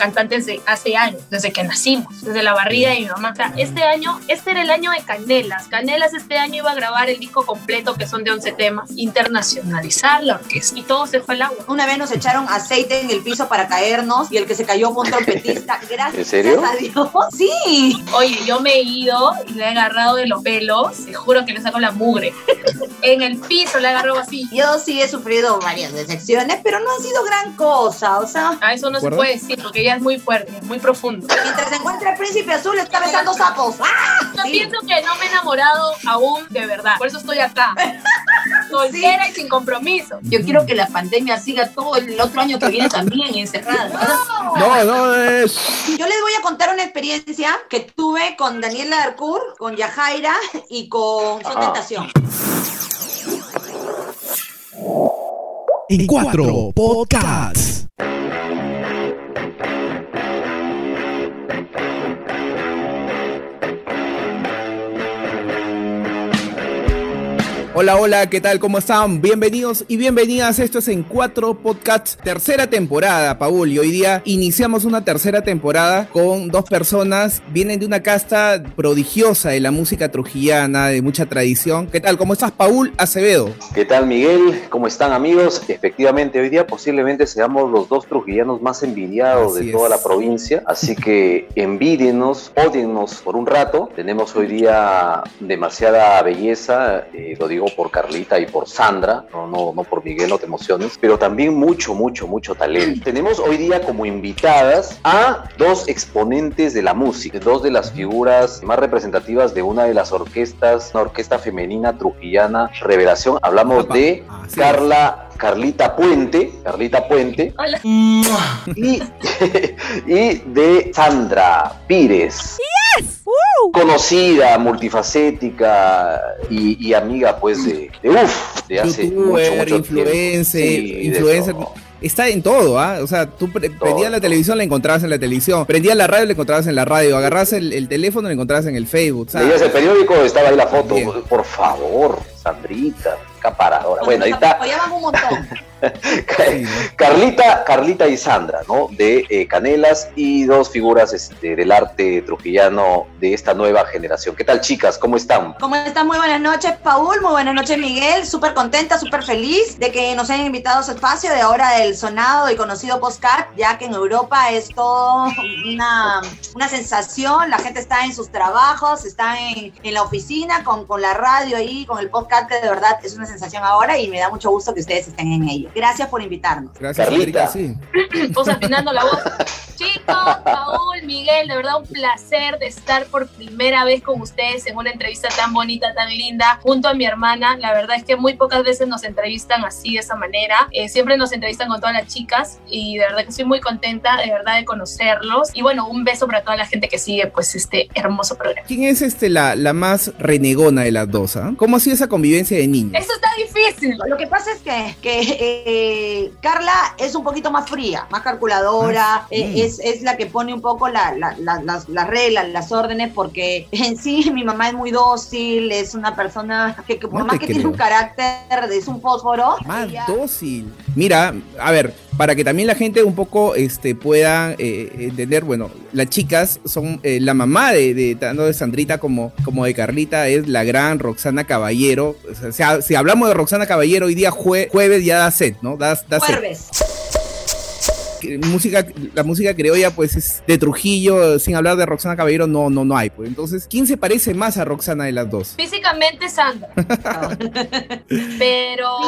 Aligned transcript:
cantantes 0.00 0.46
de 0.46 0.60
hace 0.66 0.96
años, 0.96 1.20
desde 1.30 1.52
que 1.52 1.62
nacimos, 1.62 2.22
desde 2.22 2.42
la 2.42 2.54
barriga 2.54 2.90
de 2.90 3.00
mi 3.00 3.06
mamá. 3.06 3.30
O 3.32 3.36
sea, 3.36 3.52
este 3.56 3.82
año, 3.84 4.18
este 4.28 4.50
era 4.52 4.62
el 4.62 4.70
año 4.70 4.90
de 4.90 5.02
Canelas. 5.04 5.68
Canelas 5.68 6.14
este 6.14 6.38
año 6.38 6.56
iba 6.56 6.70
a 6.70 6.74
grabar 6.74 7.10
el 7.10 7.20
disco 7.20 7.44
completo, 7.44 7.94
que 7.94 8.06
son 8.08 8.24
de 8.24 8.30
11 8.32 8.52
temas, 8.52 8.90
internacionalizar 8.96 10.22
la 10.24 10.34
orquesta. 10.36 10.78
Y 10.78 10.82
todo 10.82 11.06
se 11.06 11.20
fue 11.20 11.34
al 11.34 11.42
agua. 11.42 11.64
Una 11.68 11.86
vez 11.86 11.98
nos 11.98 12.10
echaron 12.10 12.46
aceite 12.48 13.00
en 13.00 13.10
el 13.10 13.22
piso 13.22 13.48
para 13.48 13.68
caernos 13.68 14.32
y 14.32 14.38
el 14.38 14.46
que 14.46 14.54
se 14.54 14.64
cayó 14.64 14.92
fue 14.92 15.04
un 15.04 15.10
trompetista. 15.10 15.78
Gracias 15.90 16.14
¿En 16.18 16.24
serio? 16.24 16.62
a 16.64 16.76
Dios. 16.76 17.08
Sí. 17.36 18.02
Oye, 18.14 18.38
yo 18.46 18.60
me 18.60 18.72
he 18.74 18.82
ido 18.82 19.32
y 19.46 19.52
le 19.54 19.64
he 19.64 19.66
agarrado 19.68 20.16
de 20.16 20.26
los 20.26 20.42
pelos, 20.42 21.04
te 21.04 21.12
juro 21.14 21.44
que 21.44 21.52
le 21.52 21.60
saco 21.60 21.78
la 21.78 21.90
mugre. 21.92 22.32
en 23.02 23.22
el 23.22 23.38
piso 23.38 23.78
le 23.78 23.88
he 23.88 23.90
agarrado 23.90 24.18
así. 24.18 24.48
Yo 24.52 24.78
sí 24.78 25.00
he 25.00 25.08
sufrido 25.08 25.58
varias 25.60 25.92
decepciones, 25.92 26.60
pero 26.64 26.80
no 26.80 26.86
ha 26.90 27.02
sido 27.02 27.22
gran 27.24 27.54
cosa. 27.56 28.18
O 28.18 28.26
sea, 28.26 28.58
A 28.60 28.72
eso 28.74 28.90
no 28.90 29.00
se 29.00 29.10
puede 29.10 29.34
decir, 29.34 29.60
porque 29.62 29.84
ya 29.84 29.89
es 29.96 30.02
muy 30.02 30.18
fuerte, 30.18 30.56
es 30.56 30.62
muy 30.64 30.78
profundo. 30.78 31.26
mientras 31.42 31.68
se 31.68 31.76
encuentra 31.76 32.12
el 32.12 32.18
príncipe 32.18 32.52
azul, 32.52 32.78
está 32.78 33.00
besando 33.00 33.32
sapos. 33.34 33.76
¡Ah! 33.80 34.32
Yo 34.36 34.42
Sí. 34.44 34.50
pienso 34.52 34.78
que 34.80 35.02
no 35.02 35.14
me 35.16 35.24
he 35.24 35.28
enamorado 35.28 35.92
aún 36.06 36.46
de 36.50 36.66
verdad, 36.66 36.96
por 36.98 37.06
eso 37.06 37.18
estoy 37.18 37.38
acá. 37.38 37.74
Soltera 38.70 39.28
y 39.28 39.32
sin 39.32 39.48
compromiso. 39.48 40.18
Yo 40.22 40.40
quiero 40.42 40.64
que 40.64 40.74
la 40.74 40.86
pandemia 40.86 41.38
siga 41.40 41.68
todo 41.70 41.96
el 41.96 42.18
otro 42.20 42.40
año 42.40 42.58
que 42.58 42.68
viene 42.68 42.88
también 42.88 43.34
encerrada. 43.36 43.88
No, 44.56 44.84
no, 44.84 45.14
es. 45.14 45.56
Yo 45.98 46.06
les 46.06 46.20
voy 46.22 46.32
a 46.38 46.42
contar 46.42 46.72
una 46.72 46.82
experiencia 46.84 47.58
que 47.68 47.80
tuve 47.80 48.36
con 48.36 48.60
Daniela 48.60 48.96
Darcourt, 48.98 49.56
con 49.58 49.76
Yajaira 49.76 50.34
y 50.68 50.88
con 50.88 51.42
Son 51.42 51.52
Ajá. 51.58 51.60
Tentación. 51.72 52.10
En 55.88 56.06
cuatro 56.06 56.70
podcasts. 56.74 57.86
Hola, 67.72 67.96
hola, 67.98 68.28
¿qué 68.28 68.40
tal? 68.40 68.58
¿Cómo 68.58 68.78
están? 68.78 69.20
Bienvenidos 69.22 69.84
y 69.86 69.96
bienvenidas. 69.96 70.58
Esto 70.58 70.80
es 70.80 70.88
En 70.88 71.04
Cuatro 71.04 71.54
Podcasts, 71.54 72.18
tercera 72.20 72.66
temporada, 72.66 73.38
Paul. 73.38 73.70
Y 73.70 73.78
hoy 73.78 73.92
día 73.92 74.22
iniciamos 74.24 74.84
una 74.84 75.04
tercera 75.04 75.42
temporada 75.44 76.08
con 76.08 76.48
dos 76.48 76.64
personas. 76.64 77.40
Vienen 77.52 77.78
de 77.78 77.86
una 77.86 78.02
casta 78.02 78.60
prodigiosa 78.74 79.50
de 79.50 79.60
la 79.60 79.70
música 79.70 80.10
trujillana, 80.10 80.88
de 80.88 81.00
mucha 81.00 81.26
tradición. 81.26 81.86
¿Qué 81.86 82.00
tal? 82.00 82.18
¿Cómo 82.18 82.32
estás, 82.32 82.50
Paul 82.50 82.92
Acevedo? 82.98 83.54
¿Qué 83.72 83.84
tal, 83.84 84.04
Miguel? 84.08 84.62
¿Cómo 84.68 84.88
están, 84.88 85.12
amigos? 85.12 85.62
Efectivamente, 85.68 86.40
hoy 86.40 86.48
día 86.48 86.66
posiblemente 86.66 87.24
seamos 87.28 87.70
los 87.70 87.88
dos 87.88 88.04
trujillanos 88.04 88.60
más 88.60 88.82
envidiados 88.82 89.56
Así 89.56 89.66
de 89.66 89.72
toda 89.72 89.84
es. 89.84 89.90
la 89.90 90.02
provincia. 90.02 90.64
Así 90.66 90.96
que 90.96 91.46
envídienos, 91.54 92.50
odiennos 92.56 93.14
por 93.22 93.36
un 93.36 93.46
rato. 93.46 93.88
Tenemos 93.94 94.34
hoy 94.34 94.48
día 94.48 95.22
demasiada 95.38 96.20
belleza, 96.22 97.04
eh, 97.14 97.36
lo 97.38 97.46
digo 97.46 97.59
por 97.66 97.90
Carlita 97.90 98.38
y 98.38 98.46
por 98.46 98.68
Sandra, 98.68 99.24
no, 99.32 99.46
no, 99.46 99.72
no 99.74 99.84
por 99.84 100.04
Miguel, 100.04 100.28
no 100.30 100.38
te 100.38 100.46
emociones, 100.46 100.98
pero 101.00 101.18
también 101.18 101.54
mucho, 101.54 101.94
mucho, 101.94 102.26
mucho 102.26 102.54
talento. 102.54 103.02
Tenemos 103.04 103.38
hoy 103.38 103.56
día 103.56 103.80
como 103.82 104.06
invitadas 104.06 104.98
a 105.04 105.44
dos 105.58 105.88
exponentes 105.88 106.74
de 106.74 106.82
la 106.82 106.94
música, 106.94 107.38
dos 107.38 107.62
de 107.62 107.70
las 107.70 107.92
figuras 107.92 108.62
más 108.62 108.78
representativas 108.78 109.54
de 109.54 109.62
una 109.62 109.84
de 109.84 109.94
las 109.94 110.12
orquestas, 110.12 110.90
una 110.94 111.02
orquesta 111.02 111.38
femenina 111.38 111.96
trujillana, 111.96 112.70
Revelación. 112.80 113.38
Hablamos 113.42 113.88
de 113.88 114.24
es. 114.46 114.54
Carla, 114.56 115.28
Carlita 115.36 115.94
Puente, 115.96 116.52
Carlita 116.64 117.06
Puente, 117.08 117.54
Hola. 117.56 117.80
y, 118.76 119.02
y 120.06 120.42
de 120.46 120.90
Sandra 120.94 121.80
Pires. 121.86 122.58
Conocida, 123.72 124.58
multifacética 124.58 126.20
y, 126.48 126.88
y 126.88 126.94
amiga 126.94 127.38
pues 127.38 127.64
de, 127.64 127.90
de 128.02 128.10
uf, 128.10 128.66
de 128.68 128.80
hace 128.80 129.08
Youtuber, 129.10 129.58
mucho 129.58 129.76
influencer, 129.76 130.62
tiempo. 130.62 130.86
Sí, 130.86 130.92
de 130.92 131.04
influencer. 131.04 131.54
Está 132.00 132.28
en 132.28 132.42
todo, 132.42 132.80
¿ah? 132.80 132.98
O 133.02 133.06
sea, 133.06 133.26
tú 133.26 133.52
pre- 133.52 133.68
Todo, 133.68 133.78
prendías 133.80 134.10
la 134.10 134.20
televisión, 134.20 134.56
la 134.56 134.64
encontrabas 134.64 135.02
en 135.04 135.10
la 135.10 135.18
televisión. 135.18 135.66
Prendías 135.66 135.94
la 135.94 136.06
radio, 136.06 136.24
la 136.24 136.32
encontrabas 136.32 136.66
en 136.66 136.74
la 136.74 136.86
radio. 136.86 137.14
Agarrabas 137.18 137.52
el, 137.52 137.74
el 137.74 137.88
teléfono, 137.88 138.26
la 138.26 138.32
encontrabas 138.32 138.64
en 138.66 138.74
el 138.74 138.86
Facebook. 138.86 139.28
¿sabes? 139.30 139.48
Leías 139.48 139.62
el 139.62 139.70
periódico, 139.70 140.14
estaba 140.14 140.48
ahí 140.48 140.56
la 140.56 140.66
foto. 140.66 140.94
Bien. 140.94 141.10
Por 141.28 141.44
favor, 141.44 142.18
Sandrita, 142.42 143.18
caparadora. 143.40 144.02
Bueno, 144.04 144.24
ahí 144.24 144.32
está 144.32 144.52
apoyaban 144.52 144.92
un 144.92 145.02
montón. 145.02 145.48
Carlita, 146.96 147.64
Carlita 147.64 148.06
y 148.06 148.16
Sandra, 148.16 148.60
¿no? 148.68 148.88
De 148.90 149.24
eh, 149.30 149.46
Canelas 149.46 150.08
y 150.14 150.44
dos 150.44 150.70
figuras 150.70 151.12
este, 151.12 151.56
del 151.56 151.72
arte 151.72 152.22
trujillano 152.22 153.06
de 153.18 153.34
esta 153.34 153.54
nueva 153.54 153.86
generación. 153.86 154.36
¿Qué 154.36 154.44
tal, 154.44 154.60
chicas? 154.60 154.98
¿Cómo 154.98 155.16
están? 155.16 155.54
¿Cómo 155.54 155.76
están? 155.76 156.06
Muy 156.06 156.18
buenas 156.18 156.40
noches, 156.40 156.72
Paul. 156.82 157.20
Muy 157.20 157.30
buenas 157.32 157.54
noches, 157.54 157.78
Miguel. 157.78 158.26
Súper 158.26 158.54
contenta, 158.54 158.98
súper 158.98 159.22
feliz 159.22 159.78
de 159.78 159.90
que 159.90 160.14
nos 160.14 160.30
hayan 160.30 160.46
invitado 160.46 160.80
a 160.80 160.82
su 160.82 160.92
espacio 160.92 161.30
de 161.30 161.40
ahora 161.40 161.78
del 161.78 161.96
sonado 161.96 162.50
y 162.50 162.56
conocido 162.56 163.00
postcard, 163.00 163.46
ya 163.56 163.78
que 163.78 163.86
en 163.86 163.94
Europa 163.94 164.50
es 164.50 164.68
todo 164.68 165.28
una, 165.66 166.20
una 166.54 166.68
sensación. 166.68 167.50
La 167.50 167.58
gente 167.58 167.80
está 167.80 168.04
en 168.04 168.14
sus 168.14 168.30
trabajos, 168.30 169.04
está 169.04 169.38
en, 169.38 169.72
en 169.82 169.94
la 169.94 170.02
oficina 170.02 170.62
con, 170.64 170.86
con 170.86 171.00
la 171.00 171.14
radio 171.14 171.56
ahí, 171.56 171.86
con 171.86 171.98
el 171.98 172.10
podcast, 172.10 172.48
que 172.48 172.60
de 172.60 172.68
verdad 172.68 172.98
es 173.02 173.16
una 173.16 173.26
sensación 173.30 173.64
ahora 173.64 173.98
y 173.98 174.08
me 174.08 174.18
da 174.18 174.28
mucho 174.28 174.50
gusto 174.50 174.74
que 174.74 174.80
ustedes 174.80 175.08
estén 175.08 175.32
en 175.32 175.48
ello. 175.48 175.70
Gracias 175.74 176.08
por 176.08 176.22
invitarnos. 176.22 176.72
Gracias, 176.78 177.06
Carlita. 177.06 177.22
Erika, 177.22 177.46
sí. 177.48 177.74
Todos 178.34 178.48
afinando 178.48 178.92
la 178.92 179.04
voz. 179.04 179.18
Chicos, 179.76 180.36
Paul, 180.44 181.02
Miguel, 181.04 181.48
de 181.48 181.56
verdad 181.56 181.78
un 181.78 181.86
placer 181.86 182.58
de 182.58 182.66
estar 182.66 183.06
por 183.06 183.28
primera 183.28 183.82
vez 183.84 184.02
con 184.02 184.20
ustedes 184.20 184.66
en 184.66 184.76
una 184.76 184.90
entrevista 184.90 185.28
tan 185.34 185.54
bonita, 185.54 185.94
tan 185.94 186.10
linda, 186.10 186.58
junto 186.62 186.88
a 186.88 186.92
mi 186.92 187.06
hermana. 187.06 187.56
La 187.56 187.72
verdad 187.72 187.96
es 187.96 188.04
que 188.04 188.16
muy 188.16 188.34
pocas 188.34 188.62
veces 188.62 188.88
nos 188.88 189.04
entrevistan 189.04 189.64
así, 189.64 189.94
de 189.94 190.00
esa 190.00 190.16
manera. 190.16 190.68
Eh, 190.72 190.90
siempre 190.90 191.16
nos 191.16 191.32
entrevistan 191.32 191.68
con 191.68 191.80
todas 191.80 191.94
las 191.94 192.12
chicas 192.12 192.58
y 192.68 192.98
de 192.98 193.04
verdad 193.06 193.22
que 193.22 193.30
estoy 193.30 193.46
muy 193.46 193.60
contenta, 193.60 194.18
de 194.18 194.30
verdad, 194.30 194.56
de 194.56 194.66
conocerlos. 194.66 195.48
Y 195.54 195.62
bueno, 195.62 195.88
un 195.88 196.04
beso 196.04 196.26
para 196.26 196.42
toda 196.42 196.56
la 196.56 196.66
gente 196.66 196.88
que 196.88 196.98
sigue 196.98 197.28
pues 197.28 197.54
este 197.54 197.88
hermoso 197.94 198.36
programa. 198.36 198.66
¿Quién 198.66 198.84
es 198.84 199.00
este 199.00 199.30
la, 199.30 199.56
la 199.56 199.72
más 199.72 200.12
renegona 200.18 200.82
de 200.82 200.92
las 200.92 201.10
dos? 201.10 201.36
ah? 201.36 201.54
¿Cómo 201.56 201.76
ha 201.76 201.80
sido 201.80 201.94
esa 201.94 202.08
convivencia 202.08 202.58
de 202.58 202.66
niños? 202.66 202.92
Eso 203.00 203.12
está 203.20 203.30
difícil. 203.36 203.98
Lo 204.08 204.16
que 204.16 204.26
pasa 204.26 204.50
es 204.52 204.60
que, 204.60 204.96
que, 205.02 205.20
eh, 205.64 206.32
Carla 206.40 206.94
es 206.98 207.14
un 207.14 207.22
poquito 207.24 207.50
más 207.50 207.68
fría, 207.68 208.06
más 208.10 208.22
calculadora, 208.22 209.26
eh, 209.30 209.48
mm. 209.48 209.58
es, 209.66 209.78
es 209.80 210.02
la 210.02 210.16
que 210.16 210.26
pone 210.26 210.54
un 210.54 210.60
poco 210.60 210.88
la- 210.88 211.14
la- 211.14 211.36
la- 211.38 211.62
las, 211.62 211.88
las 211.88 212.06
reglas, 212.08 212.48
las 212.48 212.72
órdenes, 212.72 213.12
porque 213.14 213.68
en 213.72 213.96
sí 213.96 214.30
mi 214.32 214.44
mamá 214.44 214.68
es 214.68 214.74
muy 214.74 214.90
dócil, 214.90 215.70
es 215.72 215.94
una 215.94 216.14
persona 216.16 216.76
que, 216.86 216.98
que 216.98 217.08
por 217.08 217.20
No 217.20 217.26
más 217.26 217.38
que 217.38 217.46
tiene 217.46 217.66
un 217.66 217.74
carácter, 217.74 218.36
es 218.72 218.88
un 218.88 219.00
fósforo. 219.00 219.56
Más 219.66 219.88
ella- 219.88 220.04
dócil. 220.08 220.72
Mira, 220.94 221.34
a 221.58 221.70
ver, 221.70 221.94
para 222.16 222.34
que 222.34 222.44
también 222.44 222.66
la 222.66 222.74
gente 222.74 223.02
un 223.02 223.14
poco 223.14 223.54
este, 223.54 223.94
pueda 223.94 224.54
eh, 224.58 224.90
entender, 224.98 225.44
bueno, 225.44 225.70
las 225.92 226.08
chicas 226.10 226.60
son 226.64 227.00
eh, 227.02 227.18
la 227.20 227.34
mamá 227.34 227.72
de, 227.72 228.16
tanto 228.20 228.44
de 228.46 228.52
Sandrita 228.52 228.98
como, 228.98 229.32
como 229.44 229.64
de 229.64 229.72
Carlita, 229.74 230.28
es 230.28 230.46
la 230.48 230.64
gran 230.64 230.98
Roxana 230.98 231.44
Caballero. 231.44 232.16
O 232.30 232.34
sea, 232.34 232.52
si, 232.52 232.62
ha- 232.62 232.82
si 232.82 232.94
hablamos 232.94 233.28
de 233.28 233.34
Roxana 233.34 233.66
Caballero, 233.66 234.06
hoy 234.06 234.14
día 234.14 234.30
jue- 234.30 234.68
jueves 234.70 235.04
ya 235.04 235.18
da 235.18 235.30
sed, 235.30 235.54
¿no? 235.62 235.76
Da, 235.76 235.98
da. 236.08 236.20
Jueves. 236.20 236.68
Música, 238.46 238.86
la 239.14 239.22
música 239.22 239.54
criolla, 239.54 239.90
pues 239.90 240.16
es 240.16 240.42
de 240.46 240.58
Trujillo, 240.58 241.38
sin 241.38 241.56
hablar 241.56 241.76
de 241.76 241.86
Roxana 241.86 242.16
Caballero, 242.16 242.46
no, 242.46 242.70
no, 242.70 242.84
no 242.84 242.96
hay. 242.96 243.10
Pues. 243.10 243.28
Entonces, 243.28 243.66
¿quién 243.68 243.86
se 243.86 243.96
parece 243.96 244.34
más 244.34 244.56
a 244.56 244.64
Roxana 244.64 245.04
de 245.04 245.12
las 245.12 245.30
dos? 245.30 245.54
Físicamente 245.56 246.28
Sandra, 246.28 246.68
pero 248.38 248.98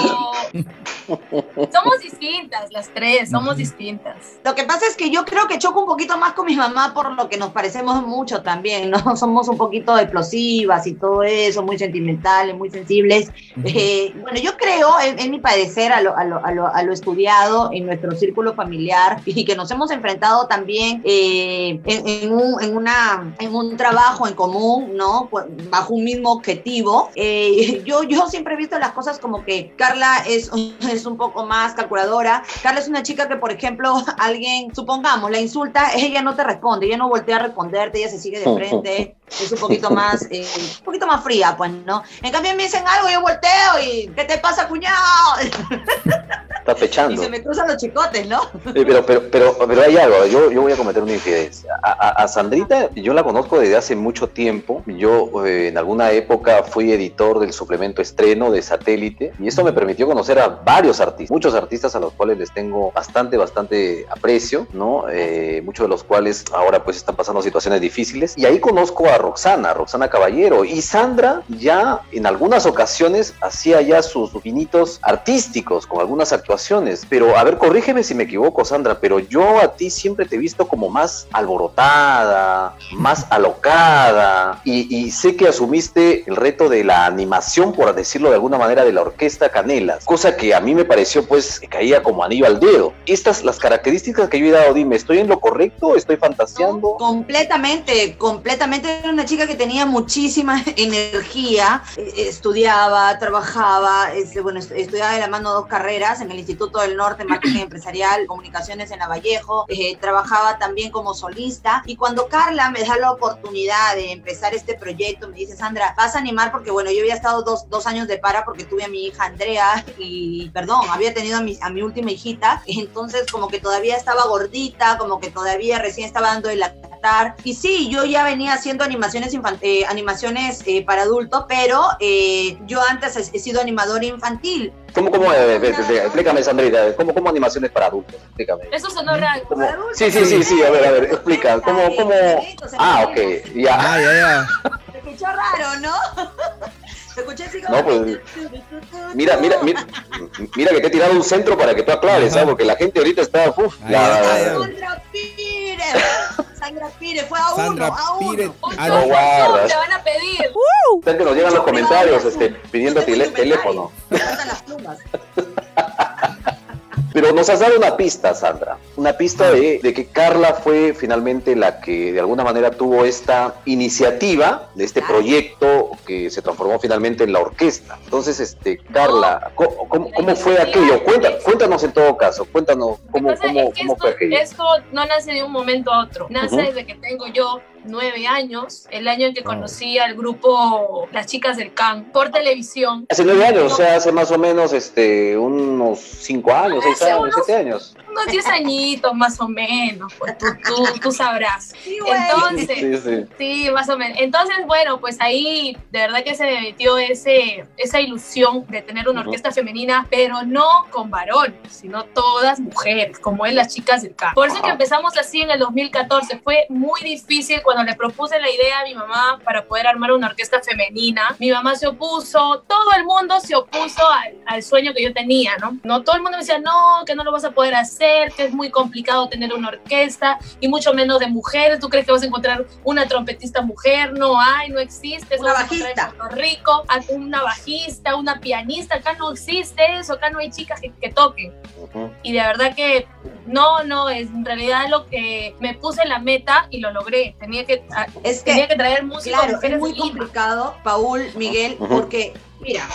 somos 1.72 2.00
distintas 2.02 2.72
las 2.72 2.88
tres, 2.92 3.30
somos 3.30 3.56
distintas. 3.56 4.16
Lo 4.44 4.54
que 4.54 4.64
pasa 4.64 4.86
es 4.88 4.96
que 4.96 5.10
yo 5.10 5.24
creo 5.24 5.46
que 5.48 5.58
choco 5.58 5.80
un 5.80 5.86
poquito 5.86 6.16
más 6.18 6.32
con 6.32 6.46
mi 6.46 6.56
mamá 6.56 6.94
por 6.94 7.12
lo 7.12 7.28
que 7.28 7.36
nos 7.36 7.50
parecemos 7.50 8.06
mucho 8.06 8.42
también, 8.42 8.90
¿no? 8.90 9.16
Somos 9.16 9.48
un 9.48 9.56
poquito 9.56 9.98
explosivas 9.98 10.86
y 10.86 10.94
todo 10.94 11.22
eso, 11.22 11.62
muy 11.62 11.78
sentimentales, 11.78 12.56
muy 12.56 12.70
sensibles. 12.70 13.30
Eh, 13.64 14.12
bueno, 14.20 14.38
yo 14.40 14.56
creo, 14.56 15.00
en, 15.00 15.18
en 15.18 15.30
mi 15.30 15.38
padecer, 15.38 15.92
a 15.92 16.00
lo, 16.00 16.16
a, 16.16 16.24
lo, 16.24 16.44
a, 16.44 16.52
lo, 16.52 16.66
a 16.66 16.82
lo 16.82 16.92
estudiado 16.92 17.70
en 17.72 17.86
nuestro 17.86 18.12
círculo 18.12 18.54
familiar 18.54 19.01
y 19.24 19.44
que 19.44 19.56
nos 19.56 19.70
hemos 19.70 19.90
enfrentado 19.90 20.46
también 20.46 21.02
eh, 21.04 21.80
en, 21.84 22.08
en, 22.08 22.32
un, 22.32 22.62
en, 22.62 22.76
una, 22.76 23.34
en 23.38 23.54
un 23.54 23.76
trabajo 23.76 24.26
en 24.26 24.34
común, 24.34 24.96
¿no? 24.96 25.28
Pues, 25.30 25.46
bajo 25.70 25.94
un 25.94 26.04
mismo 26.04 26.32
objetivo. 26.32 27.10
Eh, 27.14 27.82
yo, 27.84 28.02
yo 28.02 28.26
siempre 28.28 28.54
he 28.54 28.56
visto 28.56 28.78
las 28.78 28.92
cosas 28.92 29.18
como 29.18 29.44
que 29.44 29.72
Carla 29.76 30.18
es, 30.26 30.50
es 30.90 31.06
un 31.06 31.16
poco 31.16 31.44
más 31.46 31.74
calculadora. 31.74 32.42
Carla 32.62 32.80
es 32.80 32.88
una 32.88 33.02
chica 33.02 33.28
que, 33.28 33.36
por 33.36 33.52
ejemplo, 33.52 34.02
alguien, 34.18 34.74
supongamos, 34.74 35.30
la 35.30 35.38
insulta, 35.40 35.92
ella 35.94 36.22
no 36.22 36.34
te 36.34 36.44
responde, 36.44 36.86
ella 36.86 36.96
no 36.96 37.08
voltea 37.08 37.36
a 37.36 37.40
responderte, 37.40 37.98
ella 37.98 38.10
se 38.10 38.18
sigue 38.18 38.40
de 38.40 38.54
frente, 38.54 39.16
es 39.28 39.52
un 39.52 39.58
poquito 39.58 39.90
más, 39.90 40.26
eh, 40.30 40.46
un 40.78 40.84
poquito 40.84 41.06
más 41.06 41.22
fría, 41.22 41.54
pues, 41.56 41.70
¿no? 41.86 42.02
En 42.22 42.32
cambio 42.32 42.54
me 42.54 42.64
dicen 42.64 42.84
algo, 42.86 43.08
yo 43.08 43.20
volteo 43.20 43.80
y 43.82 44.08
¿qué 44.14 44.24
te 44.24 44.38
pasa, 44.38 44.68
cuñado? 44.68 44.96
Estás 46.58 46.76
Y 46.76 46.80
pechando. 46.80 47.20
se 47.22 47.28
me 47.28 47.42
cruzan 47.42 47.66
los 47.66 47.76
chicotes, 47.76 48.26
¿no? 48.28 48.42
Eh, 48.74 48.84
Pero, 48.92 49.06
pero, 49.06 49.22
pero, 49.30 49.56
pero 49.66 49.80
hay 49.82 49.96
algo, 49.96 50.26
yo, 50.26 50.50
yo 50.50 50.60
voy 50.60 50.72
a 50.72 50.76
cometer 50.76 51.02
una 51.02 51.14
infidencia. 51.14 51.72
A, 51.82 51.92
a- 51.92 52.24
a 52.24 52.28
Sandrita 52.28 52.90
yo 52.94 53.14
la 53.14 53.24
conozco 53.24 53.58
desde 53.58 53.74
hace 53.74 53.96
mucho 53.96 54.28
tiempo. 54.28 54.82
Yo 54.86 55.46
eh, 55.46 55.68
en 55.68 55.78
alguna 55.78 56.10
época 56.10 56.62
fui 56.62 56.92
editor 56.92 57.38
del 57.40 57.54
suplemento 57.54 58.02
estreno 58.02 58.50
de 58.50 58.60
satélite 58.60 59.32
y 59.38 59.48
esto 59.48 59.64
me 59.64 59.72
permitió 59.72 60.06
conocer 60.06 60.38
a 60.38 60.48
varios 60.48 61.00
artistas, 61.00 61.30
muchos 61.30 61.54
artistas 61.54 61.94
a 61.96 62.00
los 62.00 62.12
cuales 62.12 62.36
les 62.36 62.52
tengo 62.52 62.92
bastante, 62.92 63.38
bastante 63.38 64.04
aprecio, 64.10 64.66
¿no? 64.74 65.04
Eh, 65.10 65.62
muchos 65.64 65.84
de 65.84 65.88
los 65.88 66.04
cuales 66.04 66.44
ahora 66.52 66.84
pues 66.84 66.98
están 66.98 67.16
pasando 67.16 67.40
situaciones 67.40 67.80
difíciles. 67.80 68.34
Y 68.36 68.44
ahí 68.44 68.60
conozco 68.60 69.06
a 69.08 69.16
Roxana, 69.16 69.72
Roxana 69.72 70.10
Caballero. 70.10 70.66
Y 70.66 70.82
Sandra 70.82 71.40
ya 71.48 72.00
en 72.12 72.26
algunas 72.26 72.66
ocasiones 72.66 73.32
hacía 73.40 73.80
ya 73.80 74.02
sus 74.02 74.32
pinitos 74.42 74.98
artísticos 75.00 75.86
con 75.86 76.00
algunas 76.00 76.34
actuaciones. 76.34 77.06
Pero 77.08 77.38
a 77.38 77.44
ver, 77.44 77.56
corrígeme 77.56 78.02
si 78.02 78.14
me 78.14 78.24
equivoco, 78.24 78.64
Sandra, 78.66 78.81
pero 79.00 79.18
yo 79.18 79.60
a 79.60 79.74
ti 79.74 79.90
siempre 79.90 80.26
te 80.26 80.36
he 80.36 80.38
visto 80.38 80.66
como 80.68 80.88
más 80.88 81.26
alborotada, 81.32 82.74
más 82.92 83.26
alocada. 83.30 84.60
Y, 84.64 84.94
y 84.94 85.10
sé 85.10 85.36
que 85.36 85.48
asumiste 85.48 86.24
el 86.26 86.36
reto 86.36 86.68
de 86.68 86.84
la 86.84 87.06
animación, 87.06 87.72
por 87.72 87.94
decirlo 87.94 88.28
de 88.28 88.34
alguna 88.36 88.58
manera, 88.58 88.84
de 88.84 88.92
la 88.92 89.02
orquesta 89.02 89.48
Canelas. 89.50 90.04
Cosa 90.04 90.36
que 90.36 90.54
a 90.54 90.60
mí 90.60 90.74
me 90.74 90.84
pareció 90.84 91.26
pues 91.26 91.60
que 91.60 91.68
caía 91.68 92.02
como 92.02 92.24
anillo 92.24 92.46
al 92.46 92.60
dedo. 92.60 92.92
Estas, 93.06 93.44
las 93.44 93.58
características 93.58 94.28
que 94.28 94.38
yo 94.38 94.46
he 94.46 94.50
dado, 94.50 94.74
dime, 94.74 94.96
¿estoy 94.96 95.18
en 95.18 95.28
lo 95.28 95.40
correcto? 95.40 95.96
¿Estoy 95.96 96.16
fantaseando? 96.16 96.96
Completamente, 96.98 98.16
completamente. 98.18 98.98
Era 99.00 99.10
una 99.10 99.24
chica 99.24 99.46
que 99.46 99.54
tenía 99.54 99.86
muchísima 99.86 100.62
energía, 100.76 101.82
eh, 101.96 102.12
estudiaba, 102.28 103.18
trabajaba, 103.18 104.12
este, 104.14 104.40
bueno, 104.40 104.58
est- 104.60 104.72
estudiaba 104.72 105.12
de 105.12 105.20
la 105.20 105.28
mano 105.28 105.52
dos 105.52 105.66
carreras 105.66 106.20
en 106.20 106.30
el 106.30 106.38
Instituto 106.38 106.80
del 106.80 106.96
Norte, 106.96 107.24
Marketing 107.24 107.60
Empresarial, 107.60 108.26
Comunicaciones 108.72 108.90
en 108.90 109.08
Vallejo, 109.08 109.66
eh, 109.68 109.96
trabajaba 109.96 110.58
también 110.58 110.90
como 110.90 111.14
solista. 111.14 111.82
Y 111.86 111.96
cuando 111.96 112.28
Carla 112.28 112.70
me 112.70 112.82
da 112.82 112.96
la 112.96 113.12
oportunidad 113.12 113.94
de 113.94 114.12
empezar 114.12 114.54
este 114.54 114.74
proyecto, 114.74 115.28
me 115.28 115.36
dice, 115.36 115.56
Sandra, 115.56 115.94
vas 115.96 116.16
a 116.16 116.18
animar 116.18 116.50
porque, 116.52 116.70
bueno, 116.70 116.90
yo 116.90 117.00
había 117.00 117.14
estado 117.14 117.42
dos, 117.42 117.68
dos 117.68 117.86
años 117.86 118.08
de 118.08 118.18
para 118.18 118.44
porque 118.44 118.64
tuve 118.64 118.84
a 118.84 118.88
mi 118.88 119.06
hija 119.06 119.24
Andrea 119.24 119.84
y, 119.98 120.48
perdón, 120.50 120.86
había 120.90 121.12
tenido 121.12 121.38
a 121.38 121.42
mi, 121.42 121.58
a 121.60 121.70
mi 121.70 121.82
última 121.82 122.10
hijita, 122.10 122.62
entonces 122.66 123.30
como 123.30 123.48
que 123.48 123.60
todavía 123.60 123.96
estaba 123.96 124.26
gordita, 124.26 124.96
como 124.96 125.20
que 125.20 125.30
todavía 125.30 125.78
recién 125.78 126.06
estaba 126.06 126.28
dando 126.28 126.48
el. 126.48 126.62
Y 127.42 127.54
sí, 127.54 127.88
yo 127.90 128.04
ya 128.04 128.22
venía 128.22 128.54
haciendo 128.54 128.84
animaciones, 128.84 129.36
eh, 129.60 129.84
animaciones 129.86 130.62
eh, 130.66 130.84
para 130.84 131.02
adultos, 131.02 131.46
pero 131.48 131.82
eh, 131.98 132.56
yo 132.66 132.80
antes 132.88 133.16
he 133.16 133.38
sido 133.40 133.60
animadora 133.60 134.04
infantil. 134.04 134.72
¿Cómo, 134.94 135.10
cómo, 135.10 135.32
eh, 135.32 135.56
eh, 135.56 135.74
eh, 135.90 136.02
explícame, 136.04 136.42
Sandrita, 136.42 136.94
¿cómo, 136.96 137.14
cómo 137.14 137.30
animaciones 137.30 137.70
para 137.70 137.86
adultos? 137.86 138.14
Explícame. 138.14 138.64
Eso 138.70 138.90
sonó 138.90 139.16
raro. 139.16 139.42
Sí, 139.94 140.10
sí, 140.10 140.24
sí, 140.24 140.42
sí, 140.42 140.62
a 140.62 140.70
ver, 140.70 140.86
a 140.86 140.90
ver, 140.90 141.04
explica. 141.04 141.60
¿Cómo, 141.60 141.94
cómo? 141.96 142.12
Ah, 142.78 143.06
ok, 143.08 143.16
ya. 143.54 143.76
Ah, 143.78 144.00
ya, 144.00 144.12
ya. 144.12 144.46
Se 144.92 144.98
escuchó 144.98 145.26
raro, 145.26 145.80
¿no? 145.80 145.94
Escuché 147.16 147.44
así 147.44 147.60
como... 147.62 147.76
No, 147.76 147.84
pues, 147.84 148.18
Mira, 149.14 149.36
mira, 149.36 149.56
mira, 149.62 149.86
mira 150.56 150.70
que 150.72 150.80
te 150.80 150.86
he 150.86 150.90
tirado 150.90 151.12
un 151.12 151.22
centro 151.22 151.56
para 151.58 151.74
que 151.74 151.82
tú 151.82 151.92
aclares, 151.92 152.32
¿sabes? 152.32 152.48
Porque 152.48 152.64
la 152.64 152.76
gente 152.76 152.98
ahorita 152.98 153.22
está, 153.22 153.50
uf, 153.56 153.76
Ahí 153.84 153.92
la- 153.92 154.22
ya. 154.22 154.54
Sandra 154.54 155.02
Pire. 155.12 155.78
Sandra 156.58 156.88
Pire, 156.98 157.22
fue 157.24 157.38
a 157.38 157.52
uno, 157.54 157.64
Sandra 157.64 157.86
a 157.88 158.14
uno. 158.16 158.30
Pire. 158.30 158.50
Ah, 158.78 158.88
no 158.88 159.02
guardas. 159.06 159.68
te 159.68 159.76
van 159.76 159.92
a 159.92 160.02
pedir. 160.02 160.50
Están 160.98 161.18
que 161.18 161.24
nos 161.24 161.34
llegan 161.36 161.54
los 161.54 161.64
comentarios 161.64 162.24
este, 162.24 162.50
tengo 162.70 163.00
tele- 163.02 163.28
teléfono. 163.30 163.92
Me 164.10 164.18
las 164.18 164.62
plumas. 164.62 164.98
Pero 167.12 167.32
nos 167.32 167.48
has 167.48 167.60
dado 167.60 167.76
una 167.76 167.96
pista, 167.96 168.34
Sandra. 168.34 168.78
Una 168.96 169.12
pista 169.14 169.50
de, 169.50 169.80
de 169.82 169.92
que 169.94 170.06
Carla 170.06 170.54
fue 170.54 170.94
finalmente 170.94 171.54
la 171.56 171.80
que 171.80 172.12
de 172.12 172.20
alguna 172.20 172.44
manera 172.44 172.70
tuvo 172.70 173.04
esta 173.04 173.54
iniciativa 173.64 174.70
de 174.74 174.84
este 174.84 175.00
Claro. 175.00 175.14
proyecto 175.16 175.90
que 176.06 176.30
se 176.30 176.40
transformó 176.42 176.78
finalmente 176.78 177.24
en 177.24 177.32
la 177.32 177.40
orquesta. 177.40 177.98
Entonces, 178.04 178.40
este, 178.40 178.78
Carla, 178.78 179.50
¿cómo, 179.54 179.88
cómo- 179.88 180.10
cómo 180.12 180.36
fue 180.36 180.60
aquello? 180.60 181.02
Cuenta- 181.04 181.38
cuéntanos 181.44 181.82
en 181.84 181.92
todo 181.92 182.16
caso, 182.16 182.46
cuéntanos 182.50 182.98
cómo, 183.10 183.12
cómo, 183.12 183.30
es 183.32 183.40
que 183.40 183.46
cómo 183.48 183.60
esto, 183.74 183.96
fue 183.98 184.10
aquello. 184.10 184.36
esto 184.38 184.64
no 184.92 185.04
nace 185.06 185.32
de 185.32 185.42
un 185.42 185.52
momento 185.52 185.92
a 185.92 186.04
otro. 186.04 186.26
Nace 186.30 186.56
desde 186.56 186.86
que 186.86 186.94
tengo 186.94 187.26
yo 187.28 187.60
nueve 187.84 188.26
años, 188.26 188.86
el 188.90 189.08
año 189.08 189.26
en 189.26 189.34
que 189.34 189.40
Ah. 189.40 189.44
conocí 189.44 189.98
al 189.98 190.14
grupo 190.14 191.08
Las 191.12 191.26
Chicas 191.26 191.56
del 191.56 191.72
Can 191.74 192.04
por 192.12 192.30
televisión. 192.30 193.06
Hace 193.10 193.24
nueve 193.24 193.44
años, 193.46 193.72
o 193.72 193.76
sea, 193.76 193.96
hace 193.96 194.12
más 194.12 194.30
o 194.30 194.38
menos 194.38 194.72
este, 194.72 195.36
unos 195.36 195.98
cinco 196.00 196.52
años, 196.52 196.82
seis 196.84 197.02
años, 197.02 197.20
unos- 197.20 197.34
siete 197.46 197.60
años. 197.60 197.96
Unos 198.12 198.26
10 198.26 198.46
añitos 198.46 199.14
más 199.14 199.40
o 199.40 199.48
menos, 199.48 200.12
pues 200.18 200.36
tú, 200.36 200.44
tú, 200.66 200.84
tú 201.00 201.12
sabrás. 201.12 201.72
Sí. 201.82 201.96
Entonces, 202.06 202.78
Sí, 202.78 202.96
sí. 202.98 203.24
Sí, 203.38 203.70
más 203.72 203.88
o 203.88 203.96
menos. 203.96 204.18
Entonces, 204.20 204.54
bueno, 204.66 205.00
pues 205.00 205.18
ahí 205.18 205.78
de 205.90 205.98
verdad 206.00 206.22
que 206.22 206.34
se 206.34 206.44
me 206.44 206.60
metió 206.60 206.98
ese, 206.98 207.64
esa 207.78 208.00
ilusión 208.02 208.66
de 208.68 208.82
tener 208.82 209.08
una 209.08 209.22
orquesta 209.22 209.50
femenina, 209.50 210.06
pero 210.10 210.42
no 210.42 210.66
con 210.90 211.08
varones, 211.10 211.54
sino 211.70 212.04
todas 212.04 212.60
mujeres, 212.60 213.18
como 213.18 213.46
es 213.46 213.54
las 213.54 213.74
chicas 213.74 214.02
del 214.02 214.14
campo. 214.14 214.34
Por 214.34 214.48
eso 214.48 214.56
que 214.56 214.64
Ajá. 214.64 214.72
empezamos 214.72 215.16
así 215.16 215.40
en 215.40 215.50
el 215.50 215.58
2014. 215.58 216.38
Fue 216.44 216.66
muy 216.68 217.00
difícil 217.00 217.62
cuando 217.62 217.71
le 217.84 217.94
propuse 217.96 218.38
la 218.40 218.50
idea 218.50 218.80
a 218.80 218.84
mi 218.84 218.94
mamá 218.94 219.38
para 219.44 219.64
poder 219.64 219.86
armar 219.86 220.12
una 220.12 220.26
orquesta 220.28 220.60
femenina. 220.60 221.34
Mi 221.38 221.50
mamá 221.50 221.74
se 221.76 221.86
opuso, 221.86 222.64
todo 222.68 222.92
el 222.96 223.04
mundo 223.04 223.40
se 223.40 223.54
opuso 223.54 224.06
al, 224.08 224.34
al 224.46 224.62
sueño 224.62 224.92
que 224.94 225.02
yo 225.02 225.12
tenía, 225.12 225.56
¿no? 225.58 225.78
No, 225.82 226.02
todo 226.02 226.16
el 226.16 226.22
mundo 226.22 226.36
me 226.38 226.44
decía, 226.44 226.58
no, 226.58 227.04
que 227.06 227.14
no 227.14 227.24
lo 227.24 227.32
vas 227.32 227.44
a 227.44 227.50
poder 227.52 227.74
hacer, 227.74 228.32
que 228.32 228.44
es 228.44 228.52
muy 228.52 228.70
complicado 228.70 229.28
tener 229.28 229.52
una 229.54 229.68
orquesta 229.68 230.38
y 230.60 230.68
mucho 230.68 230.92
menos 230.94 231.18
de 231.20 231.28
mujeres. 231.28 231.80
¿Tú 231.80 231.88
crees 231.88 232.04
que 232.06 232.12
vas 232.12 232.22
a 232.22 232.26
encontrar 232.26 232.66
una 232.84 233.06
trompetista 233.08 233.62
mujer? 233.62 234.12
No 234.12 234.40
hay, 234.40 234.68
no 234.70 234.78
existe. 234.78 235.34
Eso 235.34 235.44
Una 235.44 235.52
vas 235.54 235.62
a 235.62 235.64
encontrar 235.74 235.94
bajista. 235.96 236.10
En 236.10 236.16
Puerto 236.18 236.36
Rico, 236.36 236.84
a- 236.88 237.00
una 237.14 237.42
bajista, 237.42 238.16
una 238.16 238.40
pianista. 238.40 238.96
Acá 238.96 239.14
no 239.14 239.30
existe 239.32 239.82
eso, 239.98 240.14
acá 240.14 240.30
no 240.30 240.38
hay 240.38 240.50
chicas 240.50 240.80
que, 240.80 240.92
que 241.00 241.10
toquen. 241.10 241.52
Y 242.22 242.32
de 242.32 242.40
verdad 242.40 242.74
que 242.74 243.06
no, 243.46 243.82
no, 243.84 244.08
es 244.08 244.28
en 244.28 244.44
realidad 244.44 244.88
lo 244.88 245.06
que 245.08 245.54
me 245.60 245.74
puse 245.74 246.02
en 246.02 246.08
la 246.08 246.18
meta 246.18 246.66
y 246.70 246.78
lo 246.80 246.90
logré. 246.92 247.36
Tenía 247.40 247.61
que, 247.66 247.84
a- 247.94 248.06
Es 248.22 248.44
tenía 248.44 248.66
que, 248.66 248.74
que 248.74 248.78
traer 248.78 249.04
claro, 249.22 249.52
mujeres 249.54 249.74
es 249.74 249.80
muy 249.80 249.96
complicado, 249.96 250.74
Paul, 250.82 251.30
Miguel, 251.34 251.76
porque, 251.78 252.34
mira, 252.60 252.88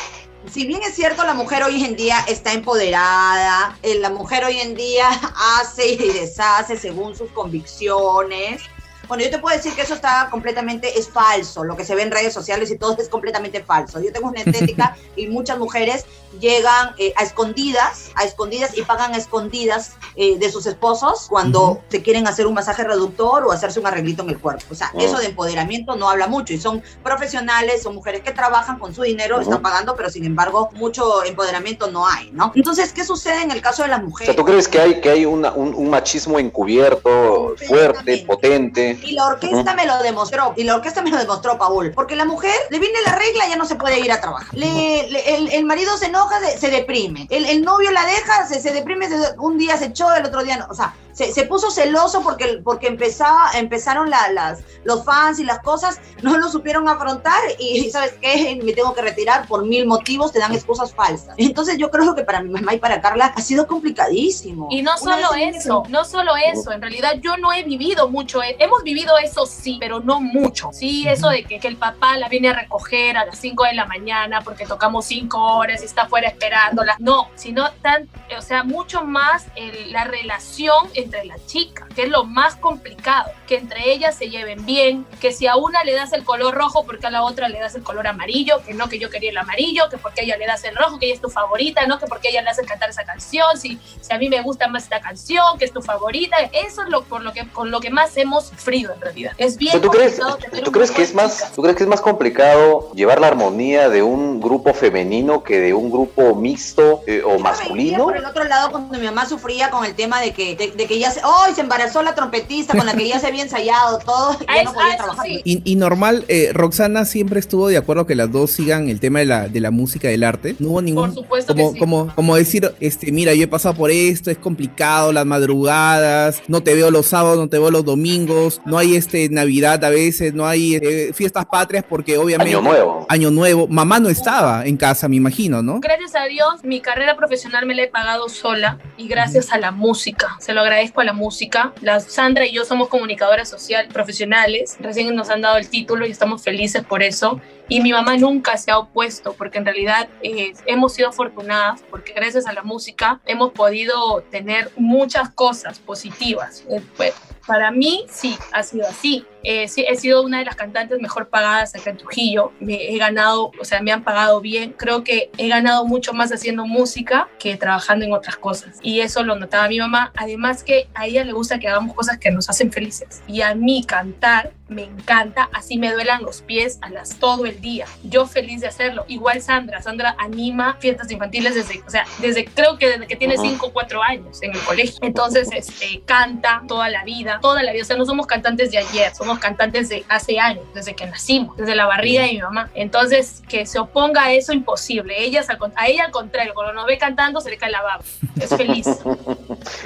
si 0.52 0.66
bien 0.66 0.82
es 0.84 0.96
cierto, 0.96 1.24
la 1.26 1.34
mujer 1.34 1.64
hoy 1.64 1.84
en 1.84 1.96
día 1.96 2.20
está 2.28 2.54
empoderada, 2.54 3.78
eh, 3.84 3.96
la 4.00 4.10
mujer 4.10 4.46
hoy 4.46 4.60
en 4.60 4.76
día 4.76 5.10
hace 5.60 5.88
y 5.88 5.98
deshace 5.98 6.78
según 6.78 7.16
sus 7.16 7.30
convicciones. 7.32 8.62
Bueno, 9.08 9.24
yo 9.24 9.30
te 9.30 9.40
puedo 9.40 9.56
decir 9.56 9.74
que 9.74 9.82
eso 9.84 9.94
está 9.94 10.28
completamente, 10.30 11.00
es 11.00 11.08
falso, 11.10 11.64
lo 11.64 11.76
que 11.78 11.86
se 11.86 11.96
ve 11.96 12.02
en 12.04 12.12
redes 12.12 12.34
sociales 12.34 12.70
y 12.72 12.78
todo 12.78 12.96
es 13.00 13.08
completamente 13.10 13.64
falso. 13.64 14.00
Yo 14.02 14.12
tengo 14.12 14.28
una 14.28 14.42
estética 14.42 14.98
y 15.16 15.28
muchas 15.28 15.58
mujeres 15.58 16.06
llegan 16.42 16.92
eh, 16.98 17.14
a 17.16 17.24
escondidas, 17.24 18.12
a 18.16 18.24
escondidas 18.26 18.78
y 18.78 18.82
pagan 18.84 19.14
a 19.14 19.18
escondidas 19.18 19.94
eh, 20.18 20.38
de 20.38 20.52
sus 20.52 20.66
esposos 20.66 21.28
cuando 21.30 21.62
Ujú. 21.72 21.82
se 21.90 22.02
quieren 22.04 22.28
hacer 22.28 22.46
un 22.48 22.54
masaje 22.54 22.84
reductor 22.84 23.46
o 23.46 23.52
hacerse 23.52 23.80
un 23.80 23.88
arreglito 23.88 24.24
en 24.24 24.30
el 24.30 24.40
cuerpo. 24.40 24.66
O 24.72 24.76
sea, 24.76 24.92
Mm. 24.94 25.00
eso 25.00 25.18
de 25.20 25.28
empoderamiento 25.28 25.96
no 25.96 26.10
habla 26.10 26.28
mucho 26.28 26.54
y 26.54 26.60
son 26.60 26.84
profesionales, 27.02 27.82
son 27.84 27.96
mujeres 27.96 28.22
que 28.22 28.32
trabajan 28.32 28.78
con 28.78 28.94
su 28.94 29.04
dinero, 29.04 29.40
están 29.40 29.62
pagando, 29.62 29.96
pero 29.96 30.10
sin 30.10 30.26
embargo 30.26 30.70
mucho 30.74 31.24
empoderamiento 31.24 31.90
no 31.90 32.06
hay, 32.08 32.30
¿no? 32.32 32.52
Entonces, 32.56 32.92
¿qué 32.94 33.04
sucede 33.06 33.42
en 33.42 33.52
el 33.52 33.62
caso 33.62 33.84
de 33.84 33.88
las 33.90 34.02
O 34.02 34.04
mujeres? 34.04 34.28
sea, 34.28 34.36
¿tú 34.36 34.46
crees 34.46 34.68
que 34.68 34.80
hay, 34.80 35.00
que 35.02 35.10
hay 35.10 35.26
una- 35.26 35.54
un, 35.54 35.74
un 35.74 35.90
machismo 35.90 36.38
encubierto, 36.40 37.56
fuerte, 37.68 38.24
potente? 38.28 38.97
Y 39.04 39.12
la 39.12 39.26
orquesta 39.28 39.74
me 39.74 39.86
lo 39.86 39.98
demostró, 40.04 40.54
y 40.58 40.64
la 40.64 40.76
orquesta 40.76 41.02
me 41.02 41.10
lo 41.12 41.18
demostró, 41.18 41.58
Paul, 41.58 41.92
porque 41.94 42.16
la 42.16 42.26
mujer 42.26 42.54
le 42.70 42.80
viene 42.80 43.00
la 43.06 43.16
regla, 43.16 43.48
ya 43.48 43.56
no 43.56 43.66
se 43.66 43.76
puede 43.76 44.00
ir 44.00 44.12
a 44.12 44.20
trabajar. 44.22 44.54
Le- 44.58 45.08
le- 45.10 45.36
el, 45.36 45.52
el 45.52 45.66
marido 45.66 45.98
se 45.98 46.08
enoja, 46.08 46.40
se, 46.40 46.58
se 46.58 46.70
deprime. 46.70 47.28
El, 47.30 47.46
el 47.46 47.62
novio 47.64 47.92
la 47.92 48.06
deja, 48.06 48.48
se, 48.48 48.60
se 48.62 48.72
deprime, 48.72 49.08
se- 49.10 49.38
un 49.40 49.58
día 49.58 49.78
se 49.78 49.86
echó, 49.86 50.14
el 50.14 50.26
otro 50.26 50.44
día 50.44 50.58
no. 50.58 50.68
O 50.70 50.74
sea, 50.74 50.96
se, 51.14 51.34
se 51.34 51.44
puso 51.46 51.72
celoso 51.72 52.22
porque, 52.22 52.62
porque 52.64 52.88
empezaba, 52.88 53.52
empezaron 53.56 54.10
la- 54.10 54.30
las, 54.32 54.60
los 54.84 55.04
fans 55.04 55.40
y 55.40 55.44
las 55.44 55.60
cosas, 55.60 56.00
no 56.22 56.38
lo 56.38 56.48
supieron 56.50 56.88
afrontar 56.88 57.40
y, 57.60 57.90
¿sabes 57.90 58.14
qué? 58.22 58.60
Me 58.64 58.74
tengo 58.74 58.94
que 58.94 59.02
retirar 59.02 59.48
por 59.48 59.66
mil 59.66 59.86
motivos, 59.88 60.32
te 60.32 60.40
dan 60.40 60.54
excusas 60.54 60.94
falsas. 60.94 61.34
Entonces 61.38 61.78
yo 61.78 61.90
creo 61.90 62.14
que 62.16 62.24
para 62.24 62.42
mi 62.42 62.50
mamá 62.52 62.74
y 62.74 62.80
para 62.80 63.02
Carla 63.02 63.34
ha 63.36 63.42
sido 63.42 63.66
complicadísimo. 63.68 64.68
Y 64.72 64.82
no 64.82 64.92
Una 65.02 65.16
solo 65.28 65.34
eso, 65.36 65.84
no 65.90 66.06
solo 66.06 66.34
eso, 66.36 66.72
en 66.72 66.82
realidad 66.82 67.14
yo 67.22 67.38
no 67.38 67.52
he 67.54 67.64
vivido 67.64 68.10
mucho, 68.10 68.42
eh, 68.44 68.56
hemos 68.60 68.84
vivido 68.88 69.18
eso 69.18 69.46
sí, 69.46 69.78
pero 69.80 70.00
no 70.00 70.20
mucho. 70.22 70.70
Sí, 70.74 71.08
eso 71.08 71.30
de 71.30 71.44
que, 71.44 71.60
que 71.60 71.68
el 71.68 71.76
papá 71.78 72.18
la 72.18 72.30
viene 72.30 72.50
a 72.50 72.54
recoger 72.54 73.18
a 73.18 73.26
las 73.26 73.38
5 73.38 73.66
de 73.66 73.74
la 73.74 73.86
mañana 73.86 74.42
porque 74.42 74.66
tocamos 74.66 75.06
5 75.06 75.38
horas 75.58 75.82
y 75.82 75.86
está 75.86 76.04
afuera 76.04 76.28
esperándola. 76.30 76.96
No, 77.00 77.30
sino 77.36 77.70
tan, 77.82 78.08
o 78.38 78.42
sea, 78.42 78.64
mucho 78.64 79.04
más 79.04 79.46
el- 79.56 79.92
la 79.92 80.06
relación 80.06 80.88
entre 80.94 81.26
la 81.26 81.36
chica, 81.46 81.88
que 81.96 82.04
es 82.04 82.10
lo 82.10 82.24
más 82.24 82.56
complicado, 82.56 83.30
que 83.48 83.58
entre 83.58 83.92
ellas 83.92 84.16
se 84.16 84.30
lleven 84.30 84.66
bien, 84.66 85.06
que 85.20 85.32
si 85.32 85.48
a 85.48 85.56
una 85.58 85.84
le 85.84 85.94
das 85.94 86.14
el 86.14 86.24
color 86.24 86.56
rojo, 86.56 86.86
porque 86.86 87.08
a 87.08 87.12
la 87.12 87.24
otra 87.24 87.50
le 87.50 87.60
das 87.60 87.76
el 87.76 87.84
color 87.84 88.08
amarillo, 88.08 88.62
que 88.66 88.74
no 88.74 88.88
que 88.90 89.00
yo 89.00 89.10
quería 89.10 89.32
el 89.32 89.38
amarillo, 89.38 89.90
que 89.90 89.98
porque 89.98 90.22
a 90.22 90.24
ella 90.24 90.38
le 90.38 90.46
das 90.48 90.64
el 90.64 90.76
rojo, 90.76 90.98
que 91.00 91.06
ella 91.08 91.16
es 91.16 91.22
tu 91.22 91.30
favorita, 91.30 91.86
no 91.88 92.00
que 92.00 92.08
porque 92.08 92.30
a 92.30 92.32
ella 92.32 92.42
le 92.44 92.50
hace 92.50 92.64
cantar 92.66 92.90
esa 92.90 93.04
canción, 93.04 93.58
si, 93.58 93.80
si 94.02 94.14
a 94.14 94.18
mí 94.18 94.30
me 94.30 94.42
gusta 94.42 94.68
más 94.68 94.84
esta 94.84 95.02
canción, 95.02 95.58
que 95.60 95.66
es 95.66 95.74
tu 95.74 95.82
favorita, 95.82 96.38
eso 96.54 96.84
es 96.84 96.90
lo, 96.90 97.04
por 97.04 97.22
lo 97.24 97.34
que, 97.34 97.48
con 97.50 97.72
lo 97.72 97.80
que 97.80 97.90
más 97.90 98.16
hemos 98.18 98.52
sufrido 98.78 98.94
en 98.94 99.02
realidad. 99.02 99.32
Es 99.38 99.58
bien 99.58 99.82
¿Tú 99.82 99.90
crees, 99.90 100.20
tú 100.64 100.72
crees 100.72 100.92
que 100.92 101.02
es 101.04 101.14
más, 101.14 101.52
tú 101.56 101.62
crees 101.62 101.76
que 101.78 101.84
es 101.84 101.90
más 101.90 102.02
complicado 102.02 102.92
llevar 102.94 103.20
la 103.22 103.28
armonía 103.28 103.90
de 103.90 104.02
un 104.04 104.40
grupo 104.40 104.74
femenino 104.74 105.44
que 105.44 105.60
de 105.60 105.74
un 105.74 105.90
grupo 105.92 106.36
mixto 106.36 107.02
eh, 107.08 107.22
o 107.26 107.38
Yo 107.38 107.40
masculino? 107.40 108.04
por 108.06 108.18
el 108.18 108.26
otro 108.26 108.44
lado 108.44 108.72
cuando 108.72 108.98
mi 108.98 109.06
mamá 109.06 109.26
sufría 109.28 109.70
con 109.70 109.86
el 109.86 109.94
tema 109.96 110.22
de 110.22 110.32
que, 110.34 110.56
de, 110.56 110.72
de 110.72 110.86
que 110.88 111.00
ya 111.00 111.12
se, 111.12 111.22
¡ay! 111.24 111.54
se 111.54 111.62
embarazó 111.62 112.02
la 112.02 112.16
trompetista 112.16 112.76
con 112.78 112.86
la 112.86 112.94
que 112.94 113.08
ya 113.08 113.20
se 113.20 113.28
había 113.28 113.44
ensayado 113.44 114.00
todo 114.00 114.34
y 114.40 114.46
Ah, 114.48 114.56
ya 114.58 114.64
no 114.64 114.74
podía 114.74 114.94
ah, 114.94 114.98
trabajar. 114.98 115.26
sí. 115.26 115.42
Y, 115.44 115.62
y 115.72 115.76
normal, 115.76 116.26
eh, 116.28 116.52
Roxana 116.54 117.06
siempre 117.06 117.40
estuvo 117.40 117.68
de 117.68 117.78
acuerdo 117.78 118.06
que 118.06 118.16
las 118.16 118.32
dos 118.32 118.52
sigan 118.52 118.90
el 118.90 119.00
tema 119.00 119.20
de 119.20 119.26
la, 119.26 119.48
de 119.48 119.60
la 119.60 119.72
música, 119.72 120.08
del 120.08 120.24
arte. 120.24 120.56
No 120.60 120.70
hubo 120.70 120.82
ningún... 120.82 121.06
Por 121.14 121.24
supuesto 121.24 121.54
que 121.56 121.62
como, 121.62 121.74
sí. 121.74 121.80
como, 121.80 122.16
como 122.16 122.36
decir, 122.36 122.72
este, 122.80 123.12
mira, 123.12 123.34
yo 123.34 123.44
he 123.44 123.48
pasado 123.48 123.76
por 123.76 123.92
esto, 123.92 124.32
es 124.32 124.38
complicado, 124.38 125.12
las 125.12 125.26
madrugadas, 125.26 126.42
no 126.48 126.62
te 126.62 126.74
veo 126.76 126.92
los 126.92 127.08
sábados, 127.08 127.38
no 127.38 127.50
te 127.50 127.60
veo 127.60 127.72
los 127.72 127.84
domingos, 127.86 128.62
no 128.68 128.78
hay 128.78 128.96
este 128.96 129.30
Navidad 129.30 129.84
a 129.84 129.90
veces, 129.90 130.34
no 130.34 130.46
hay 130.46 130.76
eh, 130.76 131.12
fiestas 131.14 131.46
patrias 131.46 131.86
porque 131.88 132.18
obviamente... 132.18 132.54
Año 132.54 132.62
nuevo. 132.62 133.06
Año 133.10 133.32
nuevo. 133.32 133.68
Mamá 133.68 134.00
no 134.00 134.10
estaba 134.10 134.66
en 134.66 134.78
casa, 134.78 135.08
me 135.08 135.16
imagino, 135.16 135.62
¿no? 135.62 135.80
Gracias 135.80 136.16
a 136.16 136.26
Dios, 136.26 136.64
mi 136.64 136.82
carrera 136.82 137.16
profesional 137.16 137.66
me 137.66 137.74
la 137.76 137.84
he 137.84 137.88
pagado 137.88 138.30
sola 138.30 138.78
y 138.98 139.08
gracias 139.08 139.52
a 139.54 139.58
la 139.58 139.72
música. 139.72 140.36
Se 140.40 140.54
lo 140.54 140.62
agradezco 140.62 141.02
a 141.02 141.06
la 141.06 141.14
música. 141.14 141.74
La 141.82 142.00
Sandra 142.00 142.46
y 142.46 142.52
yo 142.52 142.66
somos 142.66 142.90
comunicadoras 142.90 143.50
social 143.50 143.88
profesionales. 143.88 144.76
Recién 144.80 145.16
nos 145.16 145.30
han 145.30 145.42
dado 145.42 145.58
el 145.58 145.70
título 145.70 146.06
y 146.06 146.12
estamos 146.12 146.44
felices 146.44 146.84
por 146.84 147.04
eso. 147.04 147.40
Y 147.70 147.82
mi 147.82 147.92
mamá 147.92 148.18
nunca 148.18 148.58
se 148.58 148.72
ha 148.72 148.80
opuesto 148.80 149.34
porque 149.34 149.58
en 149.58 149.66
realidad 149.66 150.08
eh, 150.22 150.54
hemos 150.66 150.94
sido 150.94 151.10
afortunadas 151.10 151.82
porque 151.90 152.14
gracias 152.14 152.48
a 152.48 152.54
la 152.54 152.64
música 152.64 153.20
hemos 153.26 153.52
podido 153.52 154.22
tener 154.32 154.72
muchas 154.78 155.30
cosas 155.30 155.80
positivas. 155.80 156.64
Eh, 156.70 156.82
pues, 156.96 157.14
para 157.48 157.72
mí 157.72 158.06
sí, 158.10 158.38
ha 158.52 158.62
sido 158.62 158.88
así. 158.88 159.26
Eh, 159.50 159.70
sí, 159.70 159.86
he 159.88 159.96
sido 159.96 160.24
una 160.24 160.40
de 160.40 160.44
las 160.44 160.58
cantantes 160.58 161.00
mejor 161.00 161.30
pagadas 161.30 161.74
acá 161.74 161.92
en 161.92 161.98
Trujillo. 161.98 162.52
Me 162.60 162.90
he 162.94 162.98
ganado, 162.98 163.54
o 163.58 163.64
sea, 163.64 163.82
me 163.82 163.94
han 163.94 164.04
pagado 164.04 164.42
bien. 164.42 164.74
Creo 164.74 165.06
que 165.06 165.32
he 165.38 165.48
ganado 165.48 165.86
mucho 165.86 166.12
más 166.12 166.34
haciendo 166.34 166.66
música 166.66 167.30
que 167.40 167.56
trabajando 167.56 168.04
en 168.04 168.12
otras 168.12 168.36
cosas. 168.36 168.78
Y 168.82 169.00
eso 169.00 169.24
lo 169.24 169.38
notaba 169.38 169.70
mi 169.70 169.80
mamá. 169.80 170.12
Además 170.18 170.66
que 170.66 170.90
a 170.94 171.08
ella 171.08 171.24
le 171.24 171.32
gusta 171.32 171.60
que 171.60 171.70
hagamos 171.70 171.96
cosas 171.96 172.18
que 172.18 172.30
nos 172.30 172.50
hacen 172.50 172.74
felices. 172.74 173.24
Y 173.26 173.40
a 173.40 173.56
mí 173.56 173.86
cantar 173.86 174.52
me 174.68 174.84
encanta. 174.84 175.50
Así 175.54 175.78
me 175.78 175.94
duelan 175.94 176.24
los 176.24 176.42
pies 176.42 176.78
a 176.82 176.90
las 176.90 177.18
todo 177.18 177.46
el 177.46 177.62
día. 177.62 177.86
Yo 178.04 178.26
feliz 178.26 178.60
de 178.60 178.68
hacerlo. 178.68 179.06
Igual 179.08 179.42
Sandra. 179.42 179.82
Sandra 179.82 180.16
anima 180.20 180.76
fiestas 180.82 181.10
infantiles 181.10 181.56
desde, 181.56 181.82
o 181.88 181.90
sea, 181.90 182.06
desde 182.20 182.44
creo 182.46 182.78
que 182.78 182.90
desde 182.90 183.08
que 183.08 183.16
tiene 183.16 183.36
Ujú. 183.36 183.46
5 183.46 183.68
o 183.68 183.72
4 183.72 184.04
años 184.04 184.44
en 184.44 184.52
el 184.52 184.60
colegio. 184.60 185.00
Entonces, 185.02 185.48
este, 185.54 186.02
canta 186.06 186.64
toda 186.68 186.90
la 186.90 187.06
vida, 187.06 187.40
toda 187.42 187.64
la 187.64 187.72
vida. 187.72 187.84
O 187.84 187.86
sea, 187.86 187.96
no 187.96 188.06
somos 188.06 188.28
cantantes 188.28 188.72
de 188.72 188.80
ayer, 188.80 189.16
somos 189.16 189.37
cantantes 189.40 189.90
de 189.90 190.06
hace 190.10 190.40
años, 190.40 190.66
desde 190.74 190.96
que 190.96 191.06
nacimos, 191.06 191.56
desde 191.58 191.76
la 191.76 191.86
barriga 191.86 192.24
de 192.24 192.34
mi 192.34 192.40
mamá. 192.40 192.70
Entonces, 192.76 193.42
que 193.48 193.66
se 193.66 193.80
oponga 193.80 194.24
a 194.26 194.34
eso, 194.34 194.54
imposible. 194.54 195.16
Ella, 195.24 195.42
es 195.42 195.50
al 195.50 195.58
con- 195.58 195.74
a 195.76 195.88
ella 195.88 196.06
al 196.06 196.12
contrario, 196.12 196.54
cuando 196.54 196.74
nos 196.74 196.86
ve 196.86 196.98
cantando, 196.98 197.42
se 197.42 197.50
le 197.50 197.58
cae 197.58 197.72
la 197.72 197.82
baba. 197.82 198.04
Es 198.40 198.50
feliz. 198.56 198.88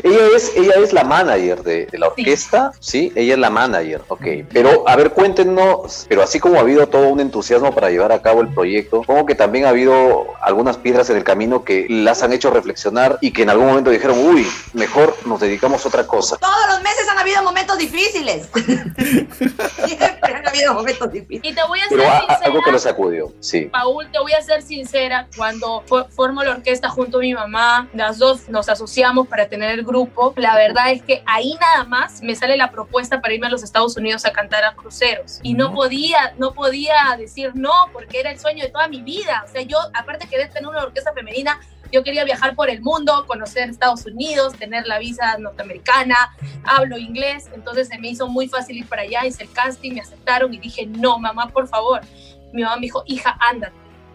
Ella 0.04 0.20
es, 0.36 0.52
ella 0.56 0.74
es 0.78 0.94
la 0.94 1.04
manager 1.04 1.64
de, 1.64 1.86
de 1.88 1.98
la 1.98 2.08
orquesta, 2.10 2.72
¿sí? 2.80 3.12
Ella 3.16 3.34
es 3.34 3.40
la 3.40 3.50
manager, 3.50 4.02
ok. 4.08 4.26
Pero, 4.52 4.88
a 4.88 4.96
ver, 4.96 5.12
cuéntenos, 5.12 6.06
pero 6.10 6.22
así 6.24 6.40
como 6.40 6.58
ha 6.58 6.60
habido 6.62 6.88
todo 6.88 7.08
un 7.10 7.20
entusiasmo 7.20 7.74
para 7.74 7.90
llevar 7.90 8.12
a 8.12 8.22
cabo 8.22 8.42
el 8.42 8.50
proyecto, 8.54 8.98
supongo 8.98 9.26
que 9.26 9.34
también 9.36 9.66
ha 9.66 9.70
habido 9.70 10.26
algunas 10.42 10.78
piedras 10.78 11.10
en 11.10 11.18
el 11.18 11.24
camino 11.24 11.64
que 11.64 11.88
las 11.90 12.22
han 12.24 12.34
hecho 12.34 12.52
reflexionar 12.52 13.18
y 13.22 13.32
que 13.32 13.44
en 13.44 13.50
algún 13.50 13.68
momento 13.68 13.90
dijeron, 13.90 14.18
uy, 14.20 14.46
mejor 14.74 15.16
nos 15.26 15.40
dedicamos 15.40 15.84
a 15.86 15.88
otra 15.88 16.06
cosa. 16.06 16.38
Todos 16.38 16.68
los 16.70 16.82
meses 16.84 17.08
han 17.10 17.18
habido 17.18 17.42
momentos 17.44 17.78
difíciles. 17.78 18.50
Siempre 19.48 20.20
han 20.36 20.48
habido 20.48 20.74
momentos 20.74 21.12
difíciles. 21.12 21.52
Y 21.52 21.56
te 21.56 21.64
voy 21.68 21.80
a 21.80 21.88
ser 21.88 21.98
Pero 21.98 22.10
a- 22.10 22.18
a- 22.18 22.20
sincera. 22.20 22.40
algo 22.46 22.62
que 22.62 22.72
lo 22.72 22.80
sacudió, 22.80 23.34
sí. 23.40 23.62
Paul, 23.72 24.12
te 24.12 24.20
voy 24.20 24.34
a 24.34 24.42
ser 24.42 24.62
sincera, 24.62 25.28
cuando 25.36 25.84
fo- 25.86 26.08
formo 26.10 26.44
la 26.44 26.52
orquesta 26.52 26.90
junto 26.90 27.18
a 27.18 27.22
mi 27.22 27.34
mamá, 27.34 27.90
las 27.94 28.18
dos 28.18 28.50
nos 28.50 28.70
asociamos 28.70 29.28
para 29.28 29.48
tener 29.48 29.72
el 29.72 29.84
grupo, 29.86 30.34
la 30.38 30.56
verdad 30.56 30.92
es 30.92 31.02
que 31.04 31.24
ahí 31.26 31.56
nada 31.60 31.86
más 31.86 32.22
me 32.22 32.36
sale 32.36 32.58
la 32.58 32.72
propuesta 32.72 33.22
para 33.22 33.34
irme 33.34 33.48
a 33.48 33.50
los 33.50 33.64
Estados 33.64 33.98
Unidos 33.98 34.26
a 34.26 34.32
cantar 34.32 34.64
a 34.64 34.74
cruceros. 34.76 35.40
Y 35.44 35.54
no 35.54 35.74
podía, 35.74 36.34
no 36.38 36.54
podía 36.54 37.16
decir 37.18 37.52
no, 37.56 37.72
porque 37.94 38.20
era 38.20 38.32
el 38.32 38.40
sueño 38.40 38.64
de 38.64 38.70
toda 38.72 38.88
mi 38.88 39.02
vida. 39.02 39.44
O 39.48 39.52
sea, 39.52 39.62
yo, 39.62 39.78
aparte 39.94 40.28
que 40.28 40.38
de 40.38 40.48
tener 40.48 40.68
una 40.68 40.84
orquesta 40.84 41.14
femenina, 41.14 41.60
yo 41.92 42.04
quería 42.04 42.24
viajar 42.24 42.56
por 42.56 42.70
el 42.70 42.82
mundo, 42.82 43.26
conocer 43.28 43.70
Estados 43.70 44.06
Unidos, 44.06 44.54
tener 44.56 44.86
la 44.88 45.00
visa 45.00 45.38
norteamericana, 45.38 46.16
hablo 46.64 46.98
inglés, 46.98 47.50
entonces 47.54 47.88
se 47.88 47.98
me 48.00 48.10
hizo 48.10 48.28
muy 48.28 48.48
fácil 48.48 48.78
ir 48.78 48.88
para 48.88 49.02
allá, 49.04 49.26
hice 49.26 49.44
el 49.44 49.52
casting, 49.52 49.94
me 49.94 50.02
aceptaron 50.02 50.54
y 50.54 50.60
dije, 50.60 50.86
no, 50.86 51.20
mamá, 51.20 51.48
por 51.50 51.68
favor. 51.68 52.02
Mi 52.54 52.64
mamá 52.64 52.76
me 52.76 52.82
dijo, 52.84 53.04
hija, 53.06 53.38
ándate. 53.40 53.74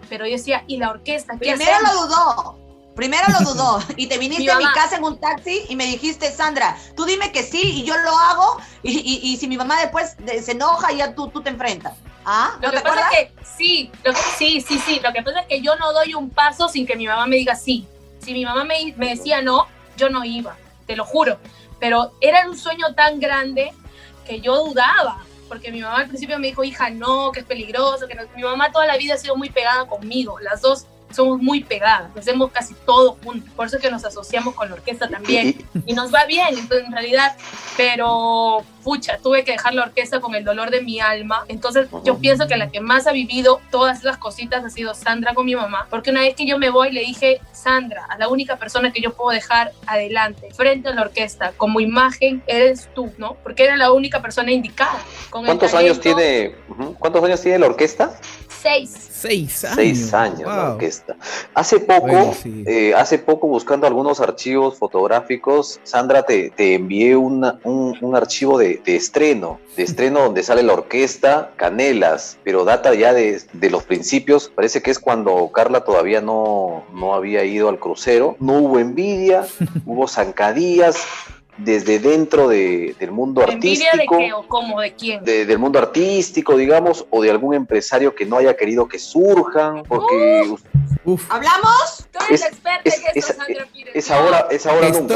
Pero 0.09 0.27
yo 0.27 0.33
decía, 0.33 0.65
¿y 0.67 0.77
la 0.77 0.91
orquesta? 0.91 1.33
¿Qué 1.35 1.39
Primero 1.53 1.73
hacemos? 1.75 1.95
lo 1.95 2.07
dudó. 2.07 2.59
Primero 2.95 3.25
lo 3.31 3.51
dudó. 3.53 3.79
Y 3.97 4.07
te 4.07 4.17
viniste 4.19 4.45
Mi 4.45 4.49
a 4.51 4.57
mi 4.57 4.65
casa 4.73 4.97
en 4.97 5.05
un 5.05 5.19
taxi 5.19 5.63
y 5.69 5.77
me 5.77 5.85
dijiste, 5.87 6.31
Sandra, 6.33 6.77
tú 6.97 7.05
dime 7.05 7.31
que 7.33 7.43
sí 7.43 7.61
y 7.63 7.85
yo 7.85 7.97
lo 7.99 8.17
hago. 8.17 8.59
Y, 8.83 8.91
y- 9.01 9.21
y 9.33 9.37
si 9.37 9.49
mi 9.49 9.57
mamá 9.59 9.79
después 9.81 10.17
de- 10.19 10.41
se 10.43 10.53
enoja, 10.53 10.93
ya 10.93 11.15
tú, 11.15 11.29
tú 11.29 11.43
te 11.43 11.51
enfrentas. 11.51 11.95
¿Ah? 12.27 12.57
Lo 12.61 12.67
¿No 12.69 12.71
que 12.73 12.77
te 12.79 12.83
pasa 12.83 13.07
acuerdas? 13.07 13.13
es 13.23 13.31
que 13.31 13.45
sí, 13.57 13.91
lo 14.05 14.13
que- 14.13 14.19
sí, 14.37 14.61
sí, 14.61 14.79
sí. 14.81 15.01
Lo 15.03 15.13
que 15.13 15.23
pasa 15.23 15.41
es 15.41 15.47
que 15.47 15.61
yo 15.61 15.77
no 15.77 15.93
doy 15.93 16.13
un 16.15 16.29
paso 16.31 16.69
sin 16.69 16.85
que 16.87 16.97
mi 16.97 17.07
mamá 17.07 17.27
me 17.27 17.37
diga 17.37 17.55
sí. 17.55 17.87
Si 18.21 18.33
mi 18.33 18.45
mamá 18.45 18.65
me, 18.65 18.93
me 18.97 19.11
decía 19.11 19.41
no, 19.43 19.67
yo 19.97 20.11
no 20.11 20.25
iba, 20.25 20.57
te 20.87 20.97
lo 20.97 21.05
juro. 21.05 21.39
Pero 21.79 22.13
era 22.21 22.49
un 22.49 22.57
sueño 22.57 22.95
tan 22.95 23.21
grande 23.21 23.73
que 24.27 24.41
yo 24.41 24.57
dudaba. 24.65 25.19
Porque 25.49 25.71
mi 25.71 25.81
mamá 25.81 25.99
al 25.99 26.09
principio 26.09 26.39
me 26.41 26.49
dijo, 26.49 26.65
hija, 26.65 26.91
no, 26.91 27.31
que 27.31 27.41
es 27.41 27.47
peligroso. 27.47 28.09
Que 28.09 28.17
no". 28.17 28.23
Mi 28.35 28.43
mamá 28.43 28.73
toda 28.73 28.87
la 28.87 28.97
vida 28.97 29.15
ha 29.15 29.19
sido 29.19 29.37
muy 29.37 29.49
pegada 29.51 29.87
conmigo. 29.87 30.41
Las 30.41 30.61
dos 30.63 30.87
somos 31.17 31.41
muy 31.41 31.65
pegadas. 31.65 32.11
Hacemos 32.17 32.53
casi 32.53 32.75
todo 32.87 33.17
juntos. 33.25 33.51
Por 33.57 33.67
eso 33.67 33.77
es 33.77 33.83
que 33.83 33.91
nos 33.91 34.05
asociamos 34.05 34.55
con 34.55 34.69
la 34.69 34.75
orquesta 34.75 35.09
también 35.09 35.57
Y- 35.87 35.95
nos 35.95 36.15
va 36.15 36.25
bien, 36.27 36.49
entonces 36.51 36.85
en 36.87 36.93
realidad, 36.93 37.35
pero 37.77 38.63
pucha, 38.85 39.19
tuve 39.19 39.43
que 39.45 39.53
dejar 39.53 39.75
la 39.75 39.83
orquesta 39.85 40.21
con 40.21 40.35
el 40.37 40.45
dolor 40.45 40.71
de 40.71 40.81
mi 40.81 41.01
alma, 41.01 41.45
entonces 41.49 41.89
yo 42.05 42.13
Ujú. 42.13 42.21
pienso 42.23 42.47
que 42.47 42.57
la 42.57 42.71
que 42.71 42.81
más 42.81 43.09
ha 43.09 43.13
vivido 43.13 43.61
todas 43.73 43.99
esas 43.99 44.17
cositas 44.17 44.65
ha 44.65 44.71
sido 44.71 44.95
Sandra 44.95 45.35
con 45.35 45.45
mi 45.45 45.57
mamá, 45.57 45.89
porque 45.91 46.11
una 46.11 46.21
vez 46.21 46.37
que 46.37 46.47
yo 46.47 46.57
me 46.59 46.71
voy 46.71 46.93
le 46.93 47.01
dije, 47.01 47.41
Sandra, 47.51 48.05
a 48.09 48.17
la 48.17 48.29
única 48.29 48.57
persona 48.57 48.93
que 48.93 49.01
yo 49.01 49.13
puedo 49.15 49.31
dejar 49.31 49.73
adelante, 49.87 50.51
frente 50.55 50.89
a 50.89 50.95
la 50.95 51.03
orquesta, 51.03 51.53
como 51.57 51.81
imagen, 51.81 52.43
eres 52.47 52.89
tú, 52.95 53.13
¿no? 53.19 53.35
Porque 53.43 53.65
era 53.65 53.77
la 53.77 53.91
única 53.91 54.23
persona 54.23 54.53
indicada. 54.53 55.01
Con 55.31 55.41
el 55.43 55.47
¿Cuántos 55.47 55.75
años 55.75 55.99
talento, 56.01 56.19
tiene, 56.21 56.55
cuántos 57.01 57.25
años 57.25 57.41
tiene 57.43 57.59
la 57.59 57.67
orquesta? 57.67 58.15
Seis. 58.63 58.95
Seis 59.17 59.65
años. 59.65 59.77
Seis 59.77 60.15
años 60.15 60.41
la 60.43 60.73
orquesta. 60.73 61.17
Hace 61.55 61.81
poco, 61.81 62.07
Bueno, 62.07 62.35
sí. 62.41 62.65
eh, 62.67 62.95
hace 62.95 63.19
poco 63.19 63.47
buscando 63.49 63.87
algunos 63.87 64.21
archivos 64.21 64.77
fotográficos, 64.79 65.81
Sandra, 65.85 66.23
te, 66.25 66.51
te 66.51 66.75
envié 66.75 67.17
una- 67.17 67.59
un, 67.65 67.97
un 68.01 68.15
archivo 68.17 68.59
de, 68.59 68.81
de 68.85 68.97
estreno, 68.97 69.59
de 69.77 69.83
estreno 69.85 70.21
donde 70.21 70.43
sale 70.43 70.63
la 70.63 70.75
orquesta 70.75 71.51
Canelas, 71.57 72.37
pero 72.45 72.65
data 72.65 72.93
ya 72.95 73.13
de, 73.15 73.41
de 73.53 73.71
los 73.71 73.85
principios, 73.85 74.51
parece 74.55 74.83
que 74.83 74.91
es 74.91 74.99
cuando 74.99 75.51
Carla 75.53 75.85
todavía 75.85 76.21
no, 76.21 76.85
no 76.93 77.15
había 77.15 77.45
ido 77.45 77.69
al 77.69 77.79
crucero, 77.79 78.37
no 78.39 78.55
hubo 78.59 78.79
envidia, 78.79 79.47
hubo 79.87 80.07
zancadillas 80.09 80.97
desde 81.59 81.99
dentro 81.99 82.49
de- 82.49 82.95
del 82.99 83.13
mundo 83.13 83.43
¿Envidia 83.47 83.85
de 83.85 84.03
artístico 84.03 84.19
qué 84.19 84.33
o 84.33 84.43
cómo? 84.47 84.81
¿De 84.81 84.93
quién? 84.93 85.25
de- 85.25 85.47
del 85.47 85.59
mundo 85.59 85.79
artístico, 85.79 86.57
digamos, 86.57 87.07
o 87.11 87.23
de 87.23 87.31
algún 87.31 87.55
empresario 87.55 88.15
que 88.15 88.27
no 88.27 88.37
haya 88.37 88.57
querido 88.57 88.87
que 88.89 88.99
surjan, 88.99 89.83
porque 89.85 90.55
Uf. 91.07 91.23
¿Hablamos? 91.31 92.05
Tú 92.13 92.19
eres 92.25 92.33
es- 92.33 92.41
la 92.41 92.47
experta 92.49 92.81
es- 92.85 92.95
en 92.99 93.07
esto, 93.07 93.19
es- 93.33 93.37
Sandra 93.39 93.67
Pires. 93.73 93.95
Esa 93.95 94.21
hora, 94.23 94.47
esa 94.51 94.73
hora 94.73 94.89
nunca. 94.91 95.15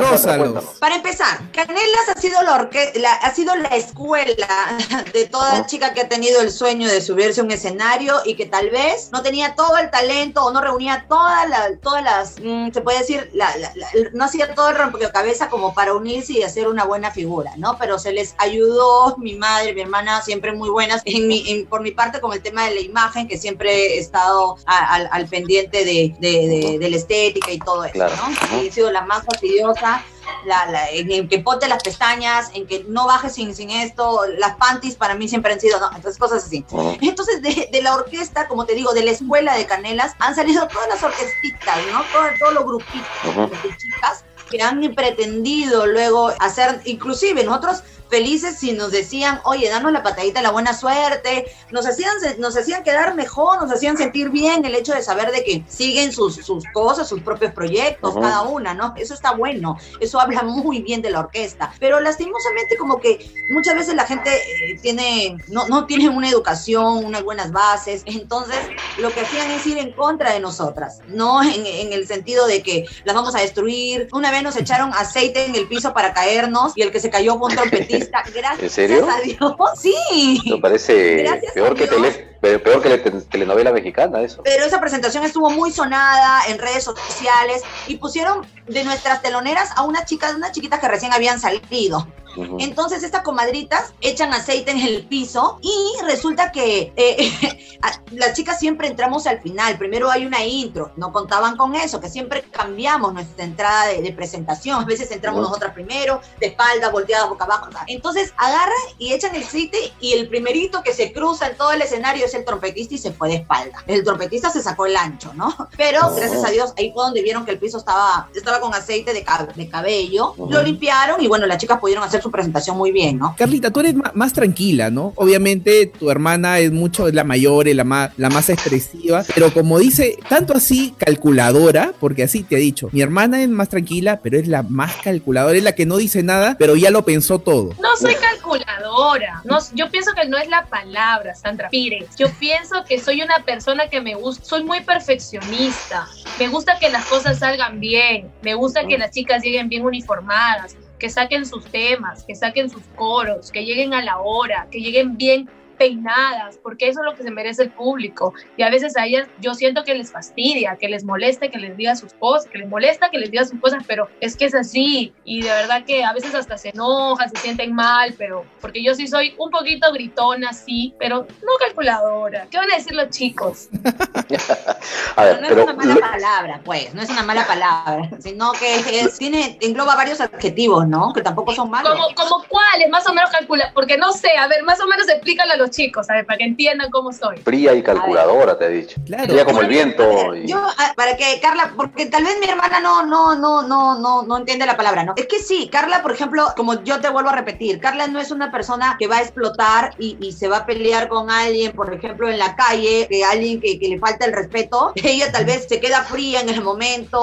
Para 0.79 0.95
empezar, 0.95 1.39
Canelas 1.53 2.09
ha 2.15 2.21
sido 2.21 2.41
la, 2.43 2.55
orque- 2.61 2.93
la- 2.95 3.13
ha 3.15 3.35
sido 3.35 3.55
la 3.57 3.69
escuela 3.77 4.49
de 5.13 5.27
toda 5.27 5.59
Ah. 5.59 5.67
chica 5.67 5.93
que 5.93 6.03
ha 6.03 6.09
tenido 6.09 6.41
el 6.41 6.53
sueño 6.53 6.89
de 6.89 7.01
subirse 7.01 7.41
a 7.41 7.45
un 7.45 7.51
escenario 7.51 8.15
y 8.25 8.37
que 8.37 8.47
tal 8.47 8.71
vez 8.71 9.11
no 9.13 9.23
tenía 9.23 9.55
todo 9.57 9.77
el 9.79 9.91
talento 9.91 10.45
o 10.45 10.53
no 10.53 10.61
reunía 10.61 11.07
todas 11.09 11.49
la- 11.49 11.77
todas 11.83 12.03
las, 12.05 12.37
mm, 12.41 12.71
se 12.73 12.81
puede 12.81 12.99
decir, 13.01 13.29
la- 13.35 13.55
la- 13.57 13.73
la- 13.75 13.89
no 14.13 14.25
hacía 14.25 14.55
todo 14.55 14.69
el 14.71 14.77
rompecabezas 14.77 15.49
como 15.49 15.75
para 15.75 15.93
unirse 15.95 16.35
y 16.35 16.43
hacer 16.45 16.69
una 16.69 16.85
buena 16.85 17.11
figura, 17.11 17.53
¿no? 17.57 17.77
Pero 17.79 17.99
se 17.99 18.13
les 18.13 18.35
ayudó 18.39 19.17
mi 19.19 19.35
madre, 19.35 19.73
mi 19.75 19.81
hermana, 19.81 20.23
siempre 20.23 20.53
muy 20.53 20.71
buenas, 20.71 21.03
en 21.05 21.27
mi, 21.27 21.51
en- 21.51 21.67
por 21.67 21.81
mi 21.81 21.91
parte 21.91 22.21
con 22.21 22.33
el 22.33 22.41
tema 22.43 22.65
de 22.67 22.75
la 22.77 22.81
imagen, 22.81 23.27
que 23.27 23.37
siempre 23.39 23.97
he 23.97 23.99
estado 23.99 24.57
a- 24.67 24.95
al 25.11 25.27
pendiente 25.27 25.80
de, 25.85 26.15
de- 26.19 26.49
de- 26.49 26.79
de 26.79 26.91
la 26.91 26.97
estética 26.97 27.51
y 27.53 27.59
todo 27.59 27.85
eso, 27.85 27.95
Claro. 27.95 28.15
¿no? 28.53 28.61
He 28.61 28.71
sido 28.71 28.91
la 28.91 29.03
más 29.03 29.25
fastidiosa 29.25 30.05
la, 30.47 30.67
la- 30.71 30.89
en, 30.91 31.29
que 31.29 31.39
ponte 31.41 31.67
las 31.69 31.83
pestañas, 31.83 32.51
en 32.55 32.67
que 32.67 32.85
no 32.89 33.07
bajes 33.07 33.35
sin, 33.35 33.55
sin 33.55 33.71
esto, 33.71 34.23
las 34.39 34.57
panties 34.57 34.95
para 34.95 35.15
mí 35.15 35.29
siempre 35.29 35.53
han 35.53 35.61
sido, 35.61 35.79
no, 35.81 35.89
entonces 35.95 36.19
cosas 36.19 36.45
así. 36.45 36.65
Ujú. 36.71 36.97
Entonces, 37.01 37.43
de, 37.43 37.69
de 37.71 37.83
la 37.83 37.95
orquesta, 37.95 38.47
como 38.49 38.65
te 38.65 38.75
digo, 38.75 38.93
de 38.93 39.03
la 39.05 39.11
escuela 39.11 39.55
de 39.57 39.67
Canelas, 39.67 40.15
han 40.19 40.35
salido 40.35 40.67
todas 40.69 40.89
las 40.89 41.03
orquestitas, 41.03 41.77
¿no? 41.93 42.03
Todo- 42.13 42.29
Todos 42.39 42.55
los 42.55 42.65
grupitos 42.65 43.07
Ujú. 43.29 43.41
de 43.69 43.77
chicas 43.77 44.25
que 44.51 44.63
han 44.63 44.81
pretendido 44.95 45.87
luego 45.87 46.33
hacer, 46.41 46.81
inclusive 46.85 47.45
nosotros 47.45 47.83
felices 48.11 48.59
si 48.59 48.73
nos 48.73 48.90
decían, 48.90 49.40
oye, 49.45 49.69
danos 49.69 49.93
la 49.93 50.02
patadita 50.02 50.40
de 50.40 50.45
la 50.45 50.50
buena 50.50 50.75
suerte, 50.75 51.47
nos 51.71 51.87
hacían, 51.87 52.12
nos 52.38 52.57
hacían 52.57 52.83
quedar 52.83 53.14
mejor, 53.14 53.62
nos 53.62 53.73
hacían 53.73 53.97
sentir 53.97 54.31
bien 54.31 54.64
el 54.64 54.75
hecho 54.75 54.93
de 54.93 55.02
saber 55.02 55.31
de 55.31 55.45
que 55.45 55.64
siguen 55.69 56.12
sus, 56.12 56.35
sus 56.37 56.64
cosas, 56.73 57.09
sus 57.09 57.23
propios 57.23 57.52
proyectos, 57.52 58.14
cada 58.14 58.43
una, 58.43 58.75
¿no? 58.75 58.95
Eso 58.97 59.14
está 59.14 59.33
bueno, 59.33 59.79
eso 60.00 60.21
habla 60.21 60.43
muy 60.43 60.83
bien 60.83 61.02
de 61.02 61.11
la 61.11 61.21
orquesta, 61.21 61.73
pero 61.79 62.00
lastimosamente 62.00 62.76
como 62.76 63.00
que 63.00 63.47
muchas 63.50 63.75
veces 63.75 63.95
la 63.95 64.05
gente 64.05 64.31
eh, 64.31 64.79
tiene, 64.83 65.37
no, 65.49 65.69
no 65.69 65.87
tiene 65.87 66.09
una 66.09 66.29
educación, 66.29 67.05
unas 67.05 67.23
buenas 67.23 67.52
bases, 67.52 68.02
entonces 68.07 68.59
lo 68.99 69.11
que 69.12 69.21
hacían 69.21 69.50
es 69.52 69.67
ir 69.67 69.79
en 69.79 69.93
contra 69.93 70.33
de 70.33 70.40
nosotras, 70.40 70.99
no 71.07 71.43
en, 71.43 71.64
en 71.67 71.93
el 71.93 72.07
sentido 72.07 72.47
de 72.47 72.62
que 72.62 72.87
las 73.05 73.14
vamos 73.14 73.35
a 73.35 73.40
destruir. 73.40 74.09
Una 74.12 74.31
vez 74.31 74.43
nos 74.43 74.57
echaron 74.57 74.93
aceite 74.95 75.45
en 75.45 75.55
el 75.55 75.69
piso 75.69 75.93
para 75.93 76.12
caernos 76.12 76.73
y 76.75 76.83
el 76.83 76.90
que 76.90 77.00
se 77.00 77.11
cayó 77.11 77.38
fue 77.38 77.49
un 77.49 77.55
trompetista. 77.57 78.00
Gracias 78.09 78.62
¿En 78.62 78.71
serio? 78.71 79.09
a 79.09 79.21
Dios. 79.21 79.54
Sí. 79.80 80.40
Me 80.50 80.59
parece 80.59 81.23
Gracias 81.23 81.52
peor 81.52 81.75
que, 81.75 81.87
tele- 81.88 82.37
pe- 82.40 82.59
peor 82.59 82.83
que 82.83 82.88
la 82.88 83.02
te- 83.02 83.11
telenovela 83.11 83.73
mexicana, 83.73 84.21
eso. 84.23 84.42
Pero 84.42 84.64
esa 84.64 84.80
presentación 84.80 85.25
estuvo 85.25 85.50
muy 85.50 85.71
sonada 85.73 86.42
en 86.49 86.59
redes 86.59 86.85
sociales 86.85 87.62
y 87.87 87.97
pusieron 87.97 88.47
de 88.66 88.85
nuestras 88.85 89.23
teloneras 89.23 89.71
a 89.76 89.83
unas 89.83 90.04
chicas, 90.07 90.35
unas 90.35 90.52
chiquitas 90.52 90.80
que 90.80 90.88
recién 90.88 91.12
habían 91.12 91.40
salido. 91.40 92.07
Ujú. 92.37 92.57
Entonces 92.61 93.03
estas 93.03 93.23
comadritas 93.23 93.93
echan 94.01 94.33
aceite 94.33 94.71
en 94.71 94.79
el 94.79 95.05
piso 95.07 95.59
y 95.63 96.05
resulta 96.05 96.53
que 96.53 96.93
eh, 96.97 97.33
las 98.13 98.35
chicas 98.35 98.59
siempre 98.59 98.89
entramos 98.89 99.27
al 99.27 99.41
final. 99.41 99.79
Primero 99.79 100.11
hay 100.11 100.27
una 100.27 100.45
intro, 100.45 100.93
no 100.97 101.13
contaban 101.13 101.57
con 101.57 101.75
eso, 101.75 102.01
que 102.01 102.09
siempre 102.09 102.43
cambiamos 102.51 103.13
nuestra 103.13 103.45
entrada 103.45 103.87
de, 103.89 104.03
de 104.03 104.13
presentación. 104.13 104.83
A 104.83 104.87
veces 104.87 105.11
entramos 105.11 105.41
Ujú. 105.41 105.49
nosotras 105.49 105.73
primero, 105.75 106.21
de 106.39 106.47
espalda, 106.49 106.91
volteadas 106.91 107.29
boca 107.29 107.45
abajo. 107.45 107.69
Entonces 107.87 108.33
agarran 108.37 108.73
y 108.99 109.13
echan 109.13 109.35
el 109.35 109.43
aceite 109.45 109.93
y 110.01 110.13
el 110.13 110.29
primerito 110.29 110.83
que 110.83 110.93
se 110.95 111.13
cruza 111.13 111.49
en 111.49 111.57
todo 111.57 111.73
el 111.73 111.83
escenario 111.83 112.27
es 112.27 112.35
el 112.35 112.45
trompetista 112.45 112.95
y 112.95 112.99
se 112.99 113.13
fue 113.13 113.29
de 113.29 113.35
espalda. 113.37 113.83
El 113.87 114.05
trompetista 114.05 114.51
se 114.51 114.63
sacó 114.63 114.87
el 114.87 114.97
ancho, 114.97 115.33
¿no? 115.35 115.55
Pero 115.77 116.01
Oh. 116.03 116.15
gracias 116.15 116.43
a 116.45 116.51
Dios 116.51 116.73
ahí 116.79 116.93
fue 116.93 117.05
donde 117.05 117.21
vieron 117.23 117.45
que 117.45 117.51
el 117.51 117.59
piso 117.59 117.77
estaba, 117.79 118.29
estaba 118.35 118.59
con 118.61 118.73
aceite 118.75 119.13
de, 119.13 119.25
cab- 119.25 119.53
de 119.55 119.69
cabello. 119.69 120.35
Lo 120.49 120.63
limpiaron 120.63 121.21
y 121.23 121.29
bueno, 121.29 121.47
las 121.47 121.59
chicas 121.59 121.79
pudieron 121.79 122.03
hacer 122.05 122.20
su 122.21 122.31
presentación 122.31 122.77
muy 122.77 122.93
bien, 122.93 123.19
¿no? 123.19 123.35
Carlita, 123.37 123.71
tú 123.71 123.81
eres 123.81 123.95
más, 124.15 124.33
tranquila, 124.33 124.91
¿no? 124.91 125.12
Obviamente 125.17 125.87
tu 125.87 126.11
hermana 126.11 126.59
es 126.59 126.73
mucho, 126.73 127.09
es 127.09 127.15
la 127.15 127.25
mayor, 127.25 127.69
es 127.69 127.77
la 127.77 127.85
más, 127.85 128.11
la 128.17 128.31
más 128.31 128.49
expresiva, 128.49 129.25
pero 129.35 129.53
como 129.53 129.79
dice, 129.79 130.17
tanto 130.29 130.55
así 130.55 130.95
calculadora, 130.97 131.93
porque 131.99 132.23
así 132.23 132.43
te 132.43 132.57
ha 132.57 132.59
dicho, 132.59 132.89
mi 132.93 133.00
hermana 133.00 133.43
es 133.43 133.49
más 133.49 133.69
tranquila, 133.69 134.21
pero 134.23 134.39
es 134.39 134.49
la 134.49 134.62
más 134.62 134.97
calculadora, 134.97 135.57
es 135.57 135.65
la 135.65 135.75
que 135.75 135.87
no 135.87 135.97
dice 135.97 136.23
nada, 136.23 136.57
pero 136.59 136.77
ya 136.77 136.91
lo 136.91 137.05
pensó 137.05 137.39
todo. 137.39 137.71
No 137.81 137.97
soy 137.97 138.15
calculadora. 138.15 139.43
No, 139.45 139.59
yo 139.75 139.91
pienso 139.91 140.12
que 140.15 140.29
no 140.29 140.37
es 140.39 140.49
la 140.49 140.67
palabra, 140.67 141.35
Sandra 141.35 141.69
Pires. 141.69 142.17
Yo 142.17 142.29
pienso 142.39 142.85
que 142.85 143.00
soy 143.00 143.23
una 143.23 143.45
persona 143.45 143.89
que 143.89 144.00
me 144.00 144.15
gusta, 144.15 144.45
soy 144.45 144.65
muy 144.65 144.81
perfeccionista. 144.81 146.07
Me 146.39 146.49
gusta 146.49 146.79
que 146.79 146.91
las 146.91 147.05
cosas 147.07 147.39
salgan 147.39 147.81
bien. 147.81 148.31
Me 148.43 148.55
gusta 148.55 148.87
que 148.87 148.99
las 148.99 149.11
chicas 149.11 149.43
lleguen 149.43 149.69
bien 149.69 149.85
uniformadas, 149.85 150.77
que 151.00 151.11
saquen 151.11 151.45
sus 151.45 151.64
temas, 151.64 152.23
que 152.25 152.37
saquen 152.37 152.71
sus 152.71 152.85
coros, 152.95 153.50
que 153.50 153.64
lleguen 153.64 153.92
a 153.95 154.02
la 154.02 154.21
hora, 154.21 154.69
que 154.71 154.80
lleguen 154.80 155.16
bien 155.16 155.50
peinadas, 155.81 156.59
porque 156.63 156.89
eso 156.89 157.01
es 157.01 157.07
lo 157.07 157.17
que 157.17 157.23
se 157.23 157.31
merece 157.31 157.63
el 157.63 157.71
público. 157.71 158.35
Y 158.59 158.63
a 158.63 158.69
veces 158.69 158.99
a 158.99 159.07
ellas 159.07 159.27
yo 159.41 159.55
siento 159.55 159.83
que 159.83 159.95
les 159.95 160.13
fastidia, 160.13 160.77
que 160.79 160.89
les 160.91 161.05
molesta 161.05 161.49
que 161.49 161.59
les 161.59 161.75
diga 161.75 161.97
sus 161.97 162.13
cosas, 162.13 162.51
que 162.51 162.59
les 162.59 162.69
molesta 162.69 163.09
que 163.09 163.17
les 163.19 163.31
diga 163.31 163.47
sus 163.47 163.59
cosas, 163.59 163.83
pero 163.87 164.09
es 164.21 164.37
que 164.37 164.45
es 164.45 164.54
así. 164.54 165.15
Y 165.25 165.41
de 165.41 165.49
verdad 165.49 165.85
que 165.87 166.04
a 166.04 166.13
veces 166.13 166.35
hasta 166.35 166.59
se 166.59 166.69
enojan, 166.69 167.31
se 167.31 167.39
sienten 167.41 167.75
mal, 167.75 168.15
pero 168.19 168.45
porque 168.61 168.85
yo 168.85 168.95
sí 168.95 169.07
soy 169.07 169.35
un 169.39 169.50
poquito 169.50 169.91
gritona, 169.91 170.52
sí, 170.52 170.95
pero 170.99 171.21
no 171.43 171.52
calculadora. 171.59 172.47
¿Qué 172.50 172.59
van 172.59 172.71
a 172.71 172.76
decir 172.76 172.93
los 172.95 173.09
chicos? 173.09 173.69
A 175.17 175.25
ver, 175.25 175.41
no 175.41 175.49
pero 175.49 175.61
es 175.63 175.65
una 175.65 175.73
mala 175.75 175.97
palabra, 176.00 176.61
pues, 176.65 176.95
no 176.95 177.02
es 177.02 177.09
una 177.11 177.23
mala 177.23 177.47
palabra, 177.47 178.11
sino 178.21 178.52
que 178.52 179.00
es- 179.00 179.19
tiene, 179.19 179.59
engloba 179.61 179.97
varios 179.97 180.21
adjetivos, 180.21 180.87
¿no? 180.87 181.13
Que 181.13 181.23
tampoco 181.23 181.52
son 181.54 181.71
malos. 181.71 181.93
¿Como, 181.93 182.15
como 182.15 182.45
cuáles? 182.49 182.89
Más 182.91 183.07
o 183.09 183.15
menos 183.15 183.31
calcula, 183.31 183.71
porque 183.75 183.97
no 183.97 184.13
sé, 184.13 184.37
a 184.37 184.47
ver, 184.47 184.63
más 184.65 184.81
o 184.81 184.87
menos 184.87 185.09
explícale 185.09 185.52
a 185.52 185.57
los 185.57 185.70
chicos, 185.71 186.09
a 186.11 186.15
ver, 186.15 186.26
para 186.26 186.39
que 186.39 186.45
entiendan 186.45 186.91
cómo 186.91 187.13
soy. 187.13 187.39
fría 187.39 187.75
y 187.75 187.83
calculadora, 187.83 188.59
te 188.59 188.67
he 188.67 188.71
dicho. 188.71 189.00
Claro. 189.06 189.25
Fría 189.25 189.45
como 189.45 189.61
el 189.63 189.69
viento. 189.69 190.35
Y- 190.35 190.47
Yo, 190.47 190.59
ah, 190.78 190.93
para 190.97 191.17
que 191.17 191.39
Carla, 191.41 191.73
porque 191.76 192.06
tal 192.06 192.25
vez 192.25 192.37
mi 192.41 192.47
hermana 192.49 192.80
no, 192.80 193.04
no, 193.06 193.35
no, 193.37 193.63
no, 193.63 193.99
no, 193.99 194.23
no 194.23 194.37
entiende 194.39 194.67
la 194.67 194.76
palabra, 194.76 195.04
¿no? 195.04 195.15
Es 195.17 195.26
que 195.26 195.39
sí, 195.39 195.69
Carla, 195.71 196.02
por 196.02 196.13
ejemplo, 196.13 196.47
como 196.56 196.83
yo 196.83 197.00
te 197.00 197.09
vuelvo 197.09 197.30
a 197.30 197.37
repetir, 197.37 197.80
Carla 197.80 198.06
no 198.06 198.21
es 198.21 198.30
una 198.30 198.50
persona 198.50 198.97
que 198.99 199.06
va 199.06 199.19
a 199.19 199.23
explotar 199.23 199.95
y, 199.99 200.17
y 200.21 200.33
se 200.33 200.49
va 200.49 200.59
a 200.59 200.67
pelear 200.67 201.09
con 201.09 201.30
alguien, 201.30 201.73
por 201.73 201.93
ejemplo, 201.93 202.28
en 202.28 202.39
la 202.39 202.56
calle, 202.56 203.06
que 203.09 203.25
alguien 203.25 203.61
que, 203.61 203.78
que 203.78 203.89
le 203.89 203.99
falta 203.99 204.26
el 204.26 204.33
respeto. 204.33 204.93
Ella 205.02 205.30
tal 205.33 205.45
vez 205.45 205.67
se 205.69 205.80
queda 205.80 206.02
fría 206.02 206.41
en 206.41 206.49
el 206.49 206.63
momento. 206.63 207.21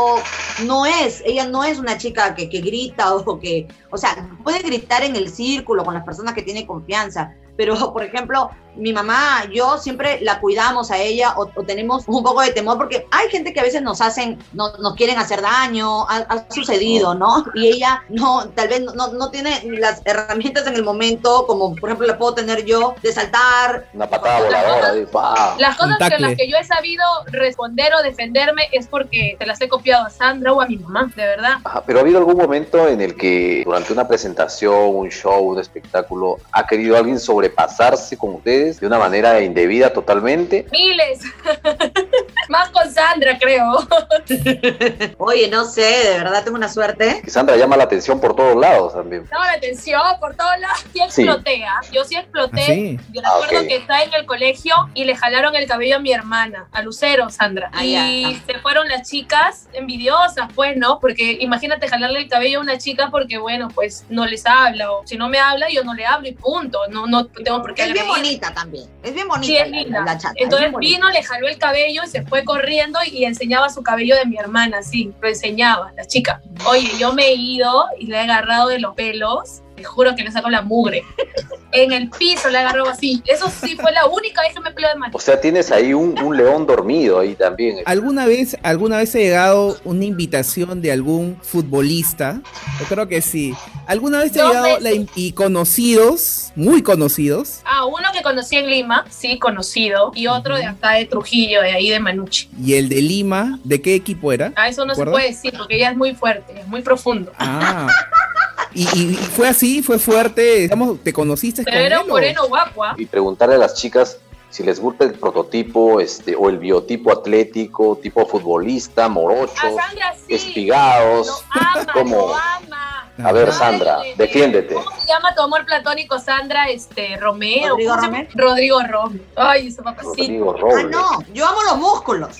No 0.65 0.85
es, 0.85 1.21
ella 1.25 1.45
no 1.47 1.63
es 1.63 1.77
una 1.79 1.97
chica 1.97 2.33
que, 2.35 2.49
que 2.49 2.61
grita 2.61 3.13
o 3.15 3.39
que, 3.39 3.67
o 3.91 3.97
sea, 3.97 4.27
puede 4.43 4.59
gritar 4.59 5.03
en 5.03 5.15
el 5.15 5.29
círculo 5.29 5.83
con 5.83 5.93
las 5.93 6.03
personas 6.03 6.33
que 6.33 6.41
tiene 6.41 6.65
confianza. 6.65 7.33
Pero, 7.57 7.75
por 7.93 8.03
ejemplo, 8.03 8.51
mi 8.77 8.93
mamá, 8.93 9.45
yo 9.51 9.77
siempre 9.77 10.19
la 10.21 10.39
cuidamos 10.39 10.91
a 10.91 10.97
ella 10.97 11.33
o, 11.37 11.49
o 11.53 11.63
tenemos 11.63 12.03
un 12.07 12.23
poco 12.23 12.41
de 12.41 12.51
temor 12.51 12.77
porque 12.77 13.07
hay 13.11 13.29
gente 13.29 13.53
que 13.53 13.59
a 13.59 13.63
veces 13.63 13.81
nos 13.81 14.01
hacen, 14.01 14.39
no, 14.53 14.71
nos 14.77 14.95
quieren 14.95 15.17
hacer 15.17 15.41
daño, 15.41 16.07
ha, 16.09 16.17
ha 16.17 16.51
sucedido, 16.51 17.15
¿no? 17.15 17.45
Y 17.53 17.67
ella 17.67 18.03
no, 18.09 18.49
tal 18.49 18.67
vez 18.67 18.81
no, 18.81 19.07
no 19.13 19.29
tiene 19.29 19.61
las 19.79 20.01
herramientas 20.05 20.67
en 20.67 20.75
el 20.75 20.83
momento, 20.83 21.45
como 21.47 21.75
por 21.75 21.89
ejemplo 21.89 22.07
la 22.07 22.17
puedo 22.17 22.35
tener 22.35 22.65
yo, 22.65 22.95
de 23.01 23.11
saltar. 23.11 23.87
Una 23.93 24.09
patada 24.09 24.41
voladora. 24.41 24.93
de 24.93 25.07
pa. 25.07 25.55
Las 25.59 25.77
cosas 25.77 25.97
que 25.97 26.09
tacle. 26.09 26.27
las 26.27 26.37
que 26.37 26.49
yo 26.49 26.57
he 26.57 26.63
sabido 26.63 27.03
responder 27.27 27.93
o 27.93 28.03
defenderme 28.03 28.63
es 28.71 28.87
porque 28.87 29.35
te 29.39 29.45
las 29.45 29.59
he 29.61 29.67
copiado 29.67 30.05
a 30.05 30.09
Sandra 30.09 30.53
o 30.53 30.61
a 30.61 30.67
mi 30.67 30.77
mamá, 30.77 31.11
de 31.15 31.25
verdad. 31.25 31.57
Ajá, 31.63 31.83
pero 31.85 31.99
ha 31.99 32.01
habido 32.01 32.17
algún 32.17 32.37
momento 32.37 32.87
en 32.87 33.01
el 33.01 33.15
que 33.15 33.63
durante 33.65 33.93
una 33.93 34.07
presentación, 34.07 34.95
un 34.95 35.09
show, 35.09 35.39
un 35.39 35.59
espectáculo, 35.59 36.37
ha 36.51 36.65
querido 36.65 36.97
alguien 36.97 37.19
sobrepasarse 37.19 38.17
con 38.17 38.35
ustedes 38.35 38.66
de 38.79 38.87
una 38.87 38.99
manera 38.99 39.41
indebida 39.41 39.91
totalmente. 39.93 40.65
Miles. 40.71 41.19
Más 42.49 42.69
con 42.69 42.89
Sandra, 42.91 43.37
creo. 43.39 43.87
Oye, 45.17 45.49
no 45.49 45.65
sé, 45.65 45.81
de 45.81 46.17
verdad 46.19 46.43
tengo 46.43 46.57
una 46.57 46.69
suerte. 46.69 47.21
Que 47.23 47.29
Sandra 47.29 47.55
llama 47.57 47.75
la 47.77 47.83
atención 47.85 48.19
por 48.21 48.35
todos 48.35 48.55
lados 48.55 48.93
también. 48.93 49.25
Llama 49.31 49.47
la 49.47 49.53
atención 49.53 50.01
por 50.19 50.35
todos 50.35 50.59
lados. 50.59 50.79
Sí 50.93 50.99
Sí. 51.09 51.23
exploté, 51.23 51.63
¿ah? 51.65 51.81
Yo 51.91 52.03
sí 52.03 52.15
exploté. 52.15 52.61
¿Ah, 52.61 52.65
sí? 52.65 52.99
Yo 53.11 53.21
Ah, 53.25 53.39
recuerdo 53.41 53.61
ok. 53.63 53.67
que 53.67 53.75
estaba 53.77 54.03
en 54.03 54.13
el 54.13 54.25
colegio 54.25 54.75
y 54.93 55.03
le 55.05 55.15
jalaron 55.15 55.55
el 55.55 55.67
cabello 55.67 55.97
a 55.97 55.99
mi 55.99 56.11
hermana, 56.11 56.67
a 56.71 56.81
Lucero, 56.81 57.29
Sandra. 57.29 57.69
Ah, 57.73 57.83
y 57.85 58.21
ya. 58.33 58.39
se 58.45 58.59
fueron 58.59 58.87
las 58.87 59.09
chicas 59.09 59.67
envidiosas, 59.73 60.47
pues, 60.55 60.77
¿no? 60.77 60.99
Porque 60.99 61.37
imagínate 61.41 61.87
jalarle 61.87 62.19
el 62.19 62.29
cabello 62.29 62.59
a 62.59 62.61
una 62.61 62.77
chica 62.77 63.09
porque, 63.11 63.37
bueno, 63.37 63.67
pues 63.73 64.05
no 64.09 64.25
les 64.25 64.45
habla. 64.45 64.91
O 64.91 65.05
si 65.05 65.17
no 65.17 65.29
me 65.29 65.39
habla, 65.39 65.69
yo 65.69 65.83
no 65.83 65.93
le 65.93 66.05
hablo 66.05 66.27
y 66.27 66.33
punto. 66.33 66.79
No, 66.89 67.07
no 67.07 67.25
tengo 67.27 67.61
por 67.61 67.73
qué 67.73 67.83
Es 67.83 67.93
bien 67.93 68.05
agredir. 68.05 68.23
Bonita 68.47 68.61
también. 68.61 68.89
Es 69.03 69.13
bien 69.13 69.27
bonita. 69.27 69.45
Sí, 69.47 69.57
es 69.57 69.69
la- 69.69 69.77
linda. 69.77 70.01
la 70.05 70.17
chata, 70.17 70.33
es 70.37 70.43
Entonces 70.43 70.71
vino, 70.79 71.09
le 71.09 71.23
jaló 71.23 71.47
el 71.47 71.57
cabello 71.57 72.01
y 72.03 72.07
se 72.07 72.23
fue 72.23 72.43
corriendo 72.43 72.99
y 73.05 73.25
enseñaba 73.25 73.69
su 73.69 73.83
cabello 73.83 74.15
de 74.15 74.25
mi 74.25 74.37
hermana, 74.37 74.81
sí, 74.83 75.13
lo 75.21 75.27
enseñaba, 75.27 75.91
la 75.95 76.05
chica. 76.05 76.41
Oye, 76.67 76.89
yo 76.99 77.13
me 77.13 77.27
he 77.27 77.35
ido 77.35 77.85
y 77.99 78.07
le 78.07 78.17
he 78.17 78.21
agarrado 78.21 78.67
de 78.69 78.79
los 78.79 78.95
pelos 78.95 79.61
te 79.77 79.83
juro 79.83 80.15
que 80.15 80.23
le 80.23 80.31
saco 80.31 80.49
la 80.49 80.61
mugre. 80.61 81.03
En 81.71 81.91
el 81.91 82.09
piso 82.09 82.49
le 82.49 82.57
agarró 82.57 82.87
así. 82.87 83.21
Eso 83.25 83.49
sí 83.49 83.75
fue 83.75 83.91
la 83.91 84.07
única 84.07 84.41
vez 84.41 84.53
que 84.53 84.59
me 84.59 84.71
peleó 84.71 84.89
de 84.89 84.95
mano. 84.95 85.11
O 85.15 85.19
sea, 85.19 85.39
tienes 85.39 85.71
ahí 85.71 85.93
un, 85.93 86.17
un 86.19 86.35
león 86.35 86.65
dormido 86.65 87.19
ahí 87.19 87.35
también. 87.35 87.77
¿Alguna 87.85 88.25
vez, 88.25 88.57
¿Alguna 88.63 88.97
vez 88.97 89.13
ha 89.15 89.19
llegado 89.19 89.77
una 89.83 90.05
invitación 90.05 90.81
de 90.81 90.91
algún 90.91 91.37
futbolista? 91.41 92.41
Yo 92.79 92.85
creo 92.87 93.07
que 93.07 93.21
sí. 93.21 93.53
¿Alguna 93.85 94.19
vez 94.19 94.31
te 94.31 94.41
ha 94.41 94.47
llegado 94.47 94.79
la 94.79 94.91
y 95.15 95.33
conocidos, 95.33 96.51
muy 96.55 96.81
conocidos? 96.81 97.61
Ah, 97.65 97.85
uno 97.85 98.07
que 98.13 98.23
conocí 98.23 98.57
en 98.57 98.69
Lima, 98.69 99.05
sí, 99.09 99.37
conocido, 99.37 100.11
y 100.15 100.27
otro 100.27 100.57
de 100.57 100.65
acá 100.65 100.93
de 100.93 101.05
Trujillo, 101.05 101.61
de 101.61 101.71
ahí 101.71 101.89
de 101.89 101.99
Manucci. 101.99 102.49
Y 102.63 102.73
el 102.73 102.89
de 102.89 103.01
Lima, 103.01 103.59
¿de 103.63 103.81
qué 103.81 103.93
equipo 103.93 104.31
era? 104.31 104.51
Ah, 104.55 104.67
eso 104.67 104.85
no 104.85 104.95
se 104.95 105.05
puede 105.05 105.27
decir 105.27 105.53
porque 105.57 105.77
ya 105.77 105.91
es 105.91 105.97
muy 105.97 106.15
fuerte, 106.15 106.59
es 106.59 106.67
muy 106.67 106.81
profundo. 106.81 107.31
Ah. 107.37 107.87
Y, 108.77 108.83
y- 109.11 109.15
fue 109.15 109.47
así, 109.47 109.81
fue 109.81 109.97
fuerte. 109.97 110.59
Digamos, 110.61 111.03
¿te 111.03 111.11
conociste 111.11 111.63
Pero 111.63 111.75
con 111.77 111.85
era 111.85 112.01
un 112.01 112.07
moreno 112.07 112.47
guapo, 112.47 112.83
¿ah? 112.83 112.93
Y 112.97 113.05
preguntarle 113.07 113.55
a 113.55 113.57
las 113.57 113.73
chicas 113.73 114.19
si 114.49 114.61
les 114.63 114.79
gusta 114.79 115.03
el 115.05 115.13
prototipo 115.13 115.99
este, 115.99 116.35
o 116.35 116.47
el 116.49 116.57
biotipo 116.59 117.11
atlético, 117.11 117.97
tipo 118.01 118.25
futbolista, 118.27 119.09
morochos, 119.09 119.57
sí. 120.27 120.35
espigados. 120.35 121.27
Lo 121.27 121.33
ama, 121.61 121.85
¿Cómo? 121.93 122.15
lo 122.27 122.35
ama. 122.35 123.11
A 123.23 123.31
ver, 123.31 123.51
Sandra, 123.51 123.97
de- 123.99 124.09
de- 124.09 124.15
defiéndete. 124.15 124.75
¿Cómo 124.75 124.91
se 124.99 125.07
llama 125.07 125.33
tu 125.35 125.41
amor 125.41 125.65
platónico, 125.65 126.19
Sandra? 126.19 126.69
Este, 126.69 127.17
Romeo. 127.17 127.69
Rodrigo. 127.69 127.95
Romero. 127.95 128.29
Rodrigo 128.35 128.79
Romero. 128.83 129.23
Ay, 129.35 129.67
ese 129.69 129.81
papacito. 129.81 130.13
Rodrigo 130.15 130.51
Ah, 130.55 130.61
Robles. 130.61 130.87
no, 130.91 131.23
yo 131.33 131.47
amo 131.47 131.63
los 131.63 131.77
músculos. 131.77 132.37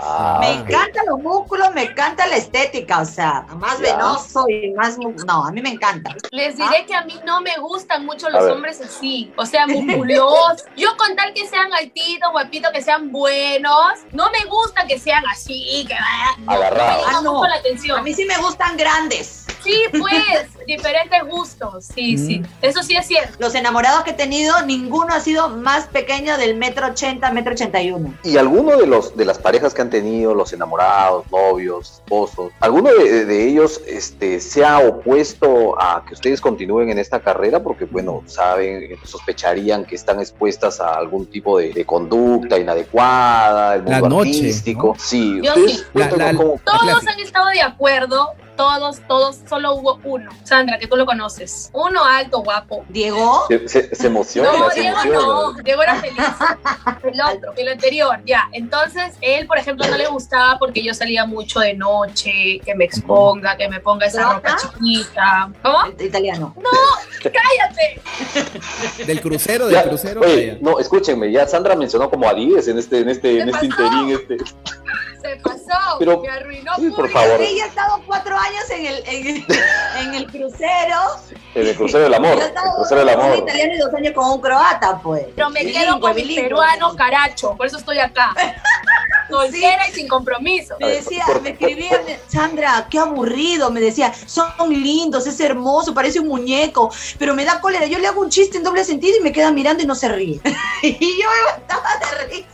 Ah, 0.00 0.38
me 0.40 0.52
ok. 0.60 0.68
encantan 0.68 1.06
los 1.06 1.20
músculos, 1.20 1.72
me 1.74 1.82
encanta 1.84 2.26
la 2.26 2.36
estética, 2.36 3.00
o 3.00 3.04
sea, 3.04 3.42
más 3.56 3.78
Ya. 3.78 3.94
venoso 3.96 4.48
y 4.48 4.70
más... 4.72 4.96
No, 5.26 5.44
a 5.44 5.50
mí 5.52 5.60
me 5.60 5.70
encanta. 5.70 6.14
Les 6.30 6.56
diré 6.56 6.86
que 6.86 6.94
a 6.94 7.02
mí 7.04 7.14
no 7.24 7.40
me 7.40 7.56
gustan 7.58 8.04
mucho 8.06 8.28
A 8.28 8.30
los 8.30 8.44
ver. 8.44 8.52
hombres 8.52 8.80
así, 8.80 9.32
o 9.36 9.44
sea, 9.46 9.66
musculosos. 9.68 10.64
Yo 10.76 10.96
con 10.96 11.14
tal 11.16 11.32
que 11.34 11.46
sean 11.46 11.72
altitos, 11.72 12.30
guapitos, 12.32 12.70
que 12.72 12.82
sean 12.82 13.10
buenos, 13.12 13.92
no 14.12 14.30
me 14.30 14.44
gusta 14.48 14.86
que 14.86 14.98
sean 14.98 15.24
así, 15.30 15.86
que 15.88 15.94
no, 16.38 16.52
me 16.52 16.58
llama 16.58 16.96
Ah, 17.06 17.20
no. 17.22 17.34
mucho 17.34 17.48
la 17.48 17.54
A 17.54 17.58
atención. 17.58 18.04
mí 18.04 18.14
sí 18.14 18.24
me 18.24 18.36
gustan 18.38 18.76
grandes. 18.76 19.44
Sí, 19.62 19.82
pues, 19.98 20.46
diferentes 20.66 21.20
gustos. 21.26 21.86
Sí, 21.94 22.16
Mm. 22.16 22.26
sí. 22.26 22.42
Eso 22.62 22.82
sí 22.82 22.96
es 22.96 23.06
cierto. 23.06 23.34
Los 23.38 23.54
enamorados 23.54 24.04
que 24.04 24.10
he 24.10 24.14
tenido, 24.14 24.62
ninguno 24.62 25.12
ha 25.12 25.20
sido 25.20 25.48
más 25.48 25.86
pequeño 25.86 26.36
del 26.38 26.56
metro 26.56 26.86
ochenta, 26.86 27.30
metro 27.32 27.52
ochenta 27.52 27.80
y 27.82 27.90
uno. 27.90 28.14
Y 28.22 28.36
alguno 28.36 28.76
de 28.76 28.86
los 28.86 29.16
de 29.18 29.24
las 29.24 29.36
parejas 29.38 29.74
que 29.74 29.82
han 29.82 29.90
tenido, 29.90 30.32
los 30.34 30.52
enamorados, 30.52 31.24
novios, 31.30 31.90
esposos, 32.04 32.52
alguno 32.60 32.90
de, 32.94 33.26
de 33.26 33.48
ellos 33.48 33.80
este, 33.86 34.40
se 34.40 34.64
ha 34.64 34.78
opuesto 34.78 35.78
a 35.80 36.04
que 36.06 36.14
ustedes 36.14 36.40
continúen 36.40 36.88
en 36.90 36.98
esta 36.98 37.20
carrera 37.20 37.60
porque, 37.62 37.84
bueno, 37.84 38.22
saben, 38.26 38.96
sospecharían 39.04 39.84
que 39.84 39.96
están 39.96 40.20
expuestas 40.20 40.80
a 40.80 40.94
algún 40.94 41.26
tipo 41.26 41.58
de, 41.58 41.72
de 41.72 41.84
conducta 41.84 42.58
inadecuada, 42.58 43.74
el 43.74 43.84
La 43.84 44.00
mundo 44.00 44.16
noche, 44.18 44.30
artístico. 44.38 44.94
¿no? 44.96 45.02
Sí, 45.02 45.40
Yo 45.42 45.54
sí. 45.54 45.82
La- 45.94 46.10
la- 46.10 46.34
cómo- 46.34 46.60
Todos 46.64 47.06
han 47.06 47.18
estado 47.20 47.48
de 47.48 47.60
acuerdo. 47.60 48.34
Todos, 48.58 48.98
todos, 49.06 49.38
solo 49.48 49.72
hubo 49.76 50.00
uno. 50.02 50.30
Sandra, 50.42 50.78
que 50.80 50.86
tú 50.88 50.96
lo 50.96 51.06
conoces. 51.06 51.70
Uno 51.72 52.04
alto, 52.04 52.40
guapo. 52.42 52.84
Diego, 52.88 53.44
se, 53.48 53.68
se- 53.68 53.94
se 53.94 54.06
emociona, 54.08 54.50
No, 54.52 54.68
se 54.70 54.80
Diego 54.80 54.96
emociona. 55.00 55.18
no, 55.26 55.52
Diego 55.62 55.82
era 55.84 55.94
feliz. 55.94 56.18
El 57.04 57.20
otro, 57.20 57.52
el 57.56 57.68
anterior, 57.68 58.18
ya. 58.26 58.48
Entonces, 58.52 59.14
él, 59.20 59.46
por 59.46 59.58
ejemplo, 59.58 59.86
no 59.88 59.96
le 59.96 60.08
gustaba 60.08 60.58
porque 60.58 60.82
yo 60.82 60.92
salía 60.92 61.24
mucho 61.24 61.60
de 61.60 61.74
noche, 61.74 62.60
que 62.64 62.74
me 62.74 62.84
exponga, 62.84 63.56
que 63.56 63.68
me 63.68 63.78
ponga 63.78 64.06
esa 64.06 64.34
ropa 64.34 64.56
chiquita. 64.56 65.50
¿Cómo? 65.62 65.78
el 65.96 66.06
italiano. 66.06 66.52
¡Cállate! 67.22 68.00
Del 69.06 69.20
crucero, 69.20 69.66
del 69.66 69.74
Ya, 69.76 69.84
crucero. 69.84 70.20
oye, 70.20 70.58
no, 70.60 70.78
escúchenme, 70.80 71.30
ya 71.30 71.46
Sandra 71.46 71.76
mencionó 71.76 72.10
como 72.10 72.28
a 72.28 72.34
10 72.34 72.66
en 72.68 72.78
este, 72.78 72.98
en 72.98 73.08
este, 73.08 73.36
¿Qué 73.36 73.40
en 73.42 73.48
este 73.50 73.68
pasó? 73.68 73.82
interín, 73.84 74.10
este. 74.10 74.36
Se 75.22 75.36
pasó, 75.36 75.98
Pero- 75.98 76.20
me 76.20 76.28
arruinó. 76.28 76.72
Sí, 76.76 76.90
por 76.90 77.10
favor. 77.10 77.40
Ella 77.40 77.64
ha 77.64 77.66
estado 77.68 78.02
cuatro 78.06 78.36
años 78.36 78.70
en 78.70 78.86
el, 78.86 79.02
en, 79.06 79.46
en 79.98 80.14
el 80.14 80.26
crucero. 80.26 80.96
En 81.54 81.66
el 81.66 81.76
crucero 81.76 82.04
del 82.04 82.14
amor, 82.14 82.34
Yo 82.36 82.40
he 82.40 82.42
el 82.44 82.48
estado 82.48 82.74
crucero 82.76 83.04
del 83.04 83.16
con 83.16 83.30
un 83.30 83.38
italiano 83.38 83.74
y 83.74 83.78
dos 83.78 83.94
años 83.94 84.12
con 84.14 84.30
un 84.30 84.40
croata, 84.40 85.00
pues. 85.02 85.26
Pero 85.34 85.50
me 85.50 85.60
Bilingüe, 85.64 85.82
quedo 85.84 86.00
con 86.00 86.14
mi 86.14 86.34
peruano 86.34 86.94
caracho, 86.94 87.54
por 87.56 87.66
eso 87.66 87.78
estoy 87.78 87.98
acá. 87.98 88.34
Soltera 89.28 89.86
y 89.88 89.92
sin 89.92 90.08
compromiso. 90.08 90.74
Me 90.80 90.88
decía, 90.88 91.24
por- 91.26 91.42
me 91.42 91.50
escribía, 91.50 92.00
Sandra, 92.28 92.86
qué 92.90 92.98
aburrido, 92.98 93.70
me 93.70 93.80
decía, 93.80 94.12
son 94.26 94.48
lindos, 94.70 95.26
es 95.26 95.38
hermoso, 95.40 95.92
parece 95.92 96.18
un 96.20 96.28
muñeco, 96.28 96.90
pero 97.18 97.34
me 97.34 97.44
da 97.44 97.60
cólera, 97.60 97.84
yo 97.86 97.98
le 97.98 98.06
hago 98.06 98.22
un 98.22 98.30
chiste 98.30 98.56
en 98.56 98.62
doble 98.64 98.84
sentido 98.84 99.18
y 99.18 99.20
me 99.22 99.32
queda 99.32 99.50
mirando 99.52 99.82
y 99.82 99.86
no 99.86 99.94
se 99.94 100.08
ríe. 100.08 100.40
y 100.82 100.92
yo 101.20 101.28
me 101.28 101.52
mataba 101.60 101.90
de 101.98 102.26
risa. 102.26 102.48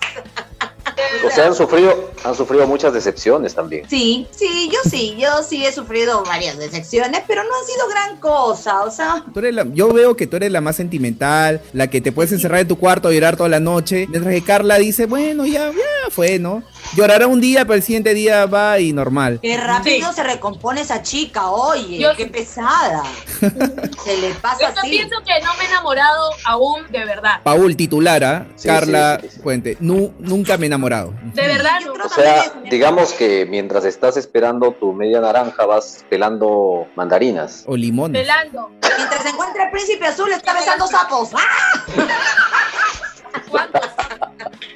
O 1.27 1.31
sea, 1.31 1.47
han 1.47 1.55
sufrido, 1.55 2.11
han 2.25 2.35
sufrido 2.35 2.67
muchas 2.67 2.93
decepciones 2.93 3.55
también. 3.55 3.89
Sí, 3.89 4.27
sí, 4.31 4.71
yo 4.73 4.79
sí, 4.89 5.17
yo 5.19 5.43
sí 5.43 5.65
he 5.65 5.73
sufrido 5.73 6.23
varias 6.25 6.59
decepciones, 6.59 7.23
pero 7.27 7.43
no 7.43 7.51
han 7.59 7.67
sido 7.67 7.89
gran 7.89 8.21
cosa, 8.21 8.83
o 8.85 8.91
sea, 8.91 9.25
Tú 9.33 9.41
eres 9.41 9.55
la- 9.55 9.67
yo 9.73 9.89
veo 9.93 10.17
que 10.17 10.27
tú 10.27 10.37
eres 10.37 10.51
la 10.53 10.61
más 10.61 10.77
sentimental, 10.77 11.61
la 11.73 11.89
que 11.89 12.01
te 12.01 12.13
puedes 12.13 12.33
encerrar 12.33 12.61
en 12.61 12.69
tu 12.69 12.79
cuarto 12.79 13.11
y 13.11 13.15
llorar 13.15 13.37
toda 13.37 13.49
la 13.49 13.61
noche, 13.61 14.07
mientras 14.09 14.35
que 14.35 14.43
Carla 14.43 14.77
dice, 14.79 15.07
bueno, 15.07 15.47
ya, 15.47 15.71
ya 15.71 16.11
fue, 16.11 16.39
¿no? 16.39 16.63
Llorará 16.97 17.27
un 17.27 17.41
día, 17.41 17.65
pero 17.65 17.75
el 17.75 17.83
siguiente 17.83 18.15
día 18.15 18.47
va 18.47 18.79
y 18.79 18.93
normal. 18.93 19.39
qué 19.43 19.57
rápido 19.57 20.09
Sí. 20.11 20.15
se 20.17 20.23
recompone 20.23 20.81
esa 20.83 21.03
chica, 21.03 21.51
oye, 21.51 21.99
Yo 21.99 22.15
qué 22.17 22.27
pesada. 22.27 23.03
se 24.05 24.17
le 24.19 24.35
pasa 24.41 24.73
Yo 24.73 24.81
así. 24.81 24.91
pienso 24.91 25.17
que 25.27 25.43
no 25.45 25.55
me 25.55 25.65
he 25.65 25.67
enamorado 25.69 26.31
aún 26.45 26.87
de 26.91 27.05
verdad. 27.05 27.41
Paul 27.43 27.77
titulara, 27.77 28.47
Sí, 28.57 28.69
Carla 28.69 29.19
sí, 29.21 29.29
sí, 29.29 29.35
sí. 29.37 29.41
Puente, 29.43 29.77
nu- 29.81 30.15
nunca 30.19 30.57
me 30.57 30.67
he 30.67 30.69
enamorado. 30.69 31.13
De 31.35 31.47
verdad, 31.47 31.81
Yo 31.85 31.93
creo 31.95 32.07
O 32.07 32.09
sea, 32.09 32.53
digamos 32.71 33.13
que 33.13 33.47
mientras 33.47 33.85
estás 33.85 34.17
esperando 34.17 34.73
tu 34.73 34.93
media 34.93 35.21
naranja, 35.21 35.65
vas 35.67 36.05
pelando 36.09 36.87
mandarinas. 36.95 37.65
O 37.67 37.77
limones. 37.77 38.21
Pelando. 38.23 38.71
Mientras 38.97 39.23
se 39.23 39.29
encuentra 39.31 39.65
el 39.65 39.71
príncipe 39.71 40.07
azul, 40.07 40.31
está 40.33 40.53
besando 40.55 40.87
sapos. 40.87 41.31
¡Ah! 41.35 41.85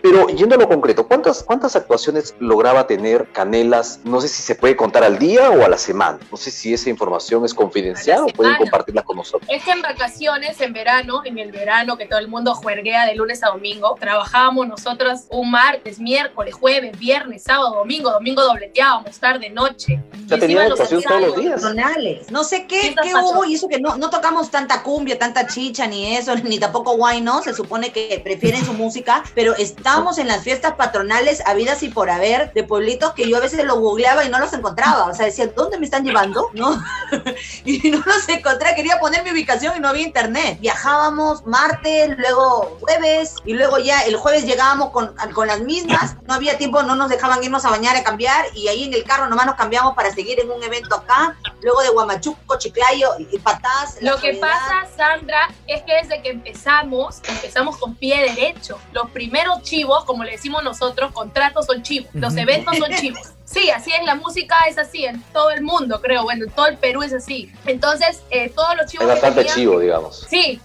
Pero 0.03 0.29
yendo 0.29 0.55
a 0.55 0.59
lo 0.59 0.69
concreto, 0.69 1.07
¿cuántas, 1.07 1.43
¿cuántas 1.43 1.77
actuaciones 1.77 2.35
lograba 2.39 2.87
tener 2.87 3.29
Canelas? 3.33 4.01
No 4.05 4.21
sé 4.21 4.29
si 4.29 4.43
se 4.43 4.55
puede 4.55 4.77
contar 4.77 5.03
al 5.03 5.19
día 5.19 5.51
o 5.51 5.65
a 5.65 5.69
la 5.69 5.79
semana. 5.79 6.19
No 6.31 6.37
sé 6.37 6.51
si 6.51 6.73
esa 6.73 6.89
información 6.89 7.45
es 7.45 7.53
confidencial 7.53 8.23
o 8.23 8.27
pueden 8.29 8.57
compartirla 8.57 9.03
con 9.03 9.17
nosotros. 9.17 9.49
Es 9.53 9.65
que 9.65 9.73
en 9.73 9.83
vacaciones, 9.83 10.61
en 10.61 10.73
verano, 10.73 11.23
en 11.25 11.39
el 11.39 11.53
verano 11.53 11.97
que 11.97 12.07
todo 12.07 12.19
el 12.21 12.29
mundo 12.29 12.55
juerguea 12.55 13.07
de 13.07 13.17
lunes 13.17 13.43
a 13.43 13.49
domingo, 13.49 13.97
trabajábamos 13.99 14.69
nosotros 14.69 15.23
un 15.31 15.51
martes, 15.51 15.99
miércoles, 15.99 16.55
jueves, 16.55 16.99
viernes, 16.99 17.43
sábado, 17.43 17.75
domingo, 17.75 18.11
domingo 18.11 18.43
dobleteábamos, 18.43 19.19
tarde, 19.19 19.51
noche. 19.51 20.03
Ya 20.27 20.37
los 20.37 20.73
actuación 20.73 21.03
todos 21.03 21.21
los 21.21 21.37
días. 21.37 21.55
patronales. 21.61 22.31
No 22.31 22.45
sé 22.45 22.67
qué, 22.67 22.95
qué 23.03 23.15
hubo 23.15 23.45
y 23.45 23.55
eso 23.55 23.69
que 23.69 23.81
no, 23.81 23.97
no 23.97 24.11
tocamos 24.11 24.51
tanta 24.51 24.83
cumbia, 24.83 25.19
tanta 25.19 25.47
chicha, 25.47 25.87
ni 25.87 26.17
eso, 26.17 26.35
ni 26.45 26.59
tampoco 26.59 26.97
guay, 26.97 27.21
¿no? 27.21 27.43
Se 27.43 27.53
supone 27.53 27.91
que 27.91 28.21
prefieren 28.49 28.65
su 28.65 28.83
música, 28.83 29.25
pero 29.35 29.55
estamos 29.57 30.17
en 30.17 30.27
las 30.27 30.43
fiestas 30.43 30.73
patronales 30.73 31.43
habidas 31.45 31.83
y 31.83 31.91
por 31.91 32.09
haber 32.09 32.51
de 32.55 32.65
pueblitos 32.65 33.13
que 33.13 33.29
yo 33.29 33.37
a 33.37 33.41
veces 33.41 33.63
los 33.63 33.79
googleaba 33.79 34.25
y 34.25 34.31
no 34.31 34.39
los 34.39 34.55
encontraba. 34.55 35.05
O 35.05 35.15
sea, 35.15 35.27
decía, 35.27 35.49
¿dónde 35.49 35.79
me 35.79 35.85
están 35.85 36.03
llevando? 36.03 36.49
¿No? 36.55 36.83
y 37.67 37.91
no 37.91 37.99
los 37.99 38.27
encontré, 38.31 38.75
quería 38.75 38.99
poner 39.01 39.23
mi 39.23 39.33
ubicación 39.33 39.75
y 39.77 39.81
no 39.81 39.89
había 39.89 40.05
internet. 40.05 40.59
Viajábamos 40.61 41.47
martes, 41.47 42.17
luego 42.17 42.79
jueves, 42.81 43.35
y 43.45 43.53
luego 43.53 43.77
ya 43.81 44.01
el 44.07 44.17
jueves 44.17 44.47
llegábamos 44.47 44.93
con, 44.93 45.15
con 45.35 45.47
las 45.47 45.61
mismas. 45.61 46.17
No 46.27 46.33
había 46.33 46.57
tiempo, 46.57 46.83
no 46.83 46.95
nos 46.95 47.11
dejaban 47.11 47.45
irnos 47.45 47.67
a 47.67 47.71
bañar, 47.71 47.97
a 47.97 48.03
cambiar, 48.03 48.47
y 48.55 48.69
ahí 48.69 48.85
en 48.85 48.95
el 48.95 49.05
carro 49.05 49.29
nomás 49.29 49.45
nos 49.45 49.57
cambiamos 49.57 49.95
para 49.95 50.11
seguir 50.11 50.41
en 50.41 50.51
un 50.51 50.63
evento 50.63 50.95
acá. 50.95 51.37
Luego 51.61 51.83
de 51.83 51.91
Guamachuco, 51.91 52.57
Chiclayo 52.57 53.11
y, 53.19 53.39
Patás. 53.41 53.99
Lo 54.01 54.17
que 54.19 54.35
pasa, 54.35 54.87
Sandra, 54.97 55.51
es 55.67 55.83
que 55.83 55.93
desde 56.03 56.23
que 56.23 56.31
empezamos, 56.31 57.21
empezamos 57.29 57.77
con 57.77 57.95
pie 57.95 58.38
derecho. 58.41 58.79
Los 58.93 59.11
primeros 59.11 59.63
chivos, 59.63 60.05
como 60.05 60.25
le 60.25 60.33
decimos 60.33 60.63
nosotros, 60.63 61.13
contratos 61.13 61.67
son 61.67 61.83
chivos. 61.83 62.09
Los 62.15 62.37
eventos 62.37 62.77
son 62.79 62.91
chivos. 63.01 63.21
Sí, 63.45 63.71
así 63.71 63.91
es, 63.93 64.05
la 64.05 64.15
música 64.15 64.55
es 64.69 64.77
así, 64.77 65.07
en 65.07 65.23
todo 65.33 65.51
el 65.51 65.63
mundo, 65.63 66.03
creo. 66.03 66.23
Bueno, 66.25 66.45
en 66.45 66.51
todo 66.51 66.67
el 66.67 66.77
Perú 66.77 67.03
es 67.03 67.15
así. 67.15 67.51
Entonces, 67.65 68.21
eh, 68.31 68.51
todos 68.51 68.77
los 68.77 68.91
chivos 68.91 69.05
Es 69.07 69.13
bastante 69.13 69.47
chivo, 69.47 69.81
digamos. 69.81 70.27
Sí, 70.29 70.61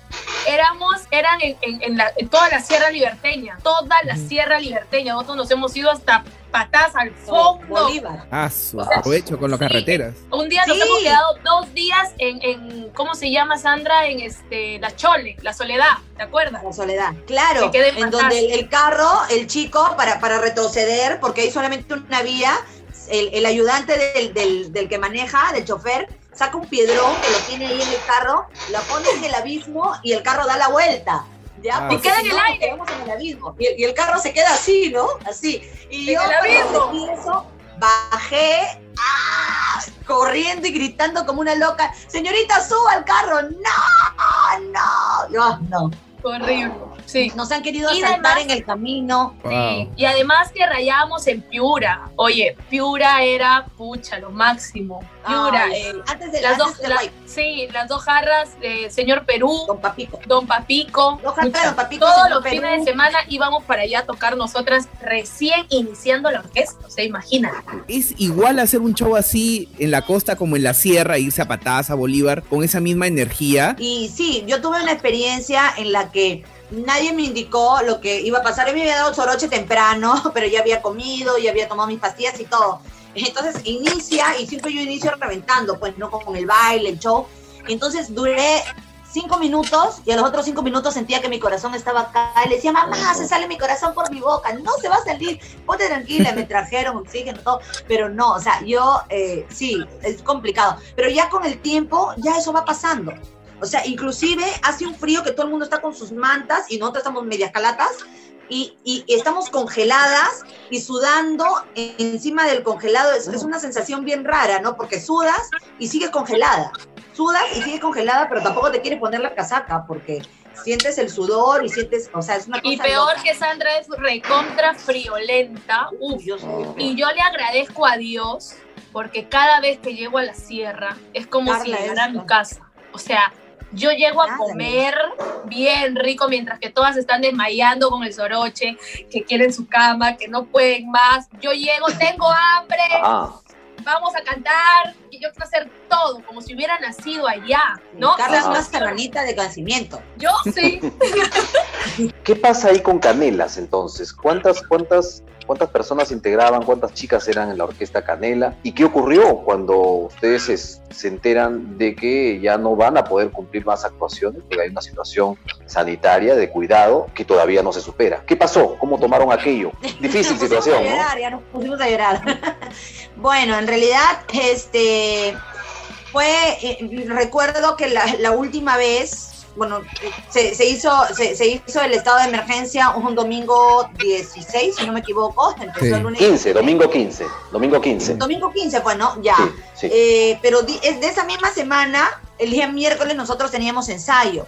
éramos, 0.46 0.98
eran 1.12 1.40
en, 1.42 1.58
en- 1.62 1.82
en 1.82 1.98
la- 1.98 2.12
en 2.18 2.28
toda 2.28 2.50
la 2.50 2.60
Sierra 2.62 2.90
Liberteña, 2.92 3.58
toda 3.64 3.96
la. 4.04 4.18
Sierra 4.18 4.60
Liberteña. 4.60 5.14
Nosotros 5.14 5.38
nos 5.38 5.52
hemos 5.52 5.76
ido 5.78 5.90
hasta 5.92 6.24
Patás 6.54 6.96
al 6.96 7.10
fondo. 7.16 7.66
Bolívar. 7.68 8.28
Ah, 8.30 8.48
su 8.48 8.80
aprovecho 8.80 9.40
con 9.40 9.50
las 9.50 9.60
Sí. 9.60 9.66
carreteras. 9.66 10.14
Un 10.30 10.48
día 10.48 10.64
nos 10.68 10.78
Sí. 10.78 10.84
hemos 10.84 11.00
quedado 11.00 11.38
dos 11.44 11.74
días 11.74 12.12
en, 12.20 12.40
en, 12.44 12.90
¿cómo 12.92 13.16
se 13.16 13.32
llama 13.32 13.58
Sandra? 13.58 14.06
En 14.06 14.20
este, 14.20 14.78
la 14.78 14.96
Chole, 14.96 15.36
la 15.42 15.52
Soledad, 15.52 15.98
¿te 16.16 16.22
acuerdas? 16.22 16.64
La 16.64 16.72
soledad, 16.72 17.12
claro, 17.26 17.72
Que 17.72 17.88
en 17.90 18.12
donde 18.12 18.38
el, 18.38 18.52
el 18.52 18.70
carro, 18.70 19.10
el 19.32 19.48
chico, 19.48 19.96
para, 19.98 20.20
para 20.20 20.38
retroceder, 20.38 21.20
porque 21.20 21.42
hay 21.42 21.50
solamente 21.52 21.92
una 21.96 22.22
vía, 22.22 22.54
el, 23.10 23.30
el 23.34 23.46
ayudante 23.48 23.98
del, 23.98 24.34
del- 24.36 24.72
del 24.72 24.88
que 24.88 25.00
maneja, 25.00 25.52
del 25.54 25.66
chofer, 25.66 26.08
saca 26.36 26.56
un 26.56 26.68
piedrón 26.68 27.16
que 27.20 27.32
lo 27.32 27.38
tiene 27.48 27.66
ahí 27.66 27.82
en 27.82 27.90
el 27.90 28.00
carro, 28.06 28.46
la 28.70 28.80
pone 28.82 29.10
en 29.18 29.24
el 29.24 29.34
abismo 29.34 29.92
y 30.04 30.14
el 30.14 30.22
carro 30.22 30.46
da 30.46 30.56
la 30.58 30.68
vuelta. 30.68 31.26
¿Ya? 31.64 31.78
Ah. 31.78 31.88
Porque 31.90 31.96
Y 31.96 32.02
queda 32.02 32.16
en 32.20 32.22
si 32.24 32.30
el 32.30 32.36
no, 32.38 32.44
aire. 32.44 32.60
quedamos 32.60 32.88
en 32.92 33.02
el 33.02 33.12
abismo. 33.12 33.56
Y, 33.60 33.82
y 33.82 33.84
el 33.86 33.94
carro 33.94 34.20
se 34.20 34.34
queda 34.34 34.54
así, 34.54 34.92
¿no? 34.94 35.08
Así. 35.28 35.64
Y 35.90 36.10
En 36.10 36.16
yo 36.16 36.22
el 36.22 36.34
abismo. 36.34 37.10
eso, 37.12 37.46
bajé 37.80 38.82
¡ah! 39.00 39.82
corriendo 40.06 40.68
y 40.68 40.72
gritando 40.72 41.26
como 41.26 41.42
una 41.42 41.56
loca, 41.56 41.94
señorita, 42.08 42.62
suba 42.68 42.92
al 42.94 43.06
carro. 43.06 43.42
No, 43.44 44.60
no. 44.72 45.30
Yo, 45.34 45.42
"Ah, 45.44 45.60
no. 45.70 45.92
Horrible. 46.24 46.72
Sí. 47.14 47.32
Nos 47.36 47.52
han 47.52 47.62
querido 47.62 47.94
Y 47.94 48.02
asaltar 48.04 48.34
además- 48.38 48.44
en 48.44 48.52
el 48.52 48.66
camino. 48.66 49.36
Sí, 49.48 49.90
y 49.96 50.06
además 50.06 50.52
que 50.52 50.66
rayábamos 50.66 51.28
en 51.28 51.42
Piura. 51.44 52.10
Oye, 52.16 52.58
Piura 52.70 53.24
era 53.24 53.66
pucha, 53.78 54.18
lo 54.20 54.32
máximo. 54.32 55.00
Piura, 55.26 55.66
Ay, 55.72 55.74
eh, 55.82 55.94
antes 56.08 56.32
de 56.34 56.42
las 56.42 56.54
antes 56.54 56.68
dos, 56.68 56.78
de 56.80 56.90
la- 56.90 57.02
sí, 57.26 57.68
las 57.72 57.88
dos 57.88 58.02
jarras 58.04 58.60
de 58.60 58.90
señor 58.90 59.26
Perú, 59.26 59.64
Don 59.68 59.80
Papico. 59.80 60.20
Don 60.28 60.46
Papico. 60.48 61.20
De 61.24 61.30
pucha, 61.52 61.66
Don 61.68 61.76
Papico, 61.76 62.06
todos 62.06 62.30
los 62.30 62.44
Perú. 62.44 62.56
fines 62.58 62.80
de 62.80 62.92
semana 62.92 63.20
íbamos 63.30 63.64
para 63.64 63.84
allá 63.84 64.00
a 64.00 64.06
tocar 64.06 64.36
nosotras 64.36 64.88
recién 65.02 65.66
iniciando 65.70 66.30
la 66.32 66.40
orquesta. 66.40 66.86
O 66.86 66.90
sea, 66.90 67.04
imagínate. 67.06 67.56
Es 67.88 68.14
igual 68.18 68.60
hacer 68.60 68.80
un 68.82 68.96
show 68.96 69.16
así 69.16 69.70
en 69.80 69.92
la 69.92 70.02
costa 70.02 70.36
como 70.36 70.56
en 70.56 70.64
la 70.64 70.74
sierra, 70.74 71.18
irse 71.20 71.42
a 71.42 71.48
patadas 71.48 71.90
a 71.90 71.96
Bolívar, 71.96 72.44
con 72.44 72.64
esa 72.64 72.80
misma 72.80 73.08
energía. 73.08 73.76
Y 73.80 74.10
sí, 74.14 74.44
yo 74.48 74.62
tuve 74.62 74.82
una 74.82 74.92
experiencia 74.92 75.74
en 75.78 75.92
la 75.94 76.12
que 76.12 76.44
nadie 76.74 77.14
me 77.14 77.24
indicó 77.24 77.80
lo 77.86 78.02
que 78.02 78.22
iba 78.22 78.40
a 78.40 78.44
pasar. 78.44 78.68
Yo 78.68 78.74
me 78.74 78.82
había 78.82 78.98
dado 78.98 79.14
soroche 79.14 79.48
temprano, 79.48 80.22
pero 80.34 80.48
ya 80.48 80.62
había 80.62 80.82
comido, 80.82 81.38
ya 81.38 81.52
había 81.52 81.68
tomado 81.68 81.88
mis 81.88 82.00
pastillas 82.00 82.40
y 82.40 82.46
todo. 82.46 82.82
Entonces 83.16 83.62
inicia, 83.64 84.40
y 84.40 84.48
siempre 84.48 84.74
yo 84.74 84.82
inicio 84.82 85.12
reventando, 85.20 85.80
pues, 85.80 85.98
¿no? 85.98 86.10
Con 86.10 86.36
el 86.36 86.46
baile, 86.46 86.90
el 86.90 87.00
show. 87.00 87.28
Entonces 87.68 88.14
duré 88.14 88.64
cinco 89.14 89.38
minutos 89.38 90.02
y 90.06 90.12
a 90.12 90.16
los 90.16 90.26
otros 90.26 90.44
cinco 90.44 90.64
minutos 90.64 90.96
sentía 90.96 91.22
que 91.22 91.30
mi 91.30 91.40
corazón 91.40 91.76
estaba 91.76 92.02
acá. 92.02 92.34
Y 92.46 92.50
le 92.50 92.56
decía, 92.56 92.72
mamá, 92.72 93.14
se 93.14 93.28
sale 93.28 93.48
mi 93.48 93.58
corazón 93.58 93.94
por 93.94 94.12
mi 94.12 94.20
boca. 94.20 94.52
No 94.54 94.72
se 94.82 94.90
va 94.90 94.96
a 94.96 95.04
salir. 95.04 95.40
Ponte 95.66 95.88
tranquila. 95.88 96.34
Me 96.34 96.44
trajeron 96.44 96.98
oxígeno, 96.98 97.40
todo. 97.42 97.60
Pero 97.88 98.10
no, 98.10 98.34
o 98.34 98.40
sea, 98.40 98.62
yo, 98.66 99.02
eh, 99.10 99.46
sí, 99.50 99.86
es 100.02 100.24
complicado. 100.24 100.78
Pero 100.96 101.10
ya 101.10 101.30
con 101.30 101.46
el 101.46 101.60
tiempo, 101.60 102.14
ya 102.18 102.38
eso 102.38 102.52
va 102.52 102.66
pasando. 102.66 103.14
O 103.64 103.66
sea, 103.66 103.86
inclusive 103.88 104.44
hace 104.62 104.86
un 104.86 104.94
frío 104.94 105.24
que 105.24 105.32
todo 105.32 105.46
el 105.46 105.50
mundo 105.52 105.64
está 105.64 105.80
con 105.80 105.96
sus 105.96 106.12
mantas 106.12 106.70
y 106.70 106.78
nosotros 106.78 107.02
estamos 107.02 107.24
medias 107.24 107.52
calatas 107.52 107.92
y, 108.50 108.76
y 108.84 109.06
estamos 109.08 109.50
congeladas 109.50 110.44
y 110.70 110.82
sudando 110.82 111.46
encima 111.76 112.46
del 112.46 112.62
congelado. 112.62 113.14
Es, 113.14 113.30
es 113.30 113.42
una 113.44 113.60
sensación 113.60 114.04
bien 114.04 114.26
rara, 114.26 114.60
¿no? 114.60 114.76
Porque 114.76 115.00
sudas 115.00 115.50
y 115.80 115.88
sigues 115.88 116.10
congelada. 116.10 116.74
Sudas 117.14 117.44
y 117.56 117.62
sigues 117.62 117.80
congelada, 117.80 118.28
pero 118.28 118.44
tampoco 118.44 118.70
te 118.70 118.82
quieres 118.82 119.00
poner 119.00 119.22
la 119.22 119.34
casaca 119.34 119.86
porque 119.88 120.22
sientes 120.62 120.98
el 120.98 121.10
sudor 121.10 121.64
y 121.64 121.70
sientes, 121.70 122.10
o 122.14 122.22
sea, 122.22 122.36
es 122.36 122.48
una 122.48 122.62
cosa 122.62 122.74
Y 122.74 122.78
peor 122.78 123.12
loca. 123.12 123.24
que 123.24 123.34
Sandra 123.34 123.78
es 123.78 123.88
recontra 123.88 124.74
friolenta. 124.74 125.88
Uf, 126.02 126.22
Y 126.78 126.96
yo 126.96 127.08
le 127.12 127.22
agradezco 127.22 127.86
a 127.86 127.96
Dios 127.96 128.56
porque 128.92 129.30
cada 129.30 129.62
vez 129.62 129.80
que 129.80 129.96
llego 129.96 130.18
a 130.18 130.24
la 130.24 130.34
sierra 130.34 130.98
es 131.14 131.28
como 131.28 131.54
si 131.54 131.72
Carla, 131.72 131.80
llegara 131.80 132.04
a 132.04 132.10
mi 132.10 132.26
casa. 132.26 132.62
O 132.92 133.00
sea, 133.00 133.34
yo 133.74 133.92
llego 133.92 134.22
a 134.22 134.38
comer 134.38 134.96
bien 135.46 135.96
rico 135.96 136.28
mientras 136.28 136.60
que 136.60 136.70
todas 136.70 136.98
están 136.98 137.22
desmayando 137.22 137.90
con 137.90 138.04
el 138.04 138.14
soroche, 138.14 138.78
que 139.10 139.24
quieren 139.24 139.54
su 139.54 139.68
cama, 139.68 140.18
que 140.18 140.28
no 140.28 140.46
pueden 140.46 140.90
más. 140.90 141.28
Yo 141.42 141.52
llego, 141.52 141.88
tengo 142.00 142.28
hambre, 142.28 142.82
Ah, 143.02 143.34
vamos 143.84 144.16
a 144.16 144.24
cantar, 144.24 144.96
y 145.10 145.20
yo 145.20 145.30
quiero 145.32 145.46
hacer 145.46 145.70
todo 145.90 146.22
como 146.26 146.42
si 146.42 146.56
hubiera 146.56 146.80
nacido 146.80 147.28
allá, 147.28 147.80
¿no? 147.98 148.16
Carla 148.16 148.48
una 148.48 148.64
serranita 148.64 149.24
de 149.24 149.36
nacimiento. 149.36 150.02
Yo 150.18 150.30
sí. 150.54 150.80
¿Qué 152.24 152.36
pasa 152.36 152.70
ahí 152.70 152.80
con 152.82 153.00
Canelas 153.00 153.58
entonces? 153.58 154.14
¿Cuántas, 154.14 154.66
cuántas, 154.68 155.24
cuántas 155.46 155.70
personas 155.70 156.12
integraban, 156.12 156.64
cuántas 156.64 156.94
chicas 156.94 157.28
eran 157.28 157.50
en 157.52 157.58
la 157.58 157.66
orquesta 157.66 158.04
Canela? 158.04 158.56
¿Y 158.64 158.72
qué 158.72 158.86
ocurrió 158.86 159.38
cuando 159.38 159.78
ustedes 159.78 160.44
se, 160.44 160.58
se 160.58 161.08
enteran 161.08 161.78
de 161.78 161.96
que 161.96 162.40
ya 162.40 162.58
no 162.58 162.76
van 162.76 162.98
a 162.98 163.04
poder 163.04 163.32
cumplir 163.32 163.66
más 163.66 163.86
actuaciones? 163.86 164.42
Porque 164.44 164.62
hay 164.62 164.70
una 164.70 164.82
situación 164.82 165.38
sanitaria 165.66 166.36
de 166.36 166.50
cuidado 166.50 167.08
que 167.14 167.26
todavía 167.26 167.64
no 167.64 167.74
se 167.74 167.82
supera. 167.82 168.24
¿Qué 168.26 168.36
pasó? 168.36 168.78
¿Cómo 168.80 169.00
tomaron 169.00 169.32
aquello? 169.32 169.72
Difícil 170.00 170.38
situación, 170.40 170.86
a 170.86 171.14
¿no? 171.14 171.20
ya 171.20 171.30
nos 171.30 171.42
pusimos 171.44 171.80
a 171.80 171.90
llorar. 171.90 172.22
bueno, 173.16 173.58
en 173.58 173.68
realidad, 173.68 174.22
este, 174.34 175.36
fue, 176.12 176.28
eh, 176.62 177.06
recuerdo 177.08 177.76
que 177.76 177.90
la, 177.90 178.06
la 178.20 178.32
última 178.32 178.78
vez, 178.78 179.33
bueno, 179.56 179.80
eh, 180.02 180.12
se, 180.30 180.56
se 180.56 180.66
hizo, 180.66 180.92
se, 181.16 181.36
se 181.36 181.48
hizo 181.48 181.82
el 181.82 181.94
estado 181.94 182.20
de 182.20 182.26
emergencia 182.26 182.90
un 182.92 183.14
domingo 183.16 183.90
16, 184.00 184.76
si 184.76 184.86
no 184.86 184.94
me 184.94 185.00
equivoco, 185.02 185.54
empezó 185.60 185.86
Sí. 185.86 185.92
el 185.94 186.02
lunes. 186.02 186.20
15, 186.20 186.54
domingo 186.54 186.90
15, 186.90 187.26
domingo 187.52 187.82
15. 187.82 188.16
Domingo 188.16 188.52
15, 188.52 188.80
bueno, 188.80 189.18
ya. 189.22 189.36
Sí, 189.38 189.44
sí. 189.76 189.90
Eh, 189.92 190.40
pero 190.42 190.62
di- 190.64 190.80
es 190.84 191.00
de 191.00 191.08
esa 191.08 191.24
misma 191.24 191.52
semana, 191.52 192.10
el 192.40 192.52
día 192.52 192.68
miércoles, 192.68 193.16
nosotros 193.16 193.52
teníamos 193.52 193.90
ensayo. 193.90 194.48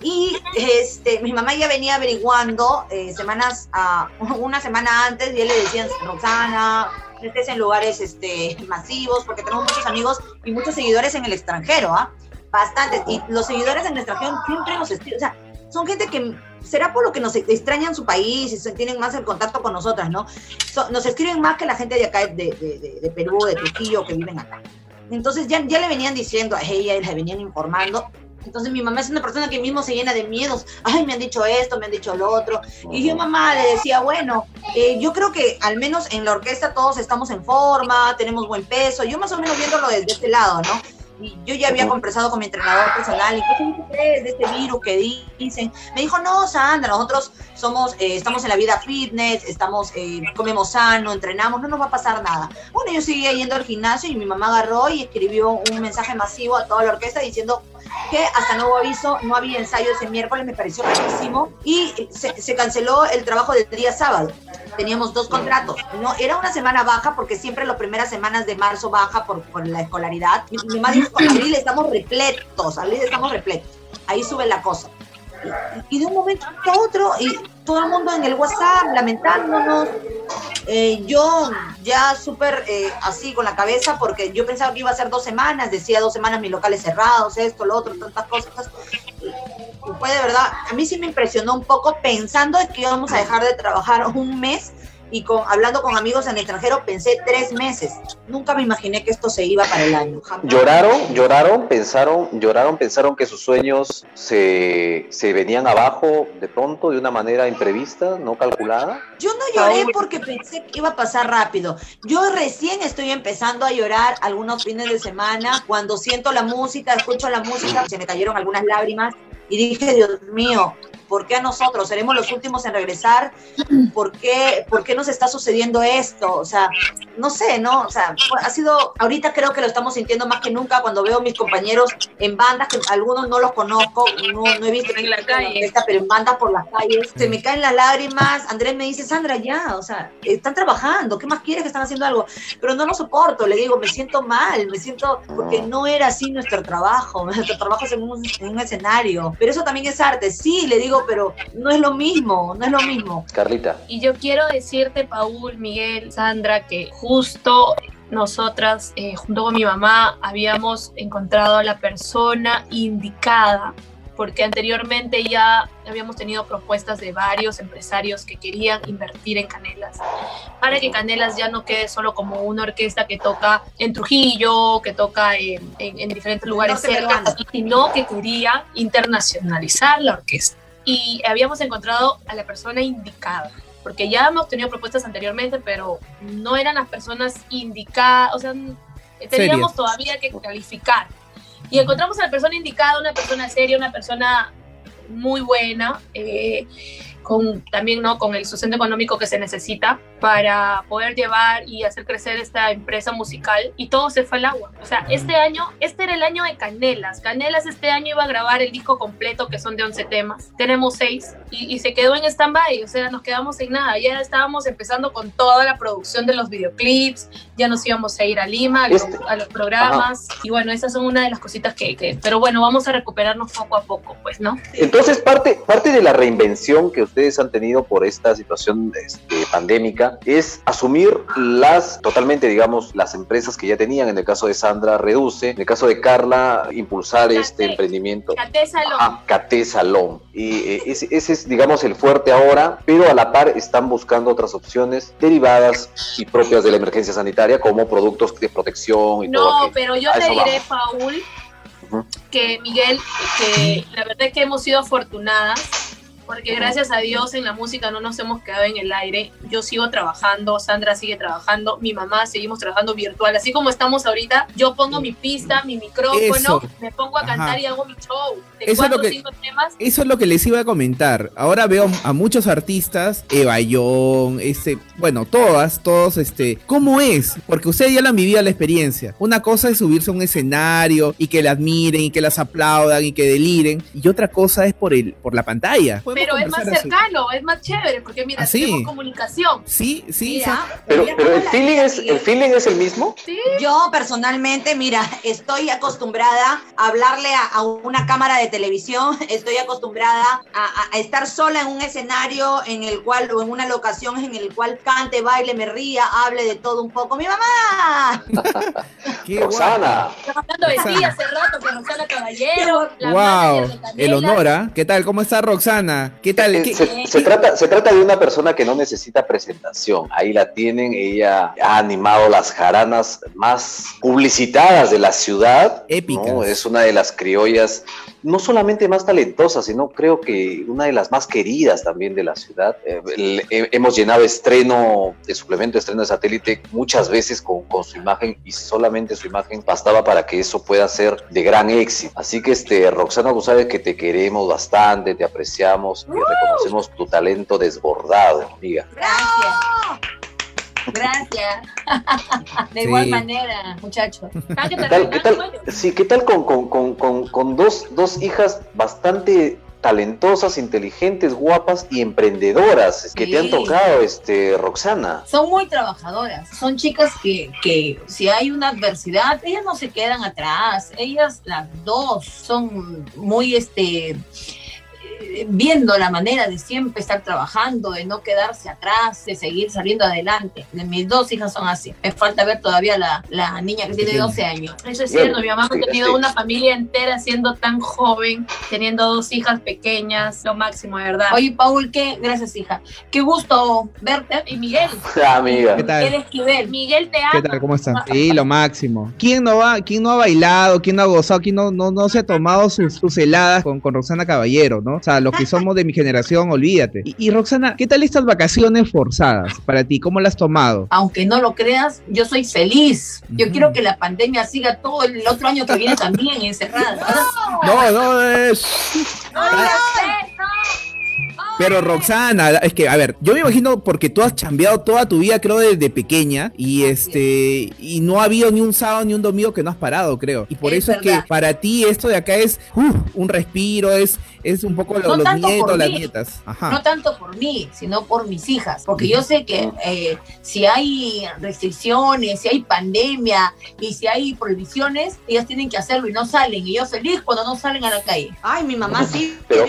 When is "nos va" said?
51.68-51.86